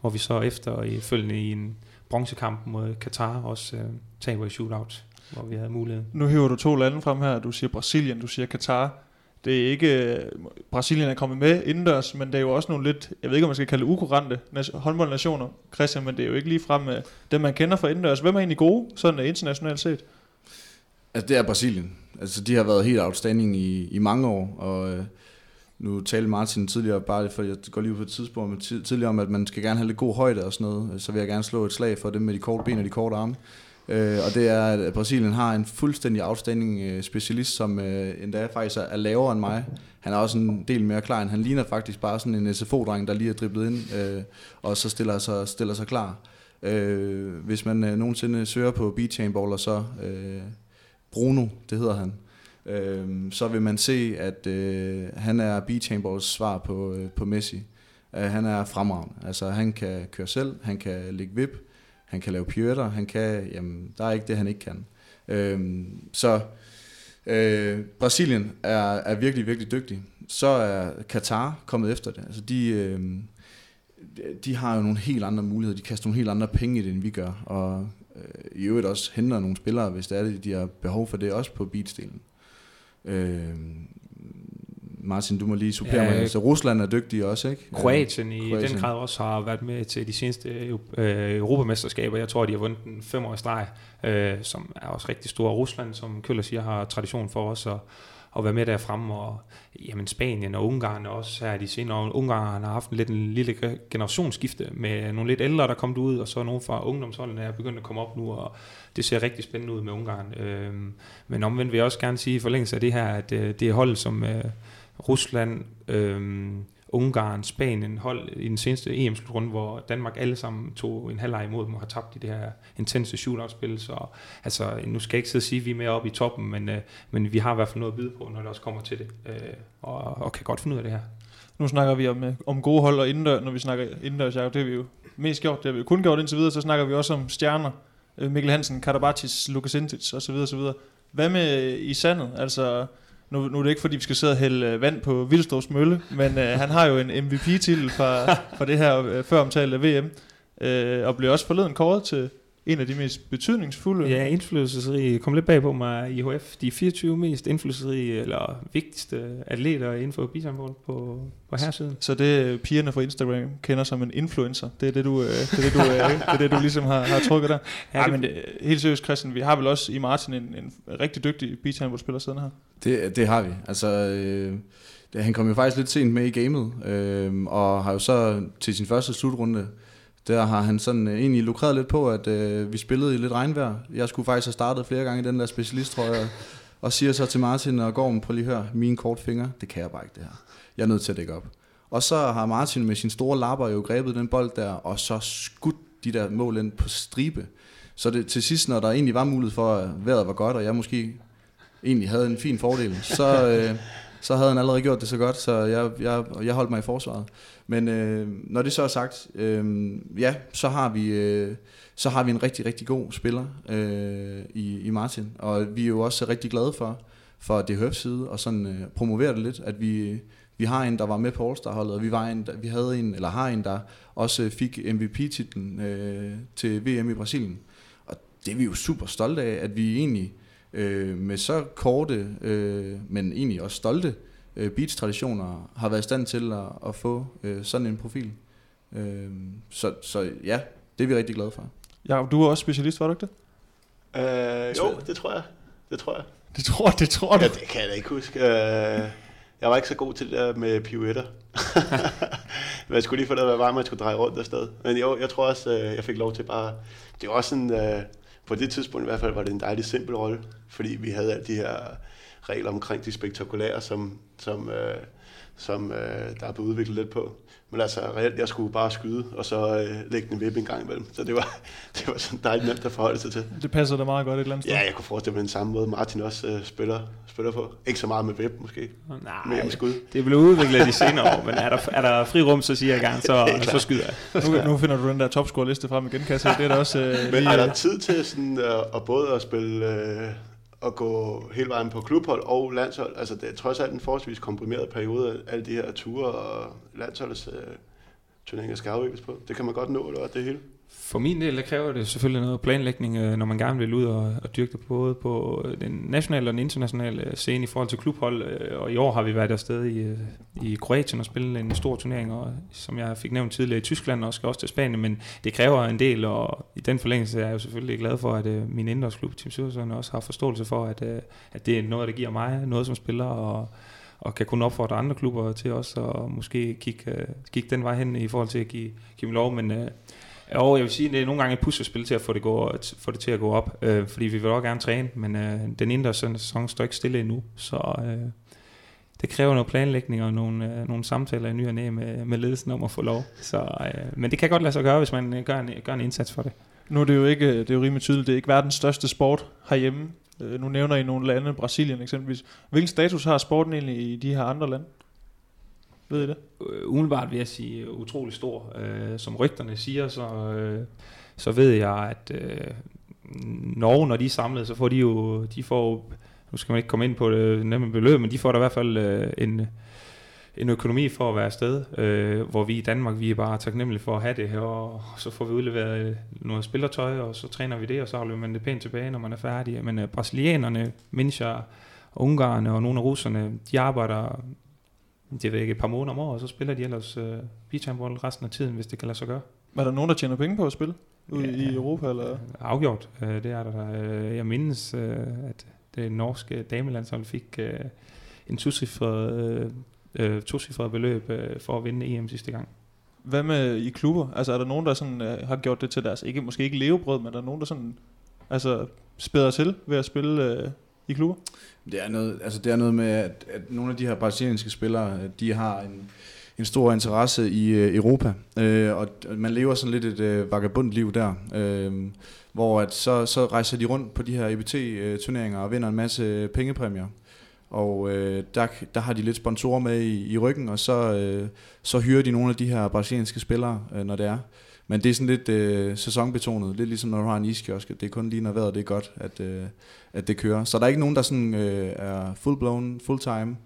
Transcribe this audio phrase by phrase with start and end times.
[0.00, 1.76] Hvor vi så efter i følgende i en
[2.08, 3.82] bronzekamp mod Katar også øh,
[4.20, 6.04] taber i shootout, hvor vi havde mulighed.
[6.12, 7.38] Nu hiver du to lande frem her.
[7.38, 8.98] Du siger Brasilien, du siger Katar.
[9.44, 10.14] Det er ikke...
[10.14, 10.32] øh,
[10.70, 13.12] Brasilien er kommet med indendørs, men det er jo også nogle lidt...
[13.22, 14.40] Jeg ved ikke, om man skal kalde det ukurante
[14.74, 18.20] håndboldnationer, Christian, men det er jo ikke lige frem øh, dem, man kender fra indendørs.
[18.20, 20.04] Hvem er egentlig gode, sådan øh, internationalt set?
[21.14, 21.92] Altså det er Brasilien.
[22.20, 25.04] Altså de har været helt outstanding i, i mange år, og øh,
[25.78, 29.08] nu talte Martin tidligere, bare for jeg går lige ud på et tidspunkt, men tidligere
[29.08, 31.18] om, at man skal gerne have lidt god højde og sådan noget, øh, så vil
[31.18, 33.34] jeg gerne slå et slag for dem med de korte ben og de korte arme.
[33.88, 38.46] Øh, og det er, at Brasilien har en fuldstændig outstanding øh, specialist, som øh, endda
[38.46, 39.64] faktisk er, er lavere end mig.
[40.00, 43.08] Han er også en del mere klar end han ligner faktisk bare sådan en SFO-dreng,
[43.08, 44.22] der lige er driblet ind, øh,
[44.62, 46.16] og så stiller sig, stiller sig klar.
[46.62, 50.40] Øh, hvis man øh, nogensinde søger på beach handballer, så øh,
[51.10, 52.12] Bruno, det hedder han,
[52.66, 57.62] øh, så vil man se, at øh, han er beach svar på, øh, på Messi.
[58.16, 59.14] Øh, han er fremragende.
[59.26, 61.68] Altså han kan køre selv, han kan ligge vip,
[62.04, 64.86] han kan lave pirouetter, han kan, jamen, der er ikke det, han ikke kan.
[65.28, 66.40] Øh, så
[67.26, 70.02] øh, Brasilien er, er virkelig, virkelig dygtig.
[70.28, 72.24] Så er Katar kommet efter det.
[72.26, 73.00] Altså de, øh,
[74.44, 75.76] de har jo nogle helt andre muligheder.
[75.76, 77.42] De kaster nogle helt andre penge i det, end vi gør.
[77.46, 81.06] Og øh, i øvrigt også henter nogle spillere, hvis det er det, de har behov
[81.06, 82.20] for det, også på beatstilen.
[83.06, 83.48] Øh,
[84.98, 86.18] Martin, du må lige supplere Ja, mig.
[86.18, 87.70] Altså, Rusland er dygtige også, ikke?
[87.72, 88.70] Kroatien i Kroatien.
[88.70, 90.48] den grad også har været med til de seneste
[90.98, 92.18] øh, europamesterskaber.
[92.18, 93.66] Jeg tror, de har vundet den fem år i streg,
[94.04, 95.50] øh, som er også rigtig stor.
[95.50, 97.76] Rusland, som Køller siger, har tradition for os at,
[98.38, 99.14] at være med derfremme.
[99.14, 99.40] Og
[99.88, 102.14] jamen, Spanien og Ungarn også her de senere.
[102.14, 103.54] Ungarn har haft en lidt en lille
[103.90, 107.78] generationsskifte med nogle lidt ældre, der kom ud, og så nogle fra ungdomsholdene er begyndt
[107.78, 108.56] at komme op nu, og
[108.96, 110.34] det ser rigtig spændende ud med Ungarn.
[110.40, 110.74] Øh,
[111.28, 113.68] men omvendt vil jeg også gerne sige i forlængelse af det her, at øh, det
[113.68, 114.44] er hold som øh,
[115.08, 116.50] Rusland, øh,
[116.88, 121.66] Ungarn, Spanien hold i den seneste EM-slutrunde, hvor Danmark alle sammen tog en halvleg imod
[121.66, 123.78] dem og har tabt i det her intense shootout-spil.
[123.78, 124.06] Så
[124.44, 126.50] altså, nu skal jeg ikke sidde og sige, at vi er mere oppe i toppen,
[126.50, 126.78] men, øh,
[127.10, 128.98] men vi har i hvert fald noget at byde på, når det også kommer til
[128.98, 129.34] det, øh,
[129.82, 131.00] og, og kan godt finde ud af det her.
[131.58, 134.54] Nu snakker vi om, øh, om gode hold og indendør, når vi snakker indendørs, Jacob.
[134.54, 134.84] Det har vi jo
[135.16, 136.52] mest gjort, det har vi jo kun gjort indtil videre.
[136.52, 137.70] Så snakker vi også om stjerner.
[138.18, 140.34] Øh, Mikkel Hansen, Karabatis, Lukas Intic osv.
[140.34, 140.60] osv.
[141.10, 142.30] Hvad med øh, i sandet?
[142.36, 142.86] Altså,
[143.30, 145.70] nu, nu er det ikke fordi, vi skal sidde og hælde øh, vand på Vildstors
[145.70, 149.80] Mølle, men øh, han har jo en MVP-titel fra, fra det her øh, før omtalte
[149.80, 150.10] VM,
[150.60, 152.30] øh, og blev også forleden kåret til
[152.66, 154.08] en af de mest betydningsfulde.
[154.08, 155.18] Ja, indflydelsesrige.
[155.18, 156.56] Kom lidt bag på mig i IHF.
[156.56, 161.20] De 24 mest indflydelsesrige eller vigtigste atleter inden for bisambål på,
[161.50, 161.96] på hersiden.
[162.00, 164.68] Så det øh, pigerne fra Instagram kender som en influencer.
[164.80, 167.02] Det er det, du, øh, det, er det, du, det, er det, du ligesom har,
[167.02, 167.58] har trukket der.
[167.94, 170.72] Ja, Ej, men øh, helt seriøst, Christian, vi har vel også i Martin en, en
[171.00, 172.50] rigtig dygtig beachhandballspiller siden her.
[172.84, 173.50] Det, det har vi.
[173.68, 174.58] Altså, øh,
[175.12, 178.42] det, han kom jo faktisk lidt sent med i gamet, øh, og har jo så
[178.60, 179.66] til sin første slutrunde,
[180.28, 183.32] der har han sådan øh, egentlig lukreret lidt på, at øh, vi spillede i lidt
[183.32, 183.74] regnvejr.
[183.94, 186.28] Jeg skulle faktisk have startet flere gange i den der specialist, tror jeg,
[186.80, 189.82] og siger så til Martin og Gorm, prøv lige hør, mine kort fingre, det kan
[189.82, 190.42] jeg bare ikke det her.
[190.76, 191.46] Jeg er nødt til at dække op.
[191.90, 195.18] Og så har Martin med sin store lapper jo grebet den bold der, og så
[195.20, 197.46] skudt de der mål ind på stribe.
[197.94, 200.64] Så det, til sidst, når der egentlig var mulighed for, at vejret var godt, og
[200.64, 201.14] jeg måske
[201.86, 203.76] egentlig havde en fin fordel, så, øh,
[204.20, 206.82] så havde han allerede gjort det så godt, så jeg, jeg, jeg holdt mig i
[206.82, 207.24] forsvaret.
[207.66, 211.54] Men øh, når det så er sagt, øh, ja, så har vi øh,
[211.94, 215.88] så har vi en rigtig rigtig god spiller øh, i, i Martin, og vi er
[215.88, 217.00] jo også rigtig glade for
[217.38, 220.20] for DHF's side og sådan øh, promovere det lidt, at vi
[220.58, 222.68] vi har en der var med på All-Star holdet, og vi var en der, vi
[222.68, 223.78] havde en eller har en der
[224.14, 227.58] også fik MVP-titlen øh, til VM i Brasilien.
[228.06, 228.16] Og
[228.46, 230.32] det er vi jo super stolte af, at vi egentlig
[230.76, 234.14] øh, med så korte, øh, men egentlig også stolte
[234.56, 238.32] øh, beats-traditioner har været i stand til at, at få øh, sådan en profil.
[238.92, 239.30] Øh,
[239.70, 240.60] så, så ja,
[240.98, 241.64] det er vi rigtig glade for.
[242.08, 243.30] Ja, du er også specialist, var du ikke det?
[244.20, 245.42] Øh, jo, det tror jeg.
[245.90, 246.24] Det tror jeg.
[246.56, 247.42] Det tror, det tror du.
[247.42, 248.40] Ja, det kan jeg da ikke huske.
[248.40, 249.08] Øh,
[249.60, 251.24] jeg var ikke så god til det der med pirouetter.
[252.88, 254.68] Men jeg skulle lige få det, hvad var, man skulle dreje rundt afsted.
[254.84, 256.74] Men jo, jeg tror også, øh, jeg fik lov til bare...
[257.20, 257.72] Det var også sådan...
[257.72, 258.02] Øh,
[258.46, 261.32] på det tidspunkt i hvert fald var det en dejlig simpel rolle, fordi vi havde
[261.32, 261.76] alle de her
[262.42, 264.96] regler omkring de spektakulære, som, som, øh,
[265.56, 267.36] som øh, der er blevet udviklet lidt på.
[267.76, 270.82] Men altså reelt, jeg skulle bare skyde, og så øh, lægge den vip en gang
[270.82, 271.06] imellem.
[271.12, 271.58] Så det var,
[271.96, 273.44] det var sådan dejligt nemt at forholde sig til.
[273.62, 274.74] Det passer da meget godt et eller andet sted.
[274.74, 277.74] Ja, jeg kunne forestille mig den samme måde, Martin også øh, spiller, spiller på.
[277.86, 279.92] Ikke så meget med web måske, mere Nej, med skud.
[280.12, 282.74] det er blevet udviklet de senere år, men er der, er der fri rum, så
[282.74, 284.04] siger jeg gerne, så, så skyder
[284.34, 284.42] jeg.
[284.64, 286.48] Nu, nu finder du den der topscore-liste frem igen, kan jeg se.
[286.48, 289.04] Det er da også øh, Men lige, er der øh, tid til sådan, øh, at
[289.04, 290.28] både at spille øh,
[290.86, 293.16] og gå hele vejen på klubhold og landshold?
[293.16, 296.76] Altså det er trods alt en forholdsvis komprimeret periode af alle de her ture og
[296.94, 297.76] landsholdets øh,
[298.46, 299.40] turneringer skal afvikles på.
[299.48, 300.60] Det kan man godt nå, eller det hele?
[300.88, 304.04] For min del, der kræver det selvfølgelig noget planlægning, øh, når man gerne vil ud
[304.04, 307.66] og, og dyrke det både på øh, den nationale og den internationale øh, scene i
[307.66, 308.42] forhold til klubhold.
[308.72, 310.14] Og i år har vi været afsted i,
[310.62, 314.24] i Kroatien og spillet en stor turnering, og som jeg fik nævnt tidligere i Tyskland
[314.24, 317.44] og skal også til Spanien, men det kræver en del, og i den forlængelse er
[317.44, 320.86] jeg jo selvfølgelig glad for, at øh, min indendørsklub, Team Syrsøen, også har forståelse for,
[320.86, 321.02] at,
[321.52, 323.68] at det er noget, der giver mig noget som spiller, og,
[324.18, 327.94] og kan kun opfordre andre klubber til også at måske kigge, øh, kigge den vej
[327.94, 329.72] hen i forhold til at give, give lov, men
[330.54, 332.42] jo, jeg vil sige, at det er nogle gange et puslespil til at få det,
[332.42, 335.08] gå, at få det til at gå op, øh, fordi vi vil også gerne træne,
[335.14, 338.30] men øh, den indre sæson står ikke stille endnu, så øh,
[339.20, 342.38] det kræver noget planlægning og nogle, øh, nogle samtaler i ny og næ med, med
[342.38, 343.22] ledelsen om at få lov.
[343.40, 345.94] Så, øh, men det kan godt lade sig gøre, hvis man øh, gør en, gør
[345.94, 346.52] en indsats for det.
[346.88, 349.08] Nu er det jo ikke, det er jo rimelig tydeligt, det er ikke verdens største
[349.08, 350.08] sport herhjemme.
[350.40, 352.44] Øh, Nu nævner I nogle lande, Brasilien eksempelvis.
[352.70, 354.84] Hvilken status har sporten egentlig i de her andre lande?
[356.08, 356.36] Ved I det?
[356.70, 358.72] Øh, umiddelbart vil jeg sige øh, utrolig stor.
[358.78, 360.84] Øh, som rygterne siger, så, øh,
[361.36, 362.74] så ved jeg, at øh,
[363.76, 366.12] Norge, når de er samlet, så får de jo, de får,
[366.52, 368.60] nu skal man ikke komme ind på det nemme beløb, men de får da i
[368.60, 369.66] hvert fald øh, en,
[370.56, 374.02] en økonomi for at være afsted, øh, hvor vi i Danmark, vi er bare taknemmelige
[374.02, 377.48] for at have det her, og så får vi udleveret øh, noget spillertøj, og så
[377.48, 379.84] træner vi det, og så afleverer man det pænt tilbage, når man er færdig.
[379.84, 381.42] Men øh, brasilianerne, mindes
[382.14, 384.40] ungarerne og nogle af russerne, de arbejder
[385.42, 387.38] det ved ikke, et par måneder om året, og så spiller de ellers øh,
[387.70, 389.40] beach handball resten af tiden, hvis det kan lade sig gøre.
[389.76, 390.94] Er der nogen, der tjener penge på at spille
[391.28, 392.08] ude i Europa?
[392.08, 392.38] Eller?
[392.60, 394.02] Afgjort, øh, det er der.
[394.02, 395.18] Øh, jeg mindes, øh,
[395.48, 397.80] at det norske damelandshold fik øh,
[398.46, 399.70] en tocifret, øh,
[400.84, 402.68] øh, beløb øh, for at vinde EM sidste gang.
[403.22, 404.28] Hvad med i klubber?
[404.36, 406.78] Altså er der nogen, der sådan, øh, har gjort det til deres, ikke, måske ikke
[406.78, 407.98] levebrød, men er der nogen, der sådan,
[408.50, 410.70] altså spæder til ved at spille øh,
[411.08, 411.36] i klubber?
[411.90, 414.70] Det er noget, altså det er noget med, at, at nogle af de her brasilianske
[414.70, 416.10] spillere, øh, de har en,
[416.58, 420.94] en stor interesse i øh, Europa, øh, og man lever sådan lidt et øh, vagabundt
[420.94, 421.92] liv der, øh,
[422.52, 425.94] hvor at så, så rejser de rundt på de her EBT-turneringer øh, og vinder en
[425.94, 427.06] masse pengepræmier.
[427.70, 431.48] Og øh, der, der har de lidt sponsorer med i, i ryggen, og så, øh,
[431.82, 434.38] så hyrer de nogle af de her brasilianske spillere, øh, når det er.
[434.88, 437.88] Men det er sådan lidt øh, sæsonbetonet, lidt ligesom når du har en iskiosk.
[437.88, 439.64] Det er kun lige når vejret det er godt, at, øh,
[440.12, 440.64] at det kører.
[440.64, 443.56] Så der er ikke nogen, der sådan, øh, er full-blown, full-time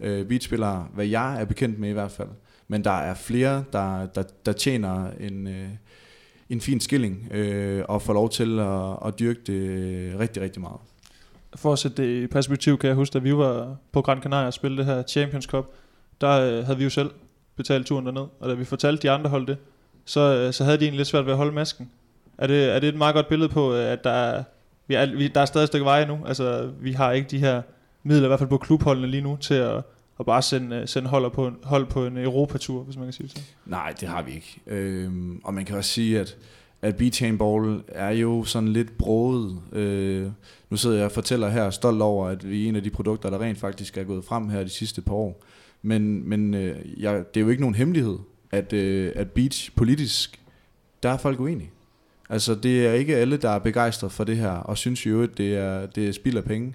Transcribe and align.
øh, 0.00 0.26
beatspillere, 0.26 0.86
hvad 0.94 1.06
jeg 1.06 1.40
er 1.40 1.44
bekendt 1.44 1.78
med 1.78 1.88
i 1.88 1.92
hvert 1.92 2.10
fald. 2.10 2.28
Men 2.68 2.84
der 2.84 2.90
er 2.90 3.14
flere, 3.14 3.64
der, 3.72 4.06
der, 4.06 4.22
der 4.46 4.52
tjener 4.52 5.10
en, 5.20 5.46
øh, 5.46 5.68
en 6.50 6.60
fin 6.60 6.80
skilling 6.80 7.28
øh, 7.32 7.84
og 7.88 8.02
får 8.02 8.12
lov 8.12 8.30
til 8.30 8.60
at, 8.60 8.96
at 9.06 9.18
dyrke 9.18 9.40
det 9.46 10.18
rigtig, 10.18 10.42
rigtig 10.42 10.62
meget. 10.62 10.80
For 11.56 11.72
at 11.72 11.78
sætte 11.78 12.02
det 12.02 12.22
i 12.22 12.26
perspektiv, 12.26 12.78
kan 12.78 12.88
jeg 12.88 12.96
huske, 12.96 13.16
at 13.16 13.24
vi 13.24 13.36
var 13.36 13.76
på 13.92 14.02
Gran 14.02 14.22
Canaria 14.22 14.46
og 14.46 14.52
spillede 14.52 14.78
det 14.78 14.86
her 14.86 15.02
Champions 15.02 15.44
Cup, 15.44 15.66
der 16.20 16.30
øh, 16.30 16.64
havde 16.64 16.78
vi 16.78 16.84
jo 16.84 16.90
selv 16.90 17.10
betalt 17.56 17.86
turen 17.86 18.06
derned, 18.06 18.26
og 18.40 18.48
da 18.48 18.54
vi 18.54 18.64
fortalte 18.64 19.02
de 19.02 19.10
andre 19.10 19.30
hold 19.30 19.46
det, 19.46 19.56
så, 20.10 20.20
øh, 20.20 20.52
så 20.52 20.64
havde 20.64 20.78
de 20.78 20.84
egentlig 20.84 20.96
lidt 20.96 21.08
svært 21.08 21.24
ved 21.24 21.32
at 21.32 21.36
holde 21.36 21.52
masken. 21.52 21.90
Er 22.38 22.46
det, 22.46 22.74
er 22.74 22.78
det 22.78 22.88
et 22.88 22.94
meget 22.94 23.14
godt 23.14 23.28
billede 23.28 23.48
på, 23.48 23.74
øh, 23.74 23.92
at 23.92 24.04
der 24.04 24.10
er, 24.10 24.42
vi 24.86 24.94
er, 24.94 25.16
vi, 25.16 25.28
der 25.28 25.40
er 25.40 25.44
stadig 25.44 25.64
et 25.64 25.68
stykke 25.68 25.84
vej 25.84 26.06
nu? 26.06 26.18
Altså, 26.26 26.70
vi 26.80 26.92
har 26.92 27.12
ikke 27.12 27.28
de 27.30 27.38
her 27.38 27.62
midler, 28.02 28.24
i 28.24 28.28
hvert 28.28 28.38
fald 28.38 28.48
på 28.48 28.58
klubholdene 28.58 29.06
lige 29.06 29.20
nu, 29.20 29.36
til 29.40 29.54
at, 29.54 29.76
at 30.20 30.26
bare 30.26 30.42
sende, 30.42 30.76
øh, 30.76 30.88
sende 30.88 31.08
hold, 31.08 31.30
på, 31.30 31.50
hold 31.62 31.86
på 31.86 32.06
en 32.06 32.18
Europatur, 32.18 32.82
hvis 32.82 32.96
man 32.96 33.06
kan 33.06 33.12
sige 33.12 33.24
det 33.24 33.30
sådan. 33.30 33.44
Nej, 33.66 33.94
det 34.00 34.08
har 34.08 34.22
vi 34.22 34.32
ikke. 34.32 34.60
Øhm, 34.66 35.40
og 35.44 35.54
man 35.54 35.64
kan 35.64 35.76
også 35.76 35.90
sige, 35.90 36.20
at, 36.20 36.36
at 36.82 36.96
beach 36.96 37.36
ball 37.38 37.82
er 37.88 38.10
jo 38.10 38.44
sådan 38.44 38.68
lidt 38.68 38.98
broet. 38.98 39.58
Øh, 39.72 40.26
nu 40.70 40.76
sidder 40.76 40.96
jeg 40.96 41.04
og 41.04 41.12
fortæller 41.12 41.48
her 41.48 41.70
stolt 41.70 42.02
over, 42.02 42.26
at 42.26 42.50
vi 42.50 42.64
er 42.64 42.68
en 42.68 42.76
af 42.76 42.82
de 42.82 42.90
produkter, 42.90 43.30
der 43.30 43.40
rent 43.40 43.58
faktisk 43.58 43.98
er 43.98 44.04
gået 44.04 44.24
frem 44.24 44.48
her 44.48 44.62
de 44.62 44.68
sidste 44.68 45.02
par 45.02 45.14
år. 45.14 45.44
Men, 45.82 46.28
men 46.28 46.54
øh, 46.54 46.76
jeg, 46.96 47.24
det 47.34 47.40
er 47.40 47.44
jo 47.44 47.48
ikke 47.48 47.62
nogen 47.62 47.74
hemmelighed, 47.74 48.18
at, 48.50 48.72
øh, 48.72 49.12
at 49.16 49.30
beach 49.30 49.72
politisk, 49.76 50.40
der 51.02 51.08
er 51.08 51.16
folk 51.16 51.40
uenige. 51.40 51.70
Altså 52.30 52.54
det 52.54 52.86
er 52.86 52.92
ikke 52.92 53.16
alle, 53.16 53.36
der 53.36 53.50
er 53.50 53.58
begejstret 53.58 54.12
for 54.12 54.24
det 54.24 54.36
her, 54.36 54.50
og 54.50 54.78
synes 54.78 55.06
jo, 55.06 55.22
at 55.22 55.38
det 55.38 55.56
er, 55.56 55.86
det 55.86 56.08
er 56.08 56.12
spild 56.12 56.36
af 56.36 56.44
penge. 56.44 56.74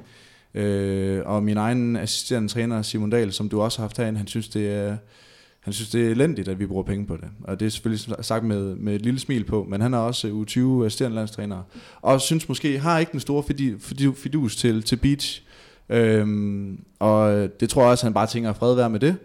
Øh, 0.53 1.21
og 1.25 1.43
min 1.43 1.57
egen 1.57 1.95
assisterende 1.95 2.47
træner, 2.47 2.81
Simon 2.81 3.09
Dahl, 3.09 3.33
som 3.33 3.49
du 3.49 3.61
også 3.61 3.79
har 3.79 3.83
haft 3.83 3.97
herinde, 3.97 4.17
han 4.17 4.27
synes, 4.27 4.49
det 4.49 4.71
er, 4.71 4.97
han 5.59 5.73
synes, 5.73 5.89
det 5.89 6.07
er 6.07 6.11
elendigt, 6.11 6.47
at 6.47 6.59
vi 6.59 6.65
bruger 6.65 6.83
penge 6.83 7.05
på 7.05 7.17
det. 7.17 7.27
Og 7.43 7.59
det 7.59 7.65
er 7.65 7.69
selvfølgelig 7.69 8.25
sagt 8.25 8.43
med, 8.43 8.75
med 8.75 8.95
et 8.95 9.01
lille 9.01 9.19
smil 9.19 9.43
på, 9.43 9.65
men 9.69 9.81
han 9.81 9.93
er 9.93 9.97
også 9.97 10.27
U20 10.27 10.85
assisterende 10.85 11.15
landstræner. 11.15 11.61
Og 12.01 12.21
synes 12.21 12.49
måske, 12.49 12.79
har 12.79 12.99
ikke 12.99 13.11
den 13.11 13.19
store 13.19 13.43
fidus 14.15 14.55
til, 14.55 14.83
til 14.83 14.95
beach. 14.95 15.43
Øhm, 15.89 16.79
og 16.99 17.49
det 17.59 17.69
tror 17.69 17.81
jeg 17.81 17.91
også, 17.91 18.05
han 18.05 18.13
bare 18.13 18.27
tænker 18.27 18.53
fred 18.53 18.75
være 18.75 18.89
med 18.89 18.99
det. 18.99 19.15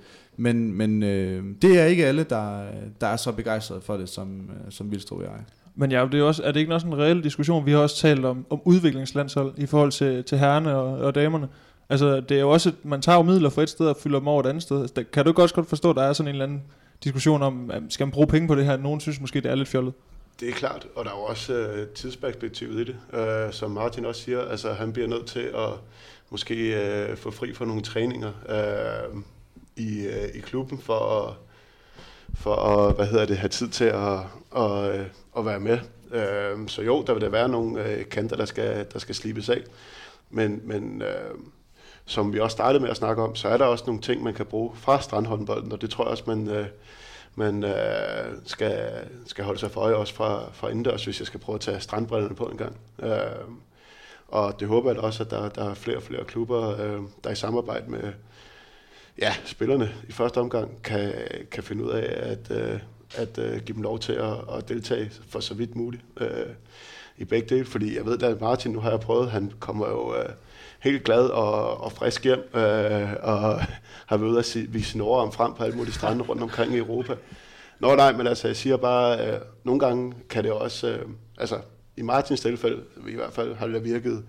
Men, 0.41 0.73
men 0.73 1.03
øh, 1.03 1.45
det 1.63 1.81
er 1.81 1.85
ikke 1.85 2.07
alle, 2.07 2.25
der, 2.25 2.63
der 3.01 3.07
er 3.07 3.17
så 3.17 3.33
begejstrede 3.33 3.81
for 3.81 3.97
det, 3.97 4.09
som, 4.09 4.41
øh, 4.41 4.73
som 4.73 4.91
Vildstrup 4.91 5.19
og 5.19 5.25
jeg. 5.25 5.33
Men 5.75 5.91
ja, 5.91 6.07
det 6.13 6.21
er, 6.21 6.25
også, 6.25 6.43
er 6.43 6.53
det 6.53 6.61
ikke 6.61 6.75
også 6.75 6.87
en 6.87 6.99
reel 6.99 7.25
diskussion? 7.25 7.67
Vi 7.67 7.73
har 7.73 7.79
også 7.79 7.97
talt 7.97 8.25
om, 8.25 8.47
om 8.51 8.61
udviklingslandshold 8.65 9.55
i 9.57 9.67
forhold 9.67 9.93
til, 9.93 10.25
til 10.25 10.39
herrene 10.39 10.77
og, 10.77 10.99
og 10.99 11.15
damerne. 11.15 11.49
Altså, 11.89 12.21
det 12.21 12.37
er 12.37 12.41
jo 12.41 12.51
også, 12.51 12.73
man 12.83 13.03
tager 13.03 13.17
jo 13.17 13.23
midler 13.23 13.51
fra 13.51 13.63
et 13.63 13.69
sted 13.69 13.87
og 13.87 13.97
fylder 13.97 14.19
dem 14.19 14.29
over 14.29 14.41
et 14.41 14.47
andet 14.47 14.63
sted. 14.63 14.81
Altså, 14.81 15.05
kan 15.13 15.25
du 15.25 15.33
godt 15.33 15.53
godt 15.53 15.69
forstå, 15.69 15.91
at 15.91 15.97
der 15.97 16.03
er 16.03 16.13
sådan 16.13 16.29
en 16.29 16.35
eller 16.35 16.45
anden 16.45 16.63
diskussion 17.05 17.43
om, 17.43 17.71
skal 17.89 18.07
man 18.07 18.13
bruge 18.13 18.27
penge 18.27 18.49
på 18.49 18.55
det 18.55 18.65
her? 18.65 18.77
Nogen 18.77 19.01
synes 19.01 19.21
måske, 19.21 19.41
det 19.41 19.51
er 19.51 19.55
lidt 19.55 19.69
fjollet. 19.69 19.93
Det 20.41 20.49
er 20.49 20.53
klart, 20.53 20.87
og 20.97 21.05
der 21.05 21.11
er 21.11 21.15
jo 21.15 21.23
også 21.23 21.53
øh, 21.53 21.89
tidsperspektivet 21.89 22.81
i 22.81 22.85
det. 22.85 22.97
Øh, 23.21 23.53
som 23.53 23.71
Martin 23.71 24.05
også 24.05 24.23
siger, 24.23 24.41
altså 24.41 24.73
han 24.73 24.93
bliver 24.93 25.09
nødt 25.09 25.27
til 25.27 25.41
at 25.41 25.71
måske 26.31 26.55
øh, 26.55 27.17
få 27.17 27.31
fri 27.31 27.55
for 27.55 27.65
nogle 27.65 27.83
træninger. 27.83 28.33
Øh, 28.49 29.23
i, 29.81 30.07
øh, 30.07 30.29
i 30.35 30.41
klubben 30.41 30.79
for 30.79 30.99
at, 30.99 31.35
for 32.35 32.55
at 32.55 32.95
hvad 32.95 33.07
hedder 33.07 33.27
det, 33.27 33.39
have 33.39 33.49
tid 33.49 33.69
til 33.69 33.85
at, 33.85 34.19
at, 34.57 34.95
øh, 34.95 35.07
at 35.39 35.47
være 35.47 35.61
med. 35.61 35.79
Øh, 36.13 36.69
så 36.69 36.83
jo, 36.83 37.05
der 37.07 37.13
vil 37.13 37.23
der 37.23 37.29
være 37.29 37.49
nogle 37.49 37.85
øh, 37.85 38.09
kanter, 38.09 38.37
der 38.37 38.45
skal, 38.45 38.87
der 38.93 38.99
skal 38.99 39.15
slibes 39.15 39.49
af. 39.49 39.63
Men, 40.31 40.61
men 40.65 41.03
øh, 41.03 41.35
som 42.05 42.33
vi 42.33 42.41
også 42.41 42.55
startede 42.55 42.83
med 42.83 42.91
at 42.91 42.97
snakke 42.97 43.23
om, 43.23 43.35
så 43.35 43.49
er 43.49 43.57
der 43.57 43.65
også 43.65 43.85
nogle 43.87 44.01
ting, 44.01 44.23
man 44.23 44.35
kan 44.35 44.47
bruge 44.47 44.71
fra 44.75 45.01
strandhåndbolden, 45.01 45.73
og 45.73 45.81
det 45.81 45.91
tror 45.91 46.05
jeg 46.05 46.11
også, 46.11 46.25
man, 46.27 46.49
øh, 46.49 46.67
man 47.35 47.65
øh, 47.65 48.35
skal, 48.45 48.91
skal 49.27 49.45
holde 49.45 49.61
sig 49.61 49.71
for 49.71 49.81
øje 49.81 49.95
også 49.95 50.15
fra, 50.15 50.45
fra 50.53 50.69
indendørs, 50.69 51.05
hvis 51.05 51.21
jeg 51.21 51.27
skal 51.27 51.41
prøve 51.41 51.55
at 51.55 51.61
tage 51.61 51.81
strandbrillerne 51.81 52.35
på 52.35 52.45
en 52.45 52.57
gang. 52.57 52.77
Øh, 53.03 53.15
og 54.29 54.61
det 54.61 54.69
håber 54.69 54.91
jeg 54.91 55.01
også, 55.01 55.23
at 55.23 55.31
der, 55.31 55.49
der 55.49 55.71
er 55.71 55.75
flere 55.75 55.97
og 55.97 56.03
flere 56.03 56.25
klubber, 56.25 56.81
øh, 56.81 57.01
der 57.25 57.29
er 57.29 57.31
i 57.31 57.37
samarbejde 57.37 57.91
med, 57.91 58.13
ja, 59.21 59.35
spillerne 59.45 59.91
i 60.09 60.13
første 60.13 60.39
omgang 60.39 60.83
kan, 60.83 61.13
kan 61.51 61.63
finde 61.63 61.85
ud 61.85 61.91
af 61.91 62.31
at, 62.31 62.51
øh, 62.51 62.81
at 63.15 63.39
øh, 63.39 63.61
give 63.61 63.75
dem 63.75 63.83
lov 63.83 63.99
til 63.99 64.13
at, 64.13 64.35
at 64.57 64.69
deltage 64.69 65.11
for 65.29 65.41
så 65.41 65.55
vidt 65.55 65.77
muligt 65.77 66.03
øh, 66.21 66.47
i 67.19 67.25
begge 67.25 67.55
dele. 67.55 67.65
Fordi 67.65 67.97
jeg 67.97 68.07
ved, 68.07 68.23
at 68.23 68.41
Martin, 68.41 68.73
nu 68.73 68.81
har 68.81 68.91
jeg 68.91 69.01
prøvet, 69.01 69.31
han 69.31 69.53
kommer 69.61 69.89
jo 69.89 70.15
øh, 70.17 70.29
helt 70.81 71.05
glad 71.05 71.27
og, 71.29 71.81
og 71.81 71.93
frisk 71.93 72.25
hjem 72.25 72.51
øh, 72.55 73.13
og 73.23 73.61
har 74.07 74.17
været 74.17 74.31
ude 74.31 74.39
at 74.39 74.57
vise 74.69 74.91
sin 74.91 75.01
om 75.01 75.33
frem 75.33 75.55
på 75.55 75.65
alle 75.65 75.77
mulige 75.77 75.95
strande 75.95 76.25
rundt 76.25 76.43
omkring 76.43 76.75
i 76.75 76.79
Europa. 76.79 77.15
Nå 77.81 77.95
nej, 77.95 78.13
men 78.13 78.27
altså 78.27 78.49
jeg 78.49 78.57
siger 78.57 78.77
bare, 78.77 79.27
øh, 79.27 79.41
nogle 79.65 79.81
gange 79.81 80.15
kan 80.29 80.45
det 80.45 80.53
også, 80.53 80.89
øh, 80.89 81.07
altså 81.39 81.61
i 81.97 82.03
Martins 82.03 82.41
tilfælde 82.41 82.83
i 83.09 83.15
hvert 83.15 83.33
fald 83.33 83.55
har 83.55 83.67
det 83.67 83.85
virket 83.85 84.25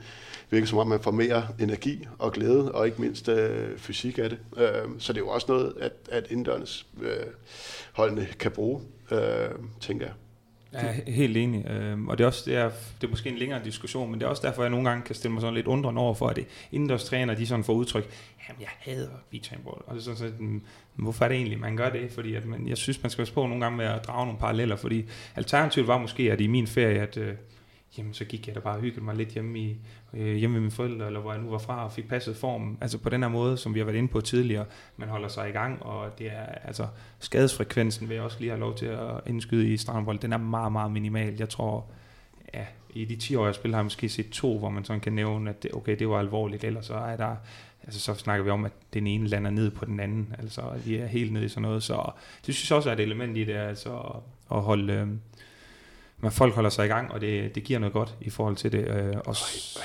virker 0.52 0.68
som 0.68 0.78
om, 0.78 0.88
man 0.88 0.99
får 0.99 1.12
mere 1.12 1.47
energi 1.60 2.08
og 2.20 2.34
glæde, 2.34 2.72
og 2.72 2.86
ikke 2.86 3.02
mindst 3.02 3.30
øh, 3.30 3.78
fysik 3.78 4.18
af 4.18 4.30
det. 4.30 4.39
Øh, 4.58 4.89
så 4.99 5.14
det 5.14 5.20
er 5.20 5.24
jo 5.24 5.30
også 5.30 5.45
noget, 5.49 5.74
at, 5.80 5.91
at 6.12 6.28
indendørs 6.30 6.88
øh, 7.02 7.10
holdene 7.93 8.28
kan 8.39 8.52
bruge, 8.52 8.82
øh, 9.12 9.49
tænker 9.80 10.06
jeg. 10.06 10.14
Jeg 10.74 11.04
er 11.06 11.12
helt 11.12 11.38
enig, 11.38 11.66
øhm, 11.70 12.08
og 12.08 12.18
det 12.18 12.24
er 12.24 12.28
også 12.28 12.43
det 12.45 12.56
er, 12.56 12.70
det 13.02 13.08
er 13.08 13.12
måske 13.12 13.30
en 13.30 13.38
længere 13.38 13.62
diskussion, 13.64 14.12
men 14.12 14.20
det 14.20 14.26
er 14.26 14.30
også 14.30 14.47
derfor, 14.47 14.64
jeg 14.64 14.70
nogle 14.70 14.89
gange 14.89 15.04
kan 15.04 15.16
stille 15.16 15.34
mig 15.34 15.41
sådan 15.41 15.54
lidt 15.54 15.68
undrende 15.68 16.02
over 16.02 16.14
for, 16.14 16.28
at 16.28 16.36
det 16.36 16.45
indendørs 16.72 17.04
træner, 17.04 17.36
de 17.36 17.47
sådan 17.47 17.64
får 17.64 17.74
udtryk, 17.74 18.10
jamen 18.47 18.62
jeg 18.62 18.70
hader 18.80 19.10
beach 19.32 19.52
handball, 19.52 19.78
og 19.88 19.95
det 19.95 19.99
er 19.99 20.04
sådan 20.04 20.18
sådan, 20.18 20.62
hvorfor 20.95 21.26
er 21.26 21.30
det 21.30 21.38
egentlig, 21.38 21.60
man 21.60 21.78
gør 21.78 21.89
det? 21.89 22.12
Fordi 22.12 22.36
at 22.36 22.45
man, 22.45 22.68
jeg 22.68 22.78
synes, 22.78 23.04
man 23.04 23.10
skal 23.10 23.22
passe 23.22 23.34
på 23.34 23.47
nogle 23.47 23.64
gange 23.64 23.78
med 23.78 23.86
at 23.86 24.08
drage 24.08 24.26
nogle 24.26 24.39
paralleller, 24.39 24.76
fordi 24.76 25.06
alternativet 25.36 25.88
var 25.88 25.97
måske, 25.97 26.32
at 26.32 26.41
i 26.41 26.47
min 26.47 26.68
ferie, 26.68 27.02
at 27.02 27.18
øh, 27.18 27.34
jamen 27.97 28.13
så 28.13 28.25
gik 28.25 28.47
jeg 28.47 28.55
da 28.55 28.59
bare 28.59 28.75
og 28.75 28.81
hyggede 28.81 29.05
mig 29.05 29.15
lidt 29.15 29.29
hjemme, 29.29 29.59
i, 29.59 29.77
øh, 30.13 30.35
hjemme 30.35 30.53
med 30.53 30.61
mine 30.61 30.71
forældre, 30.71 31.07
eller 31.07 31.19
hvor 31.19 31.33
jeg 31.33 31.41
nu 31.41 31.49
var 31.49 31.57
fra, 31.57 31.85
og 31.85 31.91
fik 31.91 32.07
passet 32.07 32.35
form. 32.35 32.77
Altså 32.81 32.97
på 32.97 33.09
den 33.09 33.21
her 33.21 33.29
måde, 33.29 33.57
som 33.57 33.73
vi 33.73 33.79
har 33.79 33.85
været 33.85 33.97
inde 33.97 34.09
på 34.09 34.21
tidligere, 34.21 34.65
man 34.97 35.09
holder 35.09 35.27
sig 35.27 35.49
i 35.49 35.51
gang, 35.51 35.83
og 35.83 36.19
det 36.19 36.27
er, 36.27 36.45
altså 36.63 36.87
skadesfrekvensen 37.19 38.09
vil 38.09 38.15
jeg 38.15 38.23
også 38.23 38.37
lige 38.39 38.49
have 38.49 38.59
lov 38.59 38.75
til 38.75 38.85
at 38.85 39.19
indskyde 39.25 39.73
i 39.73 39.77
strandbold, 39.77 40.19
den 40.19 40.33
er 40.33 40.37
meget, 40.37 40.71
meget 40.71 40.91
minimal. 40.91 41.35
Jeg 41.39 41.49
tror, 41.49 41.85
ja, 42.53 42.65
i 42.93 43.05
de 43.05 43.15
10 43.15 43.35
år, 43.35 43.45
jeg 43.45 43.55
spiller, 43.55 43.75
har 43.75 43.81
jeg 43.81 43.85
måske 43.85 44.09
set 44.09 44.29
to, 44.29 44.59
hvor 44.59 44.69
man 44.69 44.85
sådan 44.85 44.99
kan 44.99 45.13
nævne, 45.13 45.49
at 45.49 45.63
det, 45.63 45.73
okay, 45.73 45.99
det 45.99 46.09
var 46.09 46.19
alvorligt, 46.19 46.63
eller 46.63 46.81
så 46.81 46.93
er 46.93 47.17
der, 47.17 47.35
altså 47.83 47.99
så 47.99 48.13
snakker 48.13 48.43
vi 48.43 48.49
om, 48.49 48.65
at 48.65 48.71
den 48.93 49.07
ene 49.07 49.27
lander 49.27 49.51
ned 49.51 49.71
på 49.71 49.85
den 49.85 49.99
anden, 49.99 50.35
altså 50.39 50.61
vi 50.85 50.95
er 50.95 51.05
helt 51.05 51.33
nede 51.33 51.45
i 51.45 51.49
sådan 51.49 51.61
noget, 51.61 51.83
så 51.83 52.11
det 52.45 52.55
synes 52.55 52.69
jeg 52.69 52.77
også 52.77 52.89
er 52.89 52.93
et 52.93 52.99
element 52.99 53.37
i 53.37 53.43
det, 53.43 53.53
altså 53.53 54.21
at 54.51 54.61
holde, 54.61 54.93
øh, 54.93 55.07
men 56.22 56.32
folk 56.32 56.53
holder 56.53 56.69
sig 56.69 56.86
i 56.86 56.88
gang, 56.88 57.11
og 57.11 57.22
det, 57.22 57.55
det 57.55 57.63
giver 57.63 57.80
noget 57.80 57.93
godt 57.93 58.15
i 58.22 58.30
forhold 58.30 58.55
til 58.55 58.72
det. 58.72 58.88
Øh, 58.88 59.13
og, 59.15 59.28
og 59.28 59.36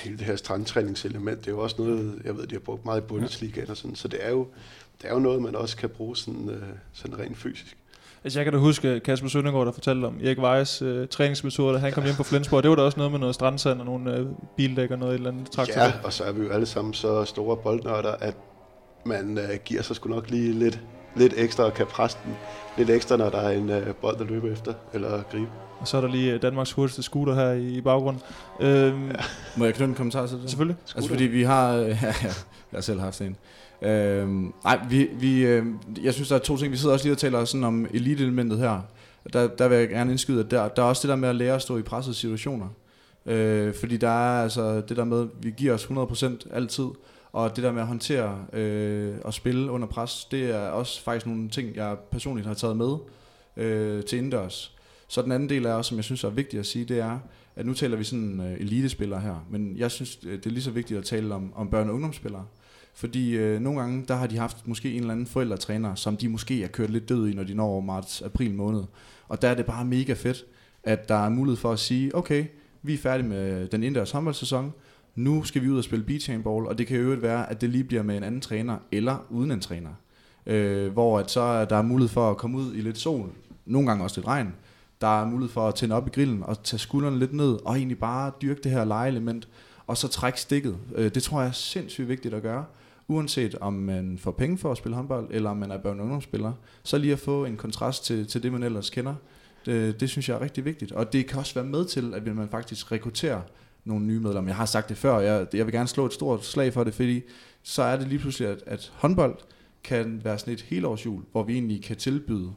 hele 0.03 0.19
det 0.19 0.27
her 0.27 0.37
strandtræningselement, 0.37 1.39
det 1.41 1.47
er 1.47 1.53
jo 1.53 1.59
også 1.59 1.77
noget, 1.79 2.23
jeg 2.25 2.37
ved, 2.37 2.47
de 2.47 2.55
har 2.55 2.61
brugt 2.61 2.85
meget 2.85 3.01
i 3.01 3.05
Bundesliga, 3.05 3.61
ja. 3.61 3.71
og 3.71 3.77
sådan, 3.77 3.97
så 3.97 4.09
det 4.09 4.19
er, 4.23 4.31
jo, 4.31 4.47
det 5.03 5.11
er 5.11 5.15
jo 5.15 5.21
noget, 5.21 5.43
man 5.43 5.57
også 5.57 5.77
kan 5.77 5.89
bruge 5.89 6.17
sådan, 6.17 6.51
øh, 6.51 6.63
sådan 6.93 7.19
rent 7.19 7.39
fysisk. 7.39 7.77
Altså 8.25 8.39
jeg 8.39 8.45
kan 8.45 8.53
da 8.53 8.59
huske 8.59 9.01
Kasper 9.01 9.29
Søndergaard, 9.29 9.67
der 9.67 9.73
fortalte 9.73 10.07
om 10.07 10.19
Erik 10.23 10.39
Weiss 10.39 10.83
øh, 10.83 11.09
træningsmetode, 11.09 11.75
da 11.75 11.79
han 11.79 11.93
kom 11.93 12.05
hjem 12.05 12.15
på 12.15 12.23
Flensborg. 12.23 12.63
Det 12.63 12.71
var 12.71 12.77
da 12.77 12.83
også 12.83 12.99
noget 12.99 13.13
med 13.13 13.21
noget 13.21 13.35
strandsand 13.35 13.81
og 13.81 13.87
nogle 13.87 14.17
øh, 14.17 14.27
bildæk 14.57 14.91
og 14.91 14.99
noget 14.99 15.13
et 15.13 15.19
eller 15.19 15.31
andet 15.31 15.51
traktor. 15.51 15.81
Ja, 15.81 15.93
og 16.05 16.13
så 16.13 16.25
er 16.25 16.33
vi 16.33 16.45
jo 16.45 16.51
alle 16.51 16.67
sammen 16.67 16.95
så 16.95 17.25
store 17.25 17.57
boldnørder, 17.57 18.13
at 18.13 18.37
man 19.05 19.39
øh, 19.39 19.59
giver 19.65 19.83
sig 19.83 19.97
sgu 19.97 20.09
nok 20.09 20.31
lige 20.31 20.53
lidt 20.53 20.81
lidt 21.17 21.35
ekstra 21.37 21.65
og 21.65 21.75
kan 21.75 21.87
presse 21.87 22.19
den 22.25 22.37
lidt 22.79 22.91
ekstra, 22.91 23.17
når 23.17 23.31
der 23.31 23.39
er 23.39 23.51
en 23.51 23.71
øh, 23.71 23.95
bold, 23.95 24.19
der 24.19 24.25
løber 24.25 24.53
efter 24.53 24.75
eller 24.95 25.23
gribe. 25.23 25.51
Og 25.81 25.89
så 25.89 25.97
er 25.97 26.01
der 26.01 26.09
lige 26.09 26.33
øh, 26.33 26.43
Danmarks 26.43 26.73
hurtigste 26.73 27.03
scooter 27.03 27.35
her 27.35 27.53
i, 27.53 27.69
i 27.69 27.81
baggrunden. 27.81 28.23
Øhm, 28.61 29.09
ja. 29.09 29.15
Må 29.57 29.65
jeg 29.65 29.75
knytte 29.75 29.91
en 29.91 29.95
kommentar 29.95 30.27
til 30.27 30.39
det? 30.41 30.51
Selvfølgelig. 30.51 30.77
Scooter. 30.85 30.99
Altså 30.99 31.11
fordi 31.11 31.25
vi 31.25 31.43
har... 31.43 31.73
ja, 31.73 31.89
ja, 32.03 32.33
jeg 32.73 32.77
har 32.77 32.81
selv 32.81 33.01
haft 33.01 33.21
en. 33.21 33.37
Øhm, 33.83 34.53
nej, 34.65 34.81
vi, 34.91 35.09
vi, 35.21 35.47
øh, 35.47 35.67
jeg 36.03 36.15
synes, 36.15 36.29
der 36.29 36.35
er 36.35 36.41
to 36.41 36.57
ting. 36.57 36.73
Vi 36.73 36.77
sidder 36.77 36.93
også 36.93 37.05
lige 37.05 37.15
og 37.15 37.19
taler 37.19 37.45
sådan 37.45 37.65
om 37.65 37.87
elite-elementet 37.95 38.59
her. 38.59 38.81
Der, 39.33 39.49
der 39.49 39.69
vil 39.69 39.79
jeg 39.79 39.89
gerne 39.89 40.11
indskyde, 40.11 40.41
at 40.41 40.51
der, 40.51 40.69
der 40.69 40.83
er 40.83 40.87
også 40.87 41.03
det 41.03 41.09
der 41.09 41.17
med 41.17 41.29
at 41.29 41.37
lære 41.37 41.55
at 41.55 41.63
stå 41.63 41.79
i 41.79 41.83
pressede 41.83 42.15
situationer. 42.15 42.69
Øh, 43.27 43.75
fordi 43.75 43.97
der 43.97 44.09
er 44.09 44.43
altså 44.43 44.81
det 44.81 44.97
der 44.97 45.05
med, 45.05 45.21
at 45.21 45.29
vi 45.41 45.55
giver 45.57 45.75
os 45.75 45.85
100% 45.85 46.55
altid, 46.55 46.87
og 47.33 47.57
det 47.57 47.65
der 47.65 47.73
med 47.73 47.81
at 47.81 47.87
håndtere 47.87 48.39
øh, 48.53 49.15
og 49.25 49.35
spille 49.35 49.71
under 49.71 49.87
pres, 49.87 50.25
det 50.25 50.51
er 50.51 50.69
også 50.69 51.03
faktisk 51.03 51.27
nogle 51.27 51.49
ting, 51.49 51.77
jeg 51.77 51.97
personligt 52.11 52.47
har 52.47 52.55
taget 52.55 52.77
med 52.77 52.97
øh, 53.57 54.05
til 54.05 54.19
indendørs. 54.19 54.76
Så 55.09 55.23
den 55.23 55.33
anden 55.33 55.49
del 55.49 55.65
er 55.65 55.73
også, 55.73 55.89
som 55.89 55.97
jeg 55.97 56.05
synes 56.05 56.25
er 56.25 56.31
vigtigt 56.31 56.61
at 56.61 56.67
sige, 56.67 56.85
det 56.85 56.99
er, 56.99 57.19
at 57.57 57.67
nu 57.67 57.75
taler 57.75 57.97
vi 57.97 58.05
sådan 58.05 58.41
uh, 58.41 58.53
elitespillere 58.53 59.21
her, 59.21 59.47
men 59.51 59.77
jeg 59.77 59.91
synes, 59.91 60.19
øh, 60.27 60.33
det 60.33 60.47
er 60.47 60.51
lige 60.51 60.63
så 60.63 60.71
vigtigt 60.71 60.99
at 60.99 61.05
tale 61.05 61.35
om, 61.35 61.53
om 61.55 61.69
børne- 61.69 61.89
og 61.89 61.95
ungdomsspillere. 61.95 62.45
Fordi 62.95 63.37
øh, 63.37 63.61
nogle 63.61 63.81
gange, 63.81 64.05
der 64.09 64.15
har 64.15 64.27
de 64.27 64.39
haft 64.39 64.69
måske 64.69 64.93
en 64.93 65.01
eller 65.01 65.13
anden 65.13 65.27
forældretræner, 65.27 65.95
som 65.95 66.17
de 66.17 66.29
måske 66.29 66.61
har 66.61 66.69
kørt 66.69 66.91
lidt 66.91 67.09
død 67.09 67.29
i, 67.29 67.35
når 67.35 67.43
de 67.45 67.55
når 67.55 67.67
over 67.67 67.81
marts-april 67.81 68.55
måned. 68.55 68.83
Og 69.29 69.43
der 69.43 69.49
er 69.49 69.55
det 69.55 69.67
bare 69.67 69.85
mega 69.85 70.13
fedt, 70.13 70.45
at 70.85 71.09
der 71.09 71.15
er 71.15 71.29
mulighed 71.29 71.57
for 71.57 71.73
at 71.73 71.79
sige, 71.79 72.15
okay, 72.15 72.45
vi 72.83 72.95
er 72.95 72.99
færdige 72.99 73.29
med 73.29 73.69
den 73.69 73.83
indendørs 73.83 74.11
håndboldsæson, 74.11 74.73
nu 75.15 75.45
skal 75.45 75.63
vi 75.63 75.69
ud 75.69 75.79
og 75.79 75.85
spille 75.85 76.05
beach 76.05 76.31
handball, 76.31 76.67
og 76.67 76.79
det 76.79 76.87
kan 76.87 77.01
jo 77.01 77.09
være, 77.09 77.51
at 77.51 77.61
det 77.61 77.71
lige 77.71 77.85
bliver 77.85 78.03
med 78.03 78.17
en 78.17 78.23
anden 78.23 78.41
træner, 78.41 78.79
eller 78.93 79.27
uden 79.31 79.51
en 79.51 79.61
træner. 79.61 79.91
Øh, 80.47 80.93
hvor 80.93 81.19
at 81.19 81.31
så 81.31 81.65
der 81.65 81.77
er 81.77 81.83
mulighed 81.83 82.09
for 82.09 82.31
at 82.31 82.37
komme 82.37 82.59
ud 82.59 82.75
i 82.75 82.81
lidt 82.81 82.99
sol, 82.99 83.31
nogle 83.67 83.89
gange 83.89 84.05
også 84.05 84.21
lidt 84.21 84.27
regn. 84.27 84.55
Der 85.01 85.21
er 85.21 85.27
mulighed 85.27 85.53
for 85.53 85.69
at 85.69 85.75
tænde 85.75 85.95
op 85.95 86.07
i 86.07 86.11
grillen 86.11 86.43
og 86.43 86.63
tage 86.63 86.79
skuldrene 86.79 87.19
lidt 87.19 87.33
ned, 87.33 87.59
og 87.65 87.77
egentlig 87.77 87.99
bare 87.99 88.33
dyrke 88.43 88.61
det 88.65 88.73
her 88.73 88.85
legeelement, 88.85 89.49
og 89.87 89.97
så 89.97 90.09
trække 90.09 90.41
stikket. 90.41 90.77
Øh, 90.95 91.15
det 91.15 91.23
tror 91.23 91.41
jeg 91.41 91.49
er 91.49 91.53
sindssygt 91.53 92.09
vigtigt 92.09 92.35
at 92.35 92.43
gøre 92.43 92.65
uanset 93.09 93.55
om 93.61 93.73
man 93.73 94.19
får 94.19 94.31
penge 94.31 94.59
for 94.59 94.73
at 94.73 94.79
spille 94.79 94.97
håndbold, 94.97 95.29
eller 95.31 95.51
om 95.51 95.57
man 95.57 95.71
er 95.71 95.79
børn- 95.79 95.99
og 95.99 96.05
ungdomsspiller, 96.05 96.53
så 96.83 96.99
lige 96.99 97.13
at 97.13 97.19
få 97.19 97.45
en 97.45 97.57
kontrast 97.57 98.05
til, 98.05 98.27
til 98.27 98.43
det, 98.43 98.53
man 98.53 98.63
ellers 98.63 98.91
kender, 98.91 99.15
det, 99.67 100.01
det 100.01 100.11
synes 100.11 100.29
jeg 100.29 100.35
er 100.35 100.41
rigtig 100.41 100.65
vigtigt. 100.65 100.93
Og 100.93 101.13
det 101.13 101.27
kan 101.27 101.39
også 101.39 101.55
være 101.55 101.65
med 101.65 101.85
til, 101.85 102.15
at 102.15 102.37
man 102.37 102.49
faktisk 102.49 102.93
rekrutterer 102.93 103.41
nogle 103.85 104.07
nye 104.07 104.21
medlemmer. 104.21 104.51
Jeg 104.51 104.57
har 104.57 104.67
sagt 104.67 104.89
det 104.89 104.97
før, 104.97 105.19
jeg, 105.19 105.47
jeg 105.53 105.67
vil 105.67 105.75
gerne 105.75 105.89
slå 105.89 106.07
et 106.07 106.13
stort 106.13 106.45
slag 106.45 106.73
for 106.73 106.85
det, 106.85 106.95
fordi 106.95 107.23
så 107.63 107.83
er 107.83 107.97
det 107.97 108.09
lige 108.09 108.19
pludselig, 108.19 108.49
at, 108.49 108.63
at 108.67 108.93
håndbold 108.95 109.39
kan 109.85 110.21
være 110.25 110.39
sådan 110.39 110.55
et 110.55 110.61
helårsjul, 110.61 111.23
hvor 111.33 111.43
vi 111.43 111.53
egentlig 111.53 111.83
kan 111.83 111.97
tilbyde 111.97 112.53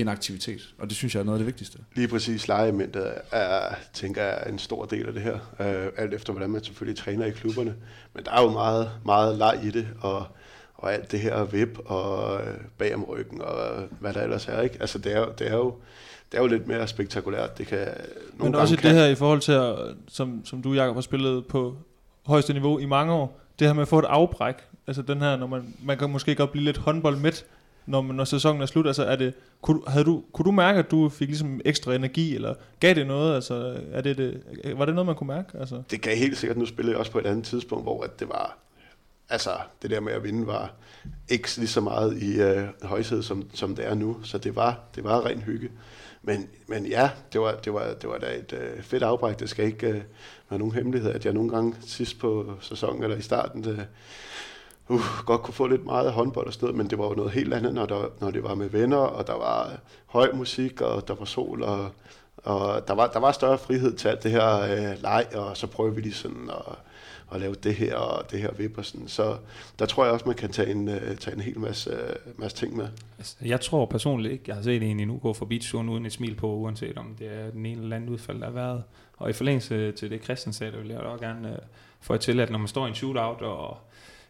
en 0.00 0.08
aktivitet, 0.08 0.74
og 0.78 0.88
det 0.88 0.96
synes 0.96 1.14
jeg 1.14 1.20
er 1.20 1.24
noget 1.24 1.36
af 1.36 1.38
det 1.38 1.46
vigtigste. 1.46 1.78
Lige 1.94 2.08
præcis 2.08 2.48
legeementet 2.48 3.12
er, 3.32 3.74
tænker 3.92 4.22
jeg, 4.22 4.38
er 4.40 4.50
en 4.50 4.58
stor 4.58 4.84
del 4.84 5.06
af 5.06 5.12
det 5.12 5.22
her, 5.22 5.34
øh, 5.60 5.92
alt 5.96 6.14
efter 6.14 6.32
hvordan 6.32 6.50
man 6.50 6.64
selvfølgelig 6.64 6.98
træner 6.98 7.26
i 7.26 7.30
klubberne. 7.30 7.74
Men 8.14 8.24
der 8.24 8.32
er 8.32 8.42
jo 8.42 8.50
meget, 8.50 8.90
meget 9.04 9.38
leg 9.38 9.60
i 9.64 9.70
det, 9.70 9.88
og, 10.00 10.26
og 10.74 10.92
alt 10.94 11.12
det 11.12 11.20
her 11.20 11.44
vip 11.44 11.78
og 11.84 12.40
øh, 12.40 12.54
bag 12.78 12.94
om 12.94 13.04
ryggen 13.04 13.42
og 13.42 13.82
hvad 14.00 14.14
der 14.14 14.22
ellers 14.22 14.48
er. 14.48 14.60
Ikke? 14.60 14.76
Altså 14.80 14.98
det 14.98 15.16
er, 15.16 15.26
det 15.26 15.48
er 15.48 15.56
jo 15.56 15.74
det 16.32 16.38
er 16.38 16.42
jo 16.42 16.48
lidt 16.48 16.66
mere 16.66 16.88
spektakulært. 16.88 17.58
Det 17.58 17.66
kan 17.66 17.78
nogle 17.78 18.52
Men 18.52 18.54
også 18.54 18.76
kan. 18.76 18.90
det 18.90 18.98
her 18.98 19.06
i 19.06 19.14
forhold 19.14 19.40
til, 19.40 19.52
at, 19.52 19.74
som, 20.08 20.40
som 20.44 20.62
du, 20.62 20.72
Jacob, 20.72 20.94
har 20.94 21.00
spillet 21.00 21.46
på 21.46 21.76
højeste 22.26 22.52
niveau 22.52 22.78
i 22.78 22.84
mange 22.86 23.12
år, 23.12 23.40
det 23.58 23.66
her 23.66 23.74
med 23.74 23.82
at 23.82 23.88
få 23.88 23.98
et 23.98 24.04
afbræk, 24.04 24.54
altså 24.86 25.02
den 25.02 25.20
her, 25.20 25.36
når 25.36 25.46
man, 25.46 25.74
man 25.82 25.98
kan 25.98 26.10
måske 26.10 26.34
godt 26.34 26.50
blive 26.52 26.64
lidt 26.64 26.78
håndboldmæt, 26.78 27.44
når, 27.88 28.02
når 28.02 28.24
sæsonen 28.24 28.62
er 28.62 28.66
slut? 28.66 28.86
Altså, 28.86 29.04
er 29.04 29.16
det, 29.16 29.34
kunne, 29.62 29.80
havde 29.86 30.04
du, 30.04 30.22
kunne 30.32 30.44
du 30.44 30.50
mærke, 30.50 30.78
at 30.78 30.90
du 30.90 31.08
fik 31.08 31.28
ligesom 31.28 31.60
ekstra 31.64 31.94
energi, 31.94 32.34
eller 32.34 32.54
gav 32.80 32.94
det 32.94 33.06
noget? 33.06 33.34
Altså, 33.34 33.80
er 33.92 34.00
det, 34.00 34.18
det, 34.18 34.42
var 34.76 34.84
det 34.84 34.94
noget, 34.94 35.06
man 35.06 35.16
kunne 35.16 35.26
mærke? 35.26 35.58
Altså? 35.58 35.82
Det 35.90 36.00
gav 36.00 36.16
helt 36.16 36.38
sikkert. 36.38 36.56
Nu 36.56 36.66
spillede 36.66 36.92
jeg 36.92 36.98
også 36.98 37.12
på 37.12 37.18
et 37.18 37.26
andet 37.26 37.44
tidspunkt, 37.44 37.84
hvor 37.84 38.02
at 38.02 38.20
det 38.20 38.28
var 38.28 38.58
altså 39.28 39.50
det 39.82 39.90
der 39.90 40.00
med 40.00 40.12
at 40.12 40.24
vinde 40.24 40.46
var 40.46 40.72
ikke 41.28 41.56
lige 41.56 41.68
så 41.68 41.80
meget 41.80 42.22
i 42.22 42.40
øh, 42.40 42.64
højsædet, 42.82 43.24
som, 43.24 43.50
som 43.54 43.76
det 43.76 43.86
er 43.86 43.94
nu. 43.94 44.16
Så 44.22 44.38
det 44.38 44.56
var, 44.56 44.80
det 44.94 45.04
var 45.04 45.26
ren 45.26 45.40
hygge. 45.40 45.70
Men, 46.22 46.48
men 46.66 46.86
ja, 46.86 47.10
det 47.32 47.40
var, 47.40 47.52
det 47.52 47.72
var, 47.72 47.94
det 47.94 48.08
var 48.08 48.18
da 48.18 48.26
et 48.26 48.52
øh, 48.52 48.82
fedt 48.82 49.02
afbræk. 49.02 49.38
Det 49.38 49.50
skal 49.50 49.64
ikke 49.64 49.86
øh, 49.86 50.00
være 50.50 50.58
nogen 50.58 50.74
hemmelighed, 50.74 51.10
at 51.10 51.24
jeg 51.24 51.32
nogle 51.32 51.50
gange 51.50 51.76
sidst 51.86 52.18
på 52.18 52.54
sæsonen 52.60 53.02
eller 53.02 53.16
i 53.16 53.22
starten, 53.22 53.64
det, 53.64 53.86
uh, 54.88 55.00
godt 55.26 55.42
kunne 55.42 55.54
få 55.54 55.66
lidt 55.66 55.84
meget 55.84 56.12
håndbold 56.12 56.46
og 56.46 56.52
sådan 56.52 56.66
noget, 56.66 56.76
men 56.76 56.90
det 56.90 56.98
var 56.98 57.08
jo 57.08 57.14
noget 57.14 57.32
helt 57.32 57.54
andet, 57.54 57.74
når, 57.74 57.86
der, 57.86 58.04
når 58.20 58.30
det 58.30 58.42
var 58.42 58.54
med 58.54 58.68
venner, 58.68 58.96
og 58.96 59.26
der 59.26 59.32
var 59.38 59.78
høj 60.06 60.32
musik, 60.32 60.80
og 60.80 61.08
der 61.08 61.14
var 61.14 61.24
sol, 61.24 61.62
og, 61.62 61.90
og 62.36 62.88
der, 62.88 62.94
var, 62.94 63.06
der 63.06 63.18
var 63.18 63.32
større 63.32 63.58
frihed 63.58 63.96
til 63.96 64.08
alt 64.08 64.22
det 64.22 64.30
her 64.30 64.60
øh, 64.60 65.02
leg, 65.02 65.26
og 65.34 65.56
så 65.56 65.66
prøvede 65.66 65.94
vi 65.94 66.00
lige 66.00 66.14
sådan 66.14 66.50
at, 66.50 66.74
at 67.32 67.40
lave 67.40 67.54
det 67.54 67.74
her 67.74 67.96
og 67.96 68.30
det 68.30 68.40
her 68.40 68.52
vip 68.52 68.78
og 68.78 68.84
sådan. 68.84 69.08
Så 69.08 69.36
der 69.78 69.86
tror 69.86 70.04
jeg 70.04 70.12
også, 70.12 70.26
man 70.26 70.34
kan 70.34 70.50
tage 70.50 70.70
en, 70.70 70.88
øh, 70.88 71.16
tage 71.16 71.34
en 71.34 71.40
hel 71.40 71.58
masse, 71.58 71.90
øh, 71.90 72.16
masse 72.36 72.56
ting 72.56 72.76
med. 72.76 72.88
Altså, 73.18 73.36
jeg 73.44 73.60
tror 73.60 73.86
personligt 73.86 74.32
ikke, 74.32 74.44
jeg 74.46 74.56
har 74.56 74.62
set 74.62 74.82
en 74.82 75.00
endnu 75.00 75.18
gå 75.18 75.32
forbi 75.32 75.58
turen 75.58 75.88
uden 75.88 76.06
et 76.06 76.12
smil 76.12 76.34
på, 76.34 76.54
uanset 76.54 76.98
om 76.98 77.14
det 77.18 77.26
er 77.26 77.50
den 77.50 77.66
ene 77.66 77.82
eller 77.82 77.96
anden 77.96 78.10
udfald, 78.10 78.38
der 78.38 78.44
har 78.44 78.52
været. 78.52 78.82
Og 79.16 79.30
i 79.30 79.32
forlængelse 79.32 79.92
til 79.92 80.10
det, 80.10 80.24
Christian 80.24 80.52
sagde, 80.52 80.72
det 80.72 80.80
vil 80.80 80.88
jeg 80.88 81.00
også 81.00 81.24
gerne 81.24 81.52
øh, 81.52 81.58
få 82.00 82.16
til, 82.16 82.40
at 82.40 82.50
når 82.50 82.58
man 82.58 82.68
står 82.68 82.86
i 82.86 82.88
en 82.88 82.94
shootout 82.94 83.42
og 83.42 83.76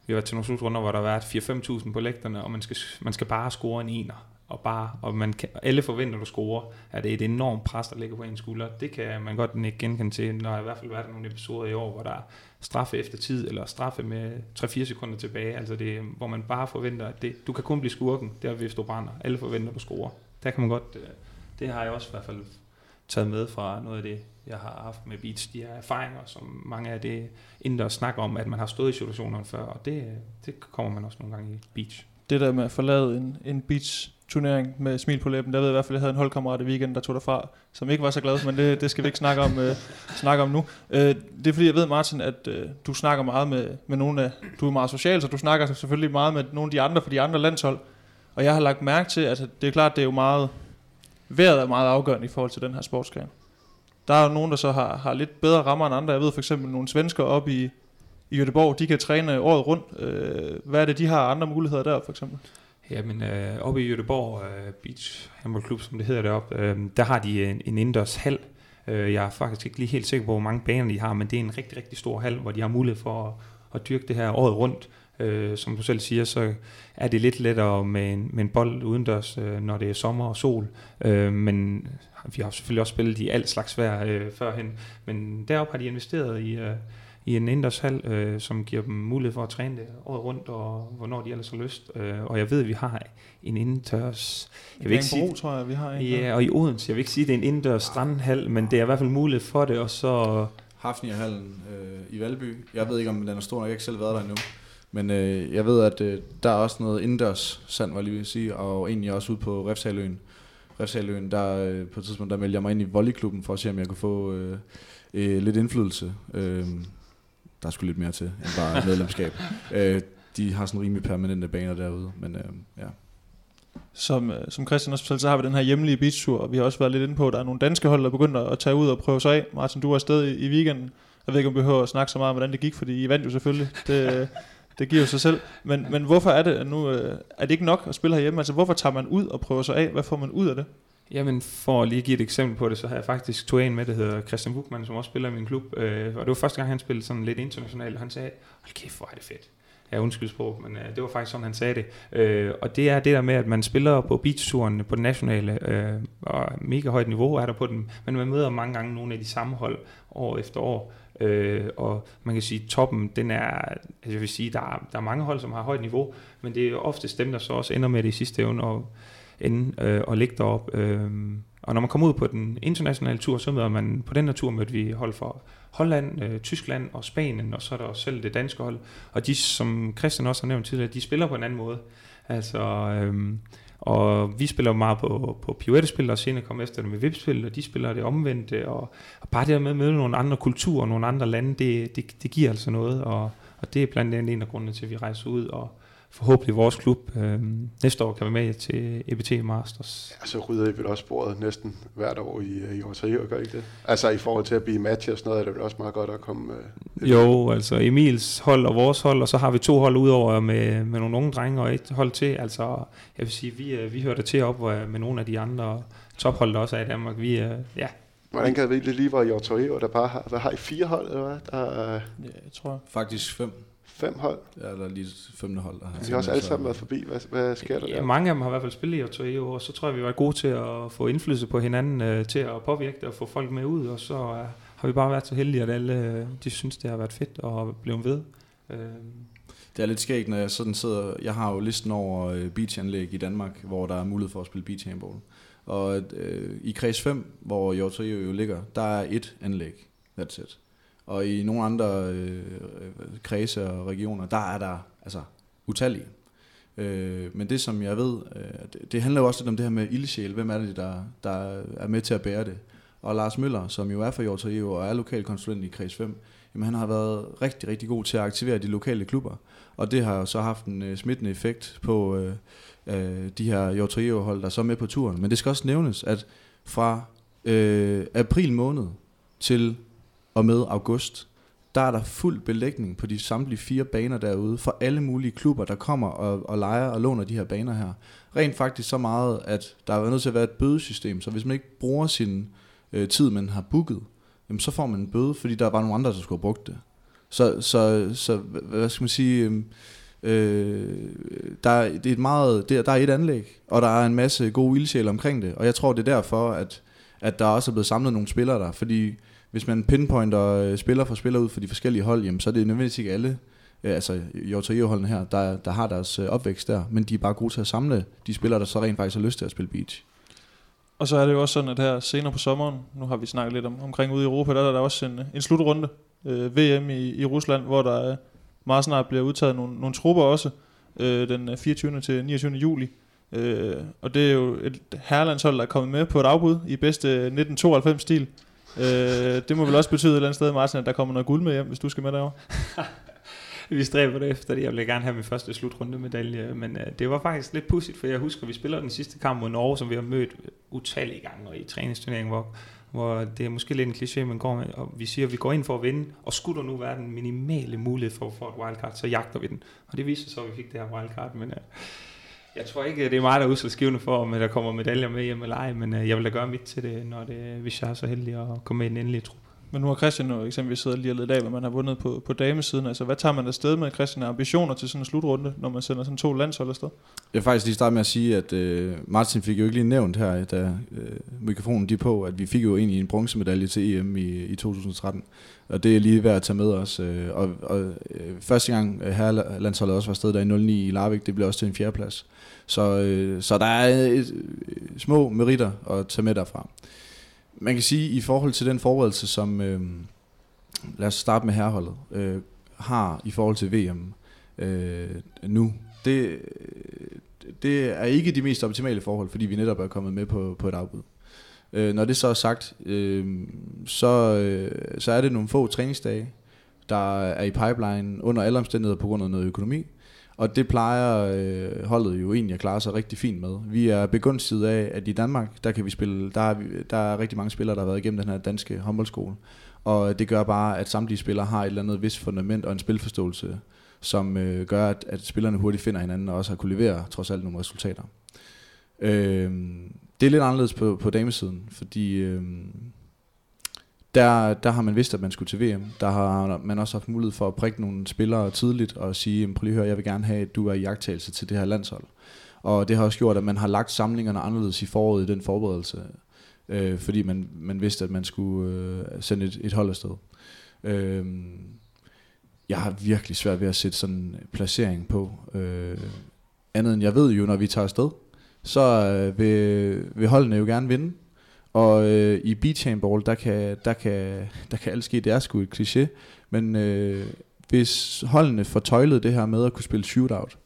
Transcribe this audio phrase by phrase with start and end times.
[0.09, 2.77] vi var til nogle slutrunder, hvor der har været 4-5.000 på lægterne, og man skal,
[3.01, 4.27] man skal bare score en ener.
[4.49, 7.65] Og, bare, og man kan, alle forventer, at du scorer, at det er et enormt
[7.65, 8.69] pres, der ligger på ens skulder.
[8.81, 11.71] Det kan man godt ikke genkende til, når der i hvert fald været nogle episoder
[11.71, 12.21] i år, hvor der er
[12.61, 15.57] straffe efter tid, eller straffe med 3-4 sekunder tilbage.
[15.57, 18.75] Altså det, hvor man bare forventer, at det, du kan kun blive skurken, der hvis
[18.75, 19.13] du brænder.
[19.21, 20.11] Alle forventer, at du scorer.
[20.43, 21.09] Der kan man godt, øh,
[21.59, 22.45] det har jeg også i hvert fald
[23.09, 26.63] taget med fra noget af det, jeg har haft med beats, de her erfaringer, som
[26.67, 27.29] mange af det
[27.61, 30.05] indendørs snakker om, at man har stået i situationerne før, og det,
[30.47, 32.07] det kommer man også nogle gange i beach.
[32.31, 35.53] Det der med at forlade en, en beach turnering med smil på læben.
[35.53, 37.15] Der ved jeg i hvert fald, at jeg havde en holdkammerat i weekenden, der tog
[37.15, 39.65] derfra, som ikke var så glad, men det, det skal vi ikke snakke om, uh,
[40.17, 40.59] snakke om nu.
[40.59, 42.55] Uh, det er fordi, jeg ved, Martin, at uh,
[42.87, 44.31] du snakker meget med, med nogle af,
[44.61, 47.11] du er meget social, så du snakker selvfølgelig meget med nogle af de andre for
[47.11, 47.79] de andre landshold.
[48.35, 50.49] Og jeg har lagt mærke til, at det er klart, det er jo meget,
[51.29, 53.29] vejret er meget afgørende i forhold til den her sportsgren.
[54.09, 56.13] Der er jo nogen, der så har, har lidt bedre rammer end andre.
[56.13, 57.71] Jeg ved for eksempel nogle svensker op i,
[58.31, 59.85] i Göteborg, de kan træne året rundt.
[59.99, 62.39] Øh, hvad er det, de har andre muligheder der for eksempel?
[62.91, 67.03] Jamen, øh, oppe i Göteborg øh, Beach Handball Club, som det hedder deroppe, øh, der
[67.03, 68.39] har de en, en indendørs hal.
[68.87, 71.27] Øh, jeg er faktisk ikke lige helt sikker på, hvor mange baner de har, men
[71.27, 73.33] det er en rigtig, rigtig stor hal, hvor de har mulighed for at,
[73.81, 74.89] at dyrke det her året rundt.
[75.21, 76.55] Øh, som du selv siger, så
[76.97, 80.25] er det lidt lettere med en, med en bold udendørs, øh, når det er sommer
[80.29, 80.69] og sol.
[81.05, 81.89] Øh, men
[82.37, 84.73] vi har selvfølgelig også spillet i alt slags vejr øh, førhen.
[85.07, 86.71] Men deroppe har de investeret i, øh,
[87.27, 90.95] i en indendørshal, øh, som giver dem mulighed for at træne det året rundt, og
[90.97, 91.91] hvornår de ellers har lyst.
[91.95, 93.03] Øh, og jeg ved, at vi har
[93.43, 94.51] en indendørs...
[94.81, 96.07] Jeg vil ikke sige, tror jeg, vi har en.
[96.07, 96.91] Ja, og i Odense.
[96.91, 98.99] Jeg vil ikke sige, at det er en indendørs strandhal, men det er i hvert
[98.99, 100.47] fald mulighed for det, og så...
[100.77, 102.65] Hafnirhallen øh, i Valby.
[102.75, 103.65] Jeg ved ikke, om den er stor nok.
[103.65, 104.37] Jeg har ikke selv været der endnu.
[104.93, 108.27] Men øh, jeg ved, at øh, der er også noget indendørs sand, var lige vil
[108.27, 110.21] sige, og egentlig også ude på Refshaløen.
[110.81, 113.59] Refshaløen, der øh, på et tidspunkt, der meldte jeg mig ind i volleyklubben for at
[113.59, 114.59] se, om jeg kunne få øh,
[115.15, 116.13] øh, lidt indflydelse.
[116.35, 116.67] Øh,
[117.63, 119.33] der er sgu lidt mere til end bare medlemskab.
[119.73, 120.01] øh,
[120.37, 122.43] de har sådan rimelig permanente baner derude, men øh,
[122.79, 122.87] ja.
[123.93, 126.57] som, øh, som Christian også fortalte, så har vi den her hjemlige beachtur, og vi
[126.57, 128.59] har også været lidt inde på, at der er nogle danske hold, der begynder at
[128.59, 129.47] tage ud og prøve sig af.
[129.55, 130.91] Martin, du er afsted i, i weekenden.
[131.27, 133.05] Jeg ved ikke, om vi behøver at snakke så meget om, hvordan det gik, fordi
[133.05, 133.69] I vandt jo selvfølgelig.
[133.87, 134.29] Det,
[134.79, 135.41] det giver jo sig selv.
[135.65, 138.41] Men, men hvorfor er det at nu, øh, er det ikke nok at spille herhjemme?
[138.41, 139.89] Altså, hvorfor tager man ud og prøver sig af?
[139.89, 140.65] Hvad får man ud af det?
[141.11, 143.75] Jamen, for at lige give et eksempel på det, så har jeg faktisk tog en
[143.75, 145.63] med, der hedder Christian Buchmann, som også spiller i min klub.
[145.77, 148.75] Øh, og det var første gang, han spillede sådan lidt internationalt, og han sagde, hold
[148.75, 149.51] kæft, hvor er det fedt.
[149.93, 151.85] Ja, undskyld sprog, men øh, det var faktisk sådan, han sagde det.
[152.13, 155.69] Øh, og det er det der med, at man spiller på beachturen på den nationale,
[155.71, 159.15] øh, og mega højt niveau er der på den, men man møder mange gange nogle
[159.15, 159.79] af de samme hold
[160.11, 160.93] år efter år.
[161.21, 164.87] Øh, og man kan sige, at toppen, den er, altså jeg vil sige, der er,
[164.93, 167.39] der er mange hold, som har højt niveau, men det er jo oftest dem, der
[167.39, 168.93] så også ender med det i sidste evne, og,
[169.41, 170.71] ende, øh, og ligge derop.
[170.75, 171.11] Øh,
[171.63, 174.33] og når man kommer ud på den internationale tur, så møder man, på den her
[174.33, 175.37] tur mødte vi hold fra
[175.71, 178.79] Holland, øh, Tyskland og Spanien, og så er der også selv det danske hold.
[179.13, 181.79] Og de, som Christian også har nævnt tidligere, de spiller på en anden måde.
[182.29, 183.15] Altså, øh,
[183.81, 187.55] og vi spiller meget på, på pirouettespil, og senere kommer efter det med vipspil, og
[187.55, 191.07] de spiller det omvendte, og, og bare det med at møde nogle andre kulturer, nogle
[191.07, 194.43] andre lande, det, det, det giver altså noget, og, og det er blandt andet en
[194.43, 195.78] af grundene til, at vi rejser ud, og,
[196.11, 197.17] forhåbentlig vores klub.
[197.17, 197.41] Øh,
[197.83, 200.17] næste år kan vi med til EBT Masters.
[200.21, 203.41] Ja, så rydder I vel også bordet næsten hvert år i, i Rosario, gør I
[203.41, 203.65] ikke det?
[203.85, 205.95] Altså i forhold til at blive match og sådan noget, er det vel også meget
[205.95, 206.55] godt at komme...
[207.01, 210.41] Øh, jo, altså Emils hold og vores hold, og så har vi to hold udover
[210.41, 212.35] med, med nogle unge drenge og et hold til.
[212.35, 212.63] Altså,
[213.19, 215.83] jeg vil sige, vi, øh, vi hører det til op med nogle af de andre
[216.19, 217.19] tophold, der også er i Danmark.
[217.19, 217.89] Vi, øh, ja,
[218.31, 221.07] Hvordan kan det lige være i Rosario, der bare har, hvad har I fire hold,
[221.07, 221.37] eller hvad?
[221.51, 222.81] Der, ja, jeg tror.
[222.89, 223.68] Faktisk fem
[223.99, 224.39] fem hold?
[224.61, 225.81] Ja, eller lige femte hold.
[225.81, 227.05] Der har vi har også alle sammen været forbi.
[227.07, 228.03] Hvad, hvad sker der ja, der?
[228.03, 230.03] mange af dem har i hvert fald spillet i Otto og så tror jeg, vi
[230.03, 233.27] var gode til at få indflydelse på hinanden, øh, til at påvirke det og få
[233.27, 234.47] folk med ud, og så øh,
[234.77, 237.39] har vi bare været så heldige, at alle øh, de synes, det har været fedt
[237.39, 238.21] og blevet ved.
[238.71, 238.79] Øh.
[239.77, 241.15] Det er lidt skægt, når jeg sådan sidder...
[241.23, 244.47] Jeg har jo listen over øh, beachanlæg i Danmark, hvor der er mulighed for at
[244.47, 245.15] spille beach handball.
[245.67, 249.89] Og øh, i kreds 5, hvor Hjortøj jo ligger, der er et anlæg.
[250.19, 250.59] That's it.
[251.09, 252.43] Og i nogle andre øh,
[253.23, 255.23] kredse og regioner, der er der altså
[255.67, 256.05] utallige.
[256.77, 258.43] Øh, men det som jeg ved, øh,
[258.73, 260.33] det, det handler jo også lidt om det her med ildsjæl.
[260.33, 262.59] Hvem er det, der, der er med til at bære det?
[263.03, 266.17] Og Lars Møller, som jo er fra Jortrio og er lokal konsulent i kreds 5,
[266.55, 269.37] jamen han har været rigtig, rigtig god til at aktivere de lokale klubber.
[269.77, 272.33] Og det har så haft en øh, smittende effekt på øh,
[272.87, 275.21] øh, de her Jortrio-hold, der er så med på turen.
[275.21, 276.27] Men det skal også nævnes, at
[276.65, 277.03] fra
[277.45, 278.87] øh, april måned
[279.41, 279.77] til
[280.39, 281.29] og med august,
[281.75, 285.65] der er der fuld belægning på de samtlige fire baner derude for alle mulige klubber,
[285.65, 287.93] der kommer og, og leger og låner de her baner her.
[288.37, 291.45] Rent faktisk så meget, at der er nødt til at være et bødesystem, så hvis
[291.45, 292.49] man ikke bruger sin
[292.93, 294.01] øh, tid, man har booket,
[294.49, 296.67] jamen så får man en bøde, fordi der var nogle andre, der skulle have brugt
[296.67, 296.77] det.
[297.31, 299.65] Så, så, så hvad skal man sige, øhm,
[300.23, 300.97] øh,
[301.65, 304.51] der, det er et meget, der, der er et anlæg, og der er en masse
[304.51, 306.83] gode ildsjæle omkring det, og jeg tror, det er derfor, at,
[307.21, 309.15] at der også er blevet samlet nogle spillere der, fordi
[309.51, 312.55] hvis man pinpointer øh, spiller for spiller ud for de forskellige hold, jamen, så er
[312.55, 313.39] det nødvendigvis ikke alle,
[313.85, 314.73] øh, altså Jorto
[315.05, 317.67] her, der, der har deres øh, opvækst der, men de er bare gode til at
[317.67, 320.05] samle de spillere, der så rent faktisk har lyst til at spille beach.
[320.99, 323.27] Og så er det jo også sådan, at her senere på sommeren, nu har vi
[323.27, 325.89] snakket lidt om, omkring ude i Europa, der er der også en, en slutrunde,
[326.25, 328.17] øh, VM i, i Rusland, hvor der øh,
[328.65, 330.51] meget snart bliver udtaget nogle, nogle trupper også,
[331.01, 332.01] øh, den øh, 24.
[332.01, 332.53] til 29.
[332.53, 332.89] juli.
[333.33, 336.77] Øh, og det er jo et herrelandshold, der er kommet med på et afbud i
[336.77, 338.27] bedste 1992-stil
[338.79, 341.27] øh, det må vel også betyde et eller andet sted, Martin, at der kommer noget
[341.27, 342.33] guld med hjem, hvis du skal med derovre.
[343.77, 344.63] vi stræber det efter det.
[344.63, 347.99] Jeg vil gerne have min første slutrunde medalje, men øh, det var faktisk lidt pudsigt,
[347.99, 350.37] for jeg husker, at vi spiller den sidste kamp mod Norge, som vi har mødt
[350.71, 352.57] utallige gange i træningsturneringen, hvor,
[352.91, 355.37] hvor det er måske lidt en kliché, man går med, og vi siger, at vi
[355.37, 358.33] går ind for at vinde, og skulle der nu være den minimale mulighed for at
[358.33, 359.63] få et wildcard, så jagter vi den.
[359.89, 361.57] Og det viste sig så, at vi fik det her wildcard, men øh,
[362.59, 365.25] jeg tror ikke, det er mig, der er udslagsgivende for, om der kommer medaljer med
[365.25, 367.83] hjem eller ej, men øh, jeg vil da gøre mit til det, når det, hvis
[367.83, 369.48] jeg er så heldig at komme med i den endelige trup.
[369.71, 371.99] Men nu har Christian jo eksempelvis siddet lige og lidt af, hvad man har vundet
[371.99, 372.87] på, på damesiden.
[372.87, 374.23] Altså, hvad tager man afsted med, Christian?
[374.27, 376.89] Ambitioner til sådan en slutrunde, når man sender sådan to landshold afsted?
[377.35, 379.89] Jeg vil faktisk lige starte med at sige, at øh, Martin fik jo ikke lige
[379.89, 383.97] nævnt her, da øh, mikrofonen de på, at vi fik jo egentlig en bronzemedalje til
[383.97, 385.23] EM i, i 2013.
[385.69, 387.01] Og det er lige værd at tage med os.
[387.01, 390.87] Øh, og, og øh, første gang øh, her landsholdet også var afsted der i 09
[390.87, 392.27] i Larvik, det blev også til en fjerdeplads.
[392.67, 394.35] Så, øh, så der er et,
[394.69, 396.69] øh, små meritter at tage med derfra.
[397.61, 399.81] Man kan sige, i forhold til den forberedelse, som, øh,
[400.99, 402.37] lad os starte med herholdet, øh,
[402.77, 404.15] har i forhold til VM
[404.59, 405.09] øh,
[405.43, 405.73] nu,
[406.05, 406.39] det,
[407.63, 410.69] det er ikke de mest optimale forhold, fordi vi netop er kommet med på, på
[410.69, 411.03] et afbud.
[411.73, 413.47] Øh, når det så er sagt, øh,
[413.87, 416.31] så, øh, så er det nogle få træningsdage,
[416.89, 419.87] der er i pipeline under alle omstændigheder på grund af noget økonomi.
[420.39, 423.57] Og det plejer øh, holdet jo egentlig at klare sig rigtig fint med.
[423.67, 426.97] Vi er begunstiget af, at i Danmark, der kan vi spille, der er, vi- der
[426.97, 429.35] er rigtig mange spillere, der har været igennem den her danske håndboldskole.
[429.85, 432.79] Og det gør bare, at samtlige spillere har et eller andet vis fundament og en
[432.79, 433.59] spilforståelse,
[434.01, 437.31] som øh, gør, at, at spillerne hurtigt finder hinanden og også har kunne levere trods
[437.31, 438.03] alt nogle resultater.
[439.01, 439.51] Øh,
[440.21, 442.43] det er lidt anderledes på, på damesiden, fordi øh,
[444.15, 445.85] der, der har man vidst, at man skulle til VM.
[446.01, 449.65] Der har man også haft mulighed for at prikke nogle spillere tidligt og sige, prøv
[449.65, 451.65] lige at høre, jeg vil gerne have, at du er i jagttagelse til det her
[451.65, 452.05] landshold.
[452.63, 455.43] Og det har også gjort, at man har lagt samlingerne anderledes i foråret i den
[455.43, 456.03] forberedelse,
[456.69, 460.11] øh, fordi man, man vidste, at man skulle øh, sende et, et hold afsted.
[460.85, 461.27] Øh,
[462.69, 465.33] jeg har virkelig svært ved at sætte sådan en placering på.
[465.55, 465.99] Øh,
[466.75, 468.09] andet end jeg ved jo, når vi tager afsted,
[468.63, 471.13] så øh, vil, vil holdene jo gerne vinde.
[471.73, 475.21] Og øh, i beach handball, der kan, der, kan, der kan alt ske.
[475.21, 476.07] Det er sgu et kliché.
[476.51, 477.27] Men øh,
[477.69, 480.59] hvis holdene får tøjlet det her med at kunne spille shootout,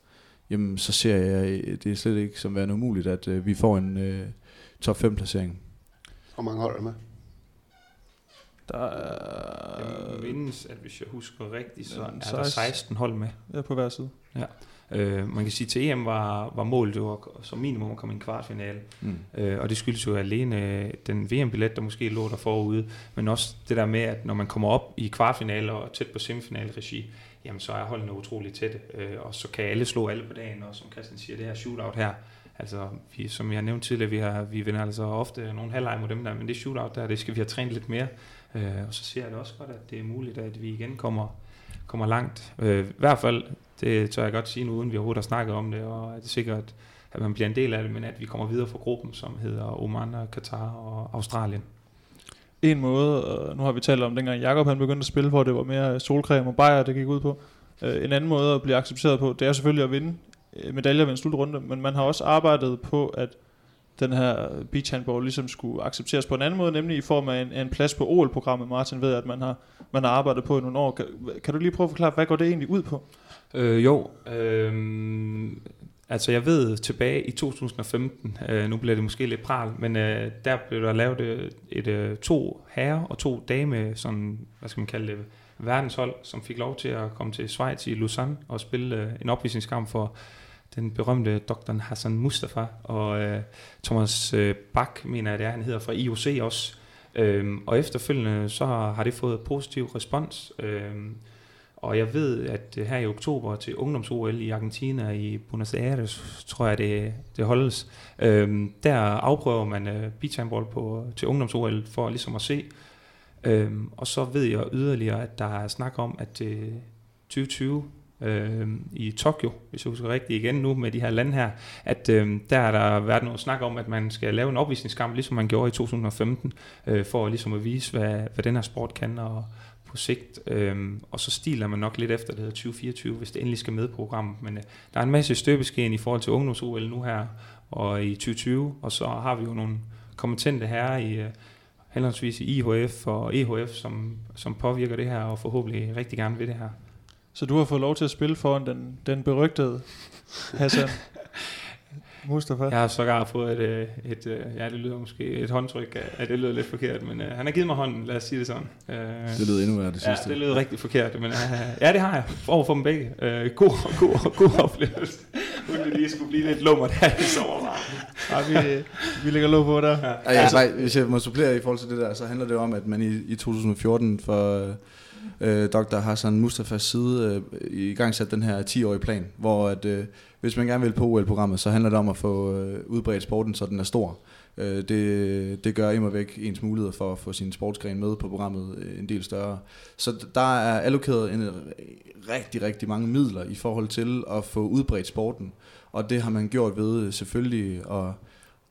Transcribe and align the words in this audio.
jamen 0.51 0.79
så 0.79 0.93
ser 0.93 1.17
jeg 1.17 1.61
øh, 1.65 1.79
det 1.85 1.93
er 1.93 1.97
slet 1.97 2.17
ikke 2.17 2.41
som 2.41 2.55
værende 2.55 2.75
umuligt, 2.75 3.07
at 3.07 3.29
øh, 3.29 3.47
vi 3.47 3.55
får 3.55 3.79
en 3.79 3.97
øh, 3.99 4.27
top 4.81 4.97
5 4.97 5.17
placering. 5.17 5.61
Hvor 6.35 6.43
mange 6.43 6.61
hold 6.61 6.79
er 6.79 6.83
med? 6.83 6.93
Der 8.69 8.79
er, 8.79 10.13
Jeg 10.15 10.23
mindes, 10.35 10.67
at 10.67 10.77
hvis 10.83 11.01
jeg 11.01 11.09
husker 11.11 11.53
rigtigt, 11.53 11.89
så 11.89 12.01
Ja, 12.01 12.07
er 12.07 12.11
der 12.11 12.43
16 12.43 12.45
16 12.53 12.97
hold 12.97 13.15
med. 13.15 13.29
ja, 13.55 13.61
på 13.63 13.75
hver 13.75 13.89
side. 13.89 14.09
Øh, 14.95 15.35
man 15.35 15.45
kan 15.45 15.51
sige, 15.51 15.67
at 15.67 15.71
til 15.71 15.91
EM 15.91 16.05
var, 16.05 16.53
var 16.57 16.65
målet 16.65 16.97
jo 16.97 17.21
som 17.43 17.59
minimum 17.59 17.91
at 17.91 17.97
komme 17.97 18.13
i 18.13 18.17
en 18.17 18.21
kvartfinale. 18.21 18.81
Mm. 19.01 19.17
Øh, 19.35 19.61
og 19.61 19.69
det 19.69 19.77
skyldes 19.77 20.07
jo 20.07 20.17
alene 20.17 20.57
øh, 20.57 20.91
den 21.07 21.31
VM-billet, 21.31 21.77
der 21.77 21.83
måske 21.83 22.09
lå 22.09 22.29
der 22.29 22.37
forude, 22.37 22.89
men 23.15 23.29
også 23.29 23.55
det 23.69 23.77
der 23.77 23.87
med, 23.87 24.01
at 24.01 24.27
når 24.27 24.35
man 24.35 24.47
kommer 24.47 24.69
op 24.69 24.95
i 24.97 25.09
kvartfinale 25.09 25.73
og 25.73 25.93
tæt 25.93 26.07
på 26.07 26.19
semifinale-regi, 26.19 27.11
jamen 27.45 27.61
så 27.61 27.73
er 27.73 27.85
holdene 27.85 28.13
utroligt 28.13 28.55
tætte, 28.55 28.79
øh, 28.95 29.21
og 29.21 29.35
så 29.35 29.49
kan 29.49 29.65
alle 29.65 29.85
slå 29.85 30.09
alle 30.09 30.25
på 30.25 30.33
dagen, 30.33 30.63
og 30.63 30.75
som 30.75 30.93
Christian 30.93 31.19
siger, 31.19 31.37
det 31.37 31.47
her 31.47 31.55
shootout 31.55 31.97
her, 31.97 32.13
altså 32.59 32.89
vi, 33.17 33.29
som 33.29 33.51
jeg 33.51 33.57
har 33.57 33.63
nævnt 33.63 33.83
tidligere, 33.83 34.11
vi, 34.11 34.19
har, 34.19 34.43
vi 34.43 34.61
vinder 34.61 34.83
altså 34.83 35.03
ofte 35.03 35.53
nogle 35.53 35.73
halvleg 35.73 35.99
mod 36.01 36.09
dem 36.09 36.25
der, 36.25 36.35
men 36.35 36.49
det 36.49 36.57
shootout 36.57 36.95
der, 36.95 37.07
det 37.07 37.19
skal 37.19 37.35
vi 37.35 37.39
have 37.39 37.47
trænet 37.47 37.73
lidt 37.73 37.89
mere, 37.89 38.07
øh, 38.55 38.87
og 38.89 38.95
så 38.95 39.05
ser 39.05 39.23
jeg 39.23 39.31
det 39.31 39.39
også 39.39 39.55
godt, 39.59 39.71
at 39.71 39.91
det 39.91 39.99
er 39.99 40.05
muligt, 40.05 40.39
at 40.39 40.63
vi 40.63 40.69
igen 40.69 40.97
kommer, 40.97 41.37
kommer 41.87 42.07
langt. 42.07 42.55
Øh, 42.59 42.89
I 42.89 42.93
hvert 42.99 43.19
fald, 43.19 43.45
det 43.83 44.11
tør 44.11 44.23
jeg 44.23 44.33
godt 44.33 44.49
sige 44.49 44.67
nu, 44.67 44.73
uden 44.73 44.93
vi 44.93 44.97
overhovedet 44.97 45.19
har 45.19 45.29
snakket 45.29 45.55
om 45.55 45.71
det, 45.71 45.83
og 45.83 46.17
det 46.17 46.25
er 46.25 46.29
sikkert, 46.29 46.75
at 47.13 47.21
man 47.21 47.35
bliver 47.35 47.49
en 47.49 47.57
del 47.57 47.75
af 47.75 47.83
det, 47.83 47.93
men 47.93 48.05
at 48.05 48.21
vi 48.21 48.27
kommer 48.27 48.47
videre 48.47 48.67
fra 48.67 48.79
gruppen, 48.79 49.15
som 49.15 49.39
hedder 49.43 49.83
Oman, 49.83 50.15
og 50.15 50.31
Katar 50.31 50.71
og 50.71 51.11
Australien. 51.13 51.63
En 52.63 52.81
måde, 52.81 53.25
og 53.25 53.57
nu 53.57 53.63
har 53.63 53.73
vi 53.73 53.81
talt 53.81 54.03
om 54.03 54.17
dengang 54.17 54.41
Jakob 54.41 54.67
han 54.67 54.79
begyndte 54.79 55.01
at 55.01 55.07
spille, 55.07 55.31
hvor 55.31 55.43
det 55.43 55.55
var 55.55 55.63
mere 55.63 56.01
solcreme 56.01 56.49
og 56.49 56.57
bajer, 56.57 56.83
det 56.83 56.95
gik 56.95 57.07
ud 57.07 57.21
på. 57.21 57.41
Øh, 57.83 58.05
en 58.05 58.13
anden 58.13 58.29
måde 58.29 58.55
at 58.55 58.63
blive 58.63 58.77
accepteret 58.77 59.19
på, 59.19 59.35
det 59.39 59.49
er 59.49 59.53
selvfølgelig 59.53 59.85
at 59.85 59.91
vinde 59.91 60.15
øh, 60.57 60.75
medaljer 60.75 61.05
ved 61.05 61.13
en 61.13 61.17
slutrunde, 61.17 61.61
men 61.61 61.83
man 61.83 61.95
har 61.95 62.03
også 62.03 62.25
arbejdet 62.25 62.81
på, 62.81 63.07
at 63.07 63.29
den 64.01 64.13
her 64.13 64.49
beach 64.71 64.93
handball 64.93 65.23
ligesom 65.23 65.49
skulle 65.49 65.83
accepteres 65.83 66.27
på 66.27 66.35
en 66.35 66.43
anden 66.43 66.59
måde, 66.59 66.73
nemlig 66.73 66.97
i 66.97 67.01
form 67.01 67.29
af 67.29 67.43
en, 67.43 67.53
en 67.53 67.69
plads 67.69 67.95
på 67.95 68.07
OL-programmet. 68.07 68.69
Martin 68.69 69.01
ved, 69.01 69.15
at 69.15 69.27
man 69.27 69.41
har, 69.41 69.55
man 69.93 70.05
har 70.05 70.11
arbejdet 70.11 70.45
på 70.45 70.59
i 70.59 70.61
nogle 70.61 70.79
år. 70.79 70.91
Kan, 70.91 71.07
kan 71.45 71.55
du 71.55 71.61
lige 71.61 71.71
prøve 71.71 71.85
at 71.85 71.91
forklare, 71.91 72.13
hvad 72.15 72.27
går 72.27 72.37
det 72.37 72.47
egentlig 72.47 72.71
ud 72.71 72.83
på? 72.83 73.03
Øh, 73.55 73.85
jo, 73.85 74.11
øh, 74.33 74.73
altså 76.09 76.33
jeg 76.33 76.47
ved 76.47 76.77
tilbage 76.77 77.23
i 77.23 77.31
2015, 77.31 78.39
øh, 78.49 78.71
nu 78.71 78.77
bliver 78.77 78.95
det 78.95 79.05
måske 79.05 79.27
lidt 79.27 79.43
pral, 79.43 79.73
men 79.79 79.97
øh, 79.97 80.31
der 80.45 80.59
blev 80.69 80.83
der 80.83 80.93
lavet 80.93 81.21
et, 81.21 81.57
et 81.69 81.87
øh, 81.87 82.17
to 82.17 82.67
herre 82.71 83.07
og 83.11 83.19
to 83.19 83.45
dame, 83.49 83.93
sådan, 83.95 84.39
hvad 84.59 84.69
skal 84.69 84.81
man 84.81 84.87
kalde 84.87 85.07
det, 85.07 85.19
verdenshold, 85.59 86.15
som 86.23 86.43
fik 86.43 86.59
lov 86.59 86.77
til 86.77 86.89
at 86.89 87.15
komme 87.15 87.33
til 87.33 87.49
Schweiz 87.49 87.87
i 87.87 87.95
Lausanne 87.95 88.37
og 88.49 88.61
spille 88.61 88.97
øh, 88.97 89.13
en 89.21 89.29
opvisningskamp 89.29 89.89
for 89.89 90.15
den 90.75 90.91
berømte 90.91 91.39
Dr. 91.39 91.73
Hassan 91.73 92.13
Mustafa 92.13 92.65
og 92.85 93.21
øh, 93.21 93.41
Thomas 93.85 94.35
øh, 94.35 94.55
Bak, 94.55 95.05
mener 95.05 95.31
jeg 95.31 95.39
det 95.39 95.47
er, 95.47 95.51
han 95.51 95.63
hedder 95.63 95.79
fra 95.79 95.93
IOC 95.93 96.27
også. 96.41 96.77
Øhm, 97.15 97.63
og 97.67 97.79
efterfølgende 97.79 98.49
så 98.49 98.67
har, 98.67 98.93
har 98.93 99.05
det 99.05 99.15
fået 99.15 99.41
positiv 99.41 99.85
respons. 99.85 100.53
Øhm, 100.59 101.17
og 101.83 101.99
jeg 101.99 102.15
ved, 102.15 102.47
at 102.47 102.75
øh, 102.79 102.87
her 102.87 102.99
i 102.99 103.07
oktober 103.07 103.57
til 103.57 103.77
ungdoms-OL 103.77 104.41
i 104.41 104.51
Argentina 104.51 105.11
i 105.11 105.39
Buenos 105.39 105.75
Aires, 105.75 106.45
tror 106.49 106.67
jeg 106.67 106.79
det, 106.79 107.15
det 107.37 107.45
holdes, 107.45 107.91
øhm, 108.19 108.73
der 108.83 108.97
afprøver 108.99 109.65
man 109.65 109.87
øh, 109.87 110.11
beach 110.21 110.39
handball 110.39 110.65
på, 110.73 111.07
til 111.17 111.29
ungdoms-OL 111.29 111.87
for 111.87 112.09
ligesom 112.09 112.35
at 112.35 112.43
se. 112.43 112.65
Øhm, 113.45 113.91
og 113.97 114.07
så 114.07 114.25
ved 114.25 114.45
jeg 114.45 114.65
yderligere, 114.73 115.23
at 115.23 115.39
der 115.39 115.59
er 115.59 115.69
snak 115.69 115.99
om, 115.99 116.17
at 116.19 116.41
øh, 116.41 116.69
2020 117.29 117.85
øh, 118.21 118.69
i 118.93 119.13
Tokyo, 119.13 119.53
hvis 119.71 119.85
jeg 119.85 119.91
husker 119.91 120.09
rigtigt 120.09 120.45
igen 120.45 120.55
nu 120.55 120.75
med 120.75 120.91
de 120.91 121.01
her 121.01 121.11
lande 121.11 121.33
her, 121.33 121.51
at 121.85 122.09
øh, 122.09 122.41
der 122.51 122.61
har 122.61 122.71
der 122.71 123.01
været 123.01 123.23
noget 123.23 123.41
snak 123.41 123.63
om, 123.63 123.77
at 123.77 123.89
man 123.89 124.11
skal 124.11 124.35
lave 124.35 124.51
en 124.51 124.57
opvisningskamp, 124.57 125.15
ligesom 125.15 125.37
man 125.37 125.49
gjorde 125.49 125.69
i 125.69 125.73
2015, 125.73 126.53
øh, 126.87 127.05
for 127.05 127.29
ligesom 127.29 127.53
at 127.53 127.65
vise, 127.65 127.99
hvad, 127.99 128.15
hvad 128.35 128.45
den 128.45 128.55
her 128.55 128.63
sport 128.63 128.95
kan, 128.95 129.19
og 129.19 129.45
på 129.93 129.97
sigt. 129.97 130.41
Øh, 130.47 130.93
og 131.11 131.21
så 131.21 131.31
stiler 131.31 131.67
man 131.67 131.79
nok 131.79 131.99
lidt 131.99 132.11
efter 132.11 132.33
det 132.33 132.39
hedder 132.39 132.51
2024, 132.51 133.15
hvis 133.15 133.31
det 133.31 133.41
endelig 133.41 133.59
skal 133.59 133.73
med 133.73 133.89
programmet. 133.89 134.43
Men 134.43 134.57
øh, 134.57 134.63
der 134.95 135.01
er 135.01 135.05
en 135.05 135.11
masse 135.11 135.35
støbeskeen 135.35 135.93
i 135.93 135.99
forhold 135.99 136.21
til 136.21 136.33
ungdoms-OL 136.33 136.89
nu 136.89 137.03
her, 137.03 137.27
og 137.71 138.05
i 138.05 138.15
2020, 138.15 138.75
og 138.83 138.93
så 138.93 139.07
har 139.07 139.35
vi 139.35 139.45
jo 139.45 139.55
nogle 139.55 139.79
kompetente 140.17 140.67
herrer 140.67 140.99
i 140.99 141.15
øh, 141.15 141.29
henholdsvis 141.89 142.41
i 142.41 142.45
IHF 142.45 143.07
og 143.07 143.37
EHF, 143.37 143.71
som, 143.71 144.17
som 144.35 144.55
påvirker 144.55 144.97
det 144.97 145.07
her, 145.07 145.23
og 145.23 145.39
forhåbentlig 145.39 145.97
rigtig 145.97 146.19
gerne 146.19 146.39
vil 146.39 146.49
det 146.49 146.57
her. 146.57 146.69
Så 147.33 147.47
du 147.47 147.57
har 147.57 147.65
fået 147.65 147.81
lov 147.81 147.95
til 147.95 148.05
at 148.05 148.11
spille 148.11 148.37
foran 148.37 148.67
den, 148.67 148.99
den 149.07 149.23
berygtede 149.23 149.81
Hassan 150.55 150.89
Mustafa. 152.29 152.65
Jeg 152.65 152.79
har 152.79 152.89
sågar 152.89 153.25
fået 153.25 153.53
et, 153.53 153.59
øh, 153.59 153.87
et, 154.05 154.27
et 154.27 154.45
ja, 154.59 154.65
det 154.65 154.73
lyder 154.73 154.99
måske 154.99 155.25
et 155.25 155.51
håndtryk, 155.51 155.99
at 156.19 156.29
det 156.29 156.39
lyder 156.39 156.53
lidt 156.53 156.67
forkert, 156.67 157.03
men 157.03 157.21
uh, 157.21 157.27
han 157.27 157.47
har 157.47 157.53
givet 157.53 157.67
mig 157.67 157.77
hånden, 157.77 158.07
lad 158.07 158.17
os 158.17 158.23
sige 158.23 158.39
det 158.39 158.47
sådan. 158.47 158.63
Uh, 158.89 158.95
Det 159.39 159.49
lød 159.49 159.63
endnu 159.63 159.77
værre 159.79 159.93
det 159.93 160.07
Ja, 160.07 160.15
sidste. 160.15 160.31
det 160.31 160.39
lyder 160.39 160.55
rigtig 160.55 160.79
forkert, 160.79 161.15
men 161.21 161.31
uh, 161.31 161.37
ja, 161.81 161.93
det 161.93 162.01
har 162.01 162.15
jeg 162.15 162.23
over 162.49 162.65
for 162.65 162.75
dem 162.75 162.83
begge. 162.83 163.11
Uh, 163.23 163.29
god, 163.57 163.99
god, 164.01 164.37
god 164.37 164.59
oplevelse. 164.65 165.19
Uden 165.71 165.85
det 165.85 165.97
lige 165.97 166.11
skulle 166.11 166.29
blive 166.29 166.47
lidt 166.47 166.63
lummer 166.63 166.87
der 166.87 167.07
i 167.21 167.23
sommervarmen. 167.23 168.55
Ja, 168.55 168.77
vi, 168.77 168.85
vi 169.25 169.31
lægger 169.31 169.49
lov 169.49 169.65
på 169.65 169.81
der. 169.81 169.89
Ja. 169.91 169.97
Ej, 170.13 170.35
jeg, 170.35 170.49
nej, 170.53 170.71
hvis 170.73 170.97
jeg 170.97 171.07
må 171.07 171.19
supplere 171.19 171.57
i 171.57 171.61
forhold 171.61 171.79
til 171.79 171.89
det 171.89 171.99
der, 171.99 172.15
så 172.15 172.27
handler 172.27 172.47
det 172.47 172.57
om, 172.57 172.73
at 172.75 172.87
man 172.87 173.03
i, 173.03 173.33
i 173.33 173.37
2014 173.37 174.21
for 174.21 174.67
øh, 175.41 175.69
Dr. 175.69 175.97
Hassan 175.97 176.33
Mustafas 176.41 176.83
side 176.83 177.43
øh, 177.53 177.71
i 177.71 177.95
gang 177.95 178.15
sat 178.15 178.31
den 178.31 178.43
her 178.43 178.63
10-årige 178.63 179.01
plan, 179.01 179.27
hvor 179.37 179.69
at, 179.69 179.85
øh, 179.85 180.05
hvis 180.43 180.57
man 180.57 180.67
gerne 180.67 180.85
vil 180.85 180.93
på 180.93 181.05
OL-programmet, 181.05 181.61
så 181.61 181.71
handler 181.71 181.91
det 181.91 181.99
om 181.99 182.09
at 182.09 182.17
få 182.17 182.57
øh, 182.57 182.81
udbredt 182.87 183.23
sporten, 183.23 183.55
så 183.55 183.67
den 183.67 183.81
er 183.81 183.85
stor. 183.85 184.19
Øh, 184.57 184.83
det, 184.89 185.65
det 185.65 185.75
gør 185.75 185.91
imod 185.91 186.11
væk 186.11 186.39
ens 186.43 186.63
muligheder 186.63 186.93
for 186.93 187.13
at 187.13 187.19
få 187.19 187.33
sin 187.33 187.53
sportsgren 187.53 188.01
med 188.01 188.17
på 188.17 188.29
programmet 188.29 188.79
øh, 188.79 188.99
en 188.99 189.09
del 189.09 189.25
større. 189.25 189.59
Så 189.97 190.27
der 190.35 190.57
er 190.59 190.81
allokeret 190.81 191.35
en, 191.35 191.43
øh, 191.43 191.53
rigtig, 192.29 192.63
rigtig 192.63 192.89
mange 192.89 193.09
midler 193.09 193.45
i 193.45 193.55
forhold 193.55 193.89
til 193.89 194.25
at 194.31 194.45
få 194.45 194.69
udbredt 194.69 195.07
sporten. 195.07 195.53
Og 195.93 196.11
det 196.11 196.23
har 196.23 196.31
man 196.31 196.49
gjort 196.49 196.77
ved 196.77 197.01
øh, 197.01 197.13
selvfølgelig 197.13 197.79
at 197.91 198.13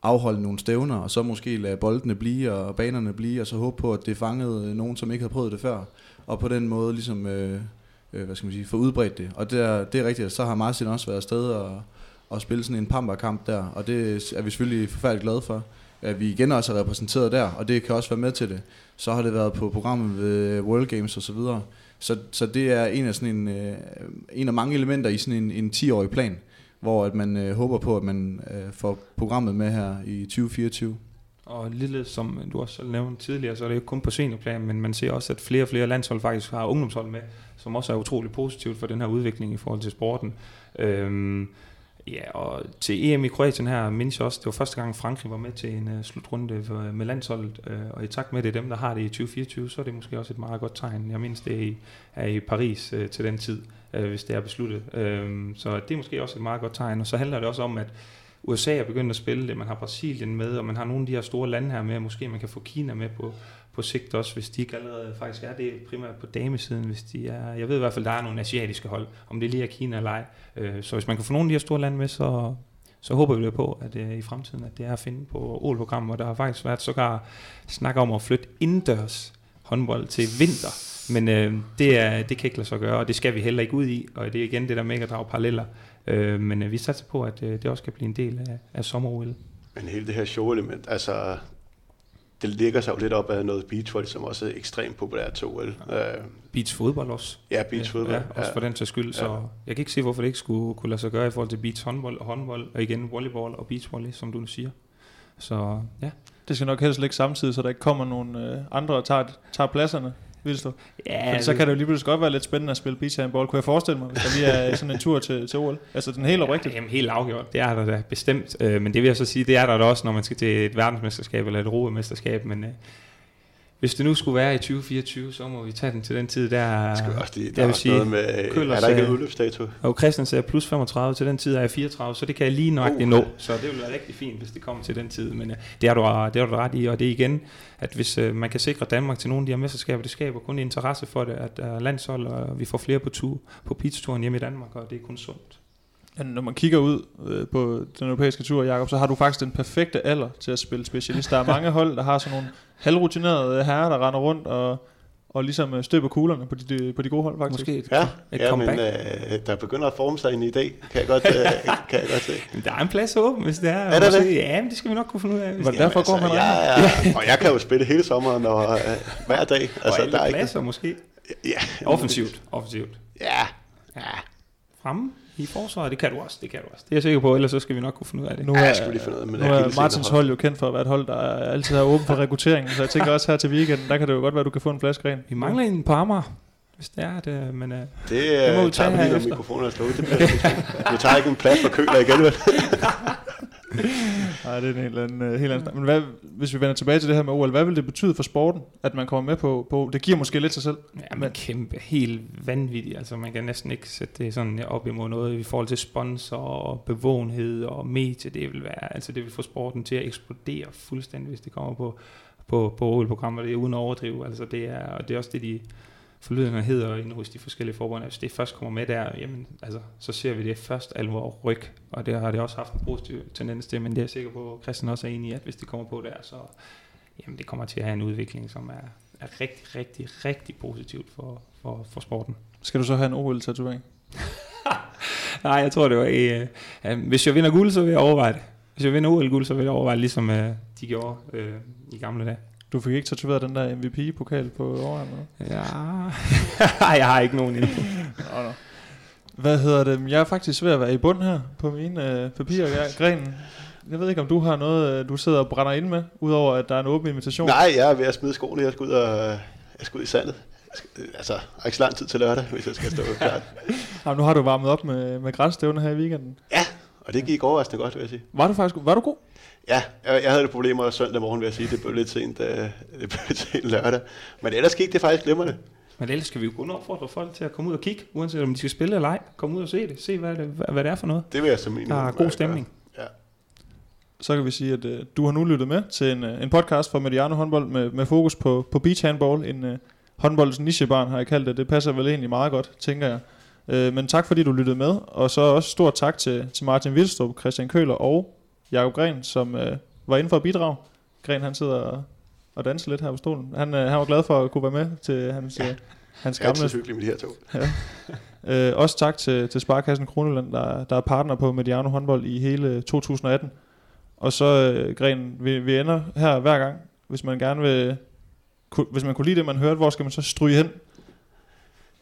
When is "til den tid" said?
53.05-53.61, 126.01-126.49, 131.15-131.55, 134.83-135.31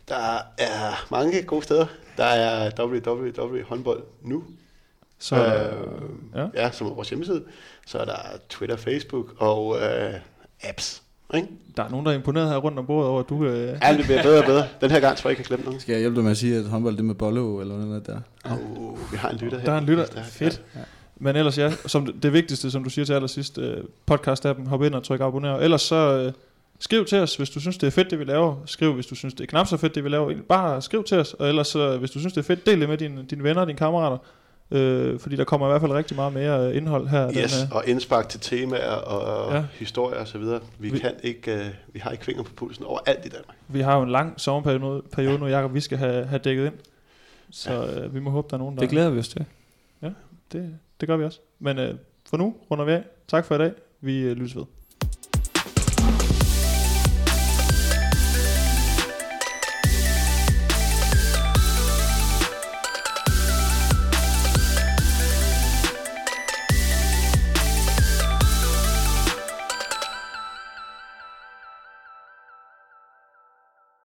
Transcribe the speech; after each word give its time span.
Der 0.10 0.38
er 0.58 1.08
mange 1.12 1.42
gode 1.42 1.64
steder. 1.64 1.86
Der 2.18 2.24
er 2.24 2.72
www.håndbold 2.86 4.04
nu 4.22 4.44
Så 5.20 5.36
øh, 5.36 6.00
ja. 6.36 6.48
ja, 6.64 6.72
som 6.72 6.88
er 6.88 6.94
vores 6.94 7.10
hjemmeside. 7.10 7.44
Så 7.88 7.98
er 7.98 8.06
der 8.06 8.18
Twitter, 8.50 8.76
Facebook 8.78 9.26
og 9.38 9.78
øh, 9.82 10.14
apps. 10.64 11.04
Ikke? 11.34 11.48
der 11.78 11.84
er 11.84 11.90
nogen, 11.90 12.06
der 12.06 12.12
er 12.12 12.16
imponeret 12.16 12.50
her 12.50 12.58
rundt 12.58 12.80
om 12.80 12.86
bordet 12.86 13.10
over, 13.10 13.20
at 13.20 13.30
du... 13.30 13.46
Øh, 13.46 13.78
Ja, 13.82 13.98
det 13.98 14.06
bliver 14.06 14.24
bedre 14.24 14.40
og 14.40 14.46
bedre. 14.46 14.68
Den 14.82 14.92
her 14.92 15.00
gang 15.00 15.18
tror 15.18 15.30
jeg 15.30 15.32
ikke, 15.32 15.40
jeg 15.40 15.46
kan 15.46 15.56
glemme 15.56 15.66
nogen. 15.66 15.80
Skal 15.80 15.94
jeg 15.94 16.00
hjælpe 16.00 16.16
dig 16.16 16.24
med 16.24 16.32
at 16.32 16.38
sige, 16.38 16.58
at 16.58 16.66
håndbold 16.66 16.94
det 16.94 17.00
er 17.00 17.04
med 17.04 17.16
Bollo 17.16 17.60
eller 17.60 17.78
noget 17.78 18.08
der? 18.08 18.20
Oh, 18.46 19.12
vi 19.12 19.18
har 19.18 19.30
en 19.30 19.38
lytter 19.38 19.58
her. 19.58 19.66
Der 19.66 19.72
er 19.72 19.78
en 19.78 19.86
lytter. 19.86 20.06
Fedt. 20.24 20.62
Men 21.18 21.36
ellers 21.36 21.58
ja, 21.58 21.72
som 21.86 22.06
det, 22.06 22.24
det 22.24 22.34
vigtigste, 22.34 22.72
som 22.72 22.84
du 22.84 22.90
siger 22.90 23.06
til 23.06 23.14
allersidst, 23.14 23.58
øh, 23.58 23.84
podcast-appen, 24.12 24.70
hop 24.70 24.84
ind 24.84 24.96
og 24.96 25.04
tryk 25.04 25.22
abonner. 25.22 25.58
Ellers 25.58 25.82
så 25.82 25.96
øh, 25.96 26.34
skriv 26.80 27.06
til 27.06 27.18
os, 27.18 27.36
hvis 27.36 27.50
du 27.50 27.60
synes, 27.60 27.78
det 27.78 27.88
er 27.88 27.92
fedt, 27.92 28.12
det 28.12 28.20
vi 28.20 28.24
laver. 28.24 28.56
Skriv, 28.66 28.94
hvis 28.94 29.06
du 29.08 29.16
synes, 29.16 29.34
det 29.34 29.42
er 29.44 29.48
knap 29.48 29.68
så 29.68 29.78
fedt, 29.78 29.96
det 29.96 30.04
vi 30.04 30.10
laver. 30.10 30.34
Bare 30.50 30.82
skriv 30.82 31.04
til 31.04 31.18
os, 31.18 31.34
og 31.34 31.48
ellers 31.50 31.68
så, 31.68 31.98
hvis 31.98 32.12
du 32.12 32.20
synes, 32.20 32.34
det 32.34 32.40
er 32.42 32.46
fedt, 32.46 32.66
del 32.66 32.80
det 32.82 32.90
med 32.90 32.98
dine, 32.98 33.26
dine 33.30 33.44
venner 33.44 33.62
og 33.62 33.68
dine 33.68 33.78
kammerater. 33.78 34.18
Øh, 34.72 35.20
fordi 35.20 35.36
der 35.36 35.44
kommer 35.44 35.68
i 35.68 35.70
hvert 35.70 35.82
fald 35.82 35.92
rigtig 35.92 36.16
meget 36.16 36.34
mere 36.34 36.70
øh, 36.70 36.78
indhold 36.78 37.08
her. 37.08 37.22
Ja. 37.22 37.44
Yes, 37.44 37.54
Den, 37.54 37.68
øh, 37.70 37.76
og 37.76 37.84
indspark 37.88 38.30
til 38.30 38.40
temaer 38.40 38.92
og 38.92 39.52
Ja. 39.52 39.58
ja. 39.58 39.66
historier 39.74 40.20
og 40.20 40.28
så 40.28 40.38
videre. 40.38 40.60
Vi, 40.80 40.90
Vi- 40.90 41.00
kan 41.00 41.12
ikke, 41.24 41.54
uh, 41.54 41.94
vi 41.94 42.00
har 42.00 42.12
ikke 42.12 42.26
fingre 42.26 42.44
på 42.44 42.54
pulsen 42.54 42.86
overalt 42.86 43.26
i 43.26 43.30
Danmark. 43.30 43.58
vi 43.68 43.80
har 43.82 43.98
jo 43.98 44.04
en 44.04 44.10
lang 44.10 44.34
sommerperiode 44.42 45.02
periode 45.12 45.40
nu, 45.40 45.48
Jacob, 45.48 45.74
vi 45.74 45.80
skal 45.82 45.98
have, 45.98 46.26
have 46.26 46.40
dækket 46.40 46.66
ind. 46.66 46.74
Så 47.52 47.86
øh, 47.86 48.16
vi 48.16 48.20
må 48.20 48.30
håbe, 48.30 48.48
der 48.50 48.56
er 48.56 48.60
nogen, 48.60 48.76
der... 48.76 48.80
Det 48.82 48.90
glæder 48.90 49.10
vi 49.10 49.20
os 49.20 49.28
til. 49.30 49.46
Det, 50.52 50.76
det 51.00 51.08
gør 51.08 51.18
vi 51.18 51.24
også. 51.24 51.40
Men 51.60 51.78
øh, 51.78 51.96
for 52.30 52.38
nu 52.38 52.56
runder 52.72 52.86
vi 52.86 52.92
af. 52.92 53.04
Tak 53.28 53.46
for 53.46 53.56
i 53.56 53.58
dag. 53.58 53.72
Vi 54.02 54.20
øh, 54.20 54.36
lyttes 54.38 54.56
ved. 54.56 54.64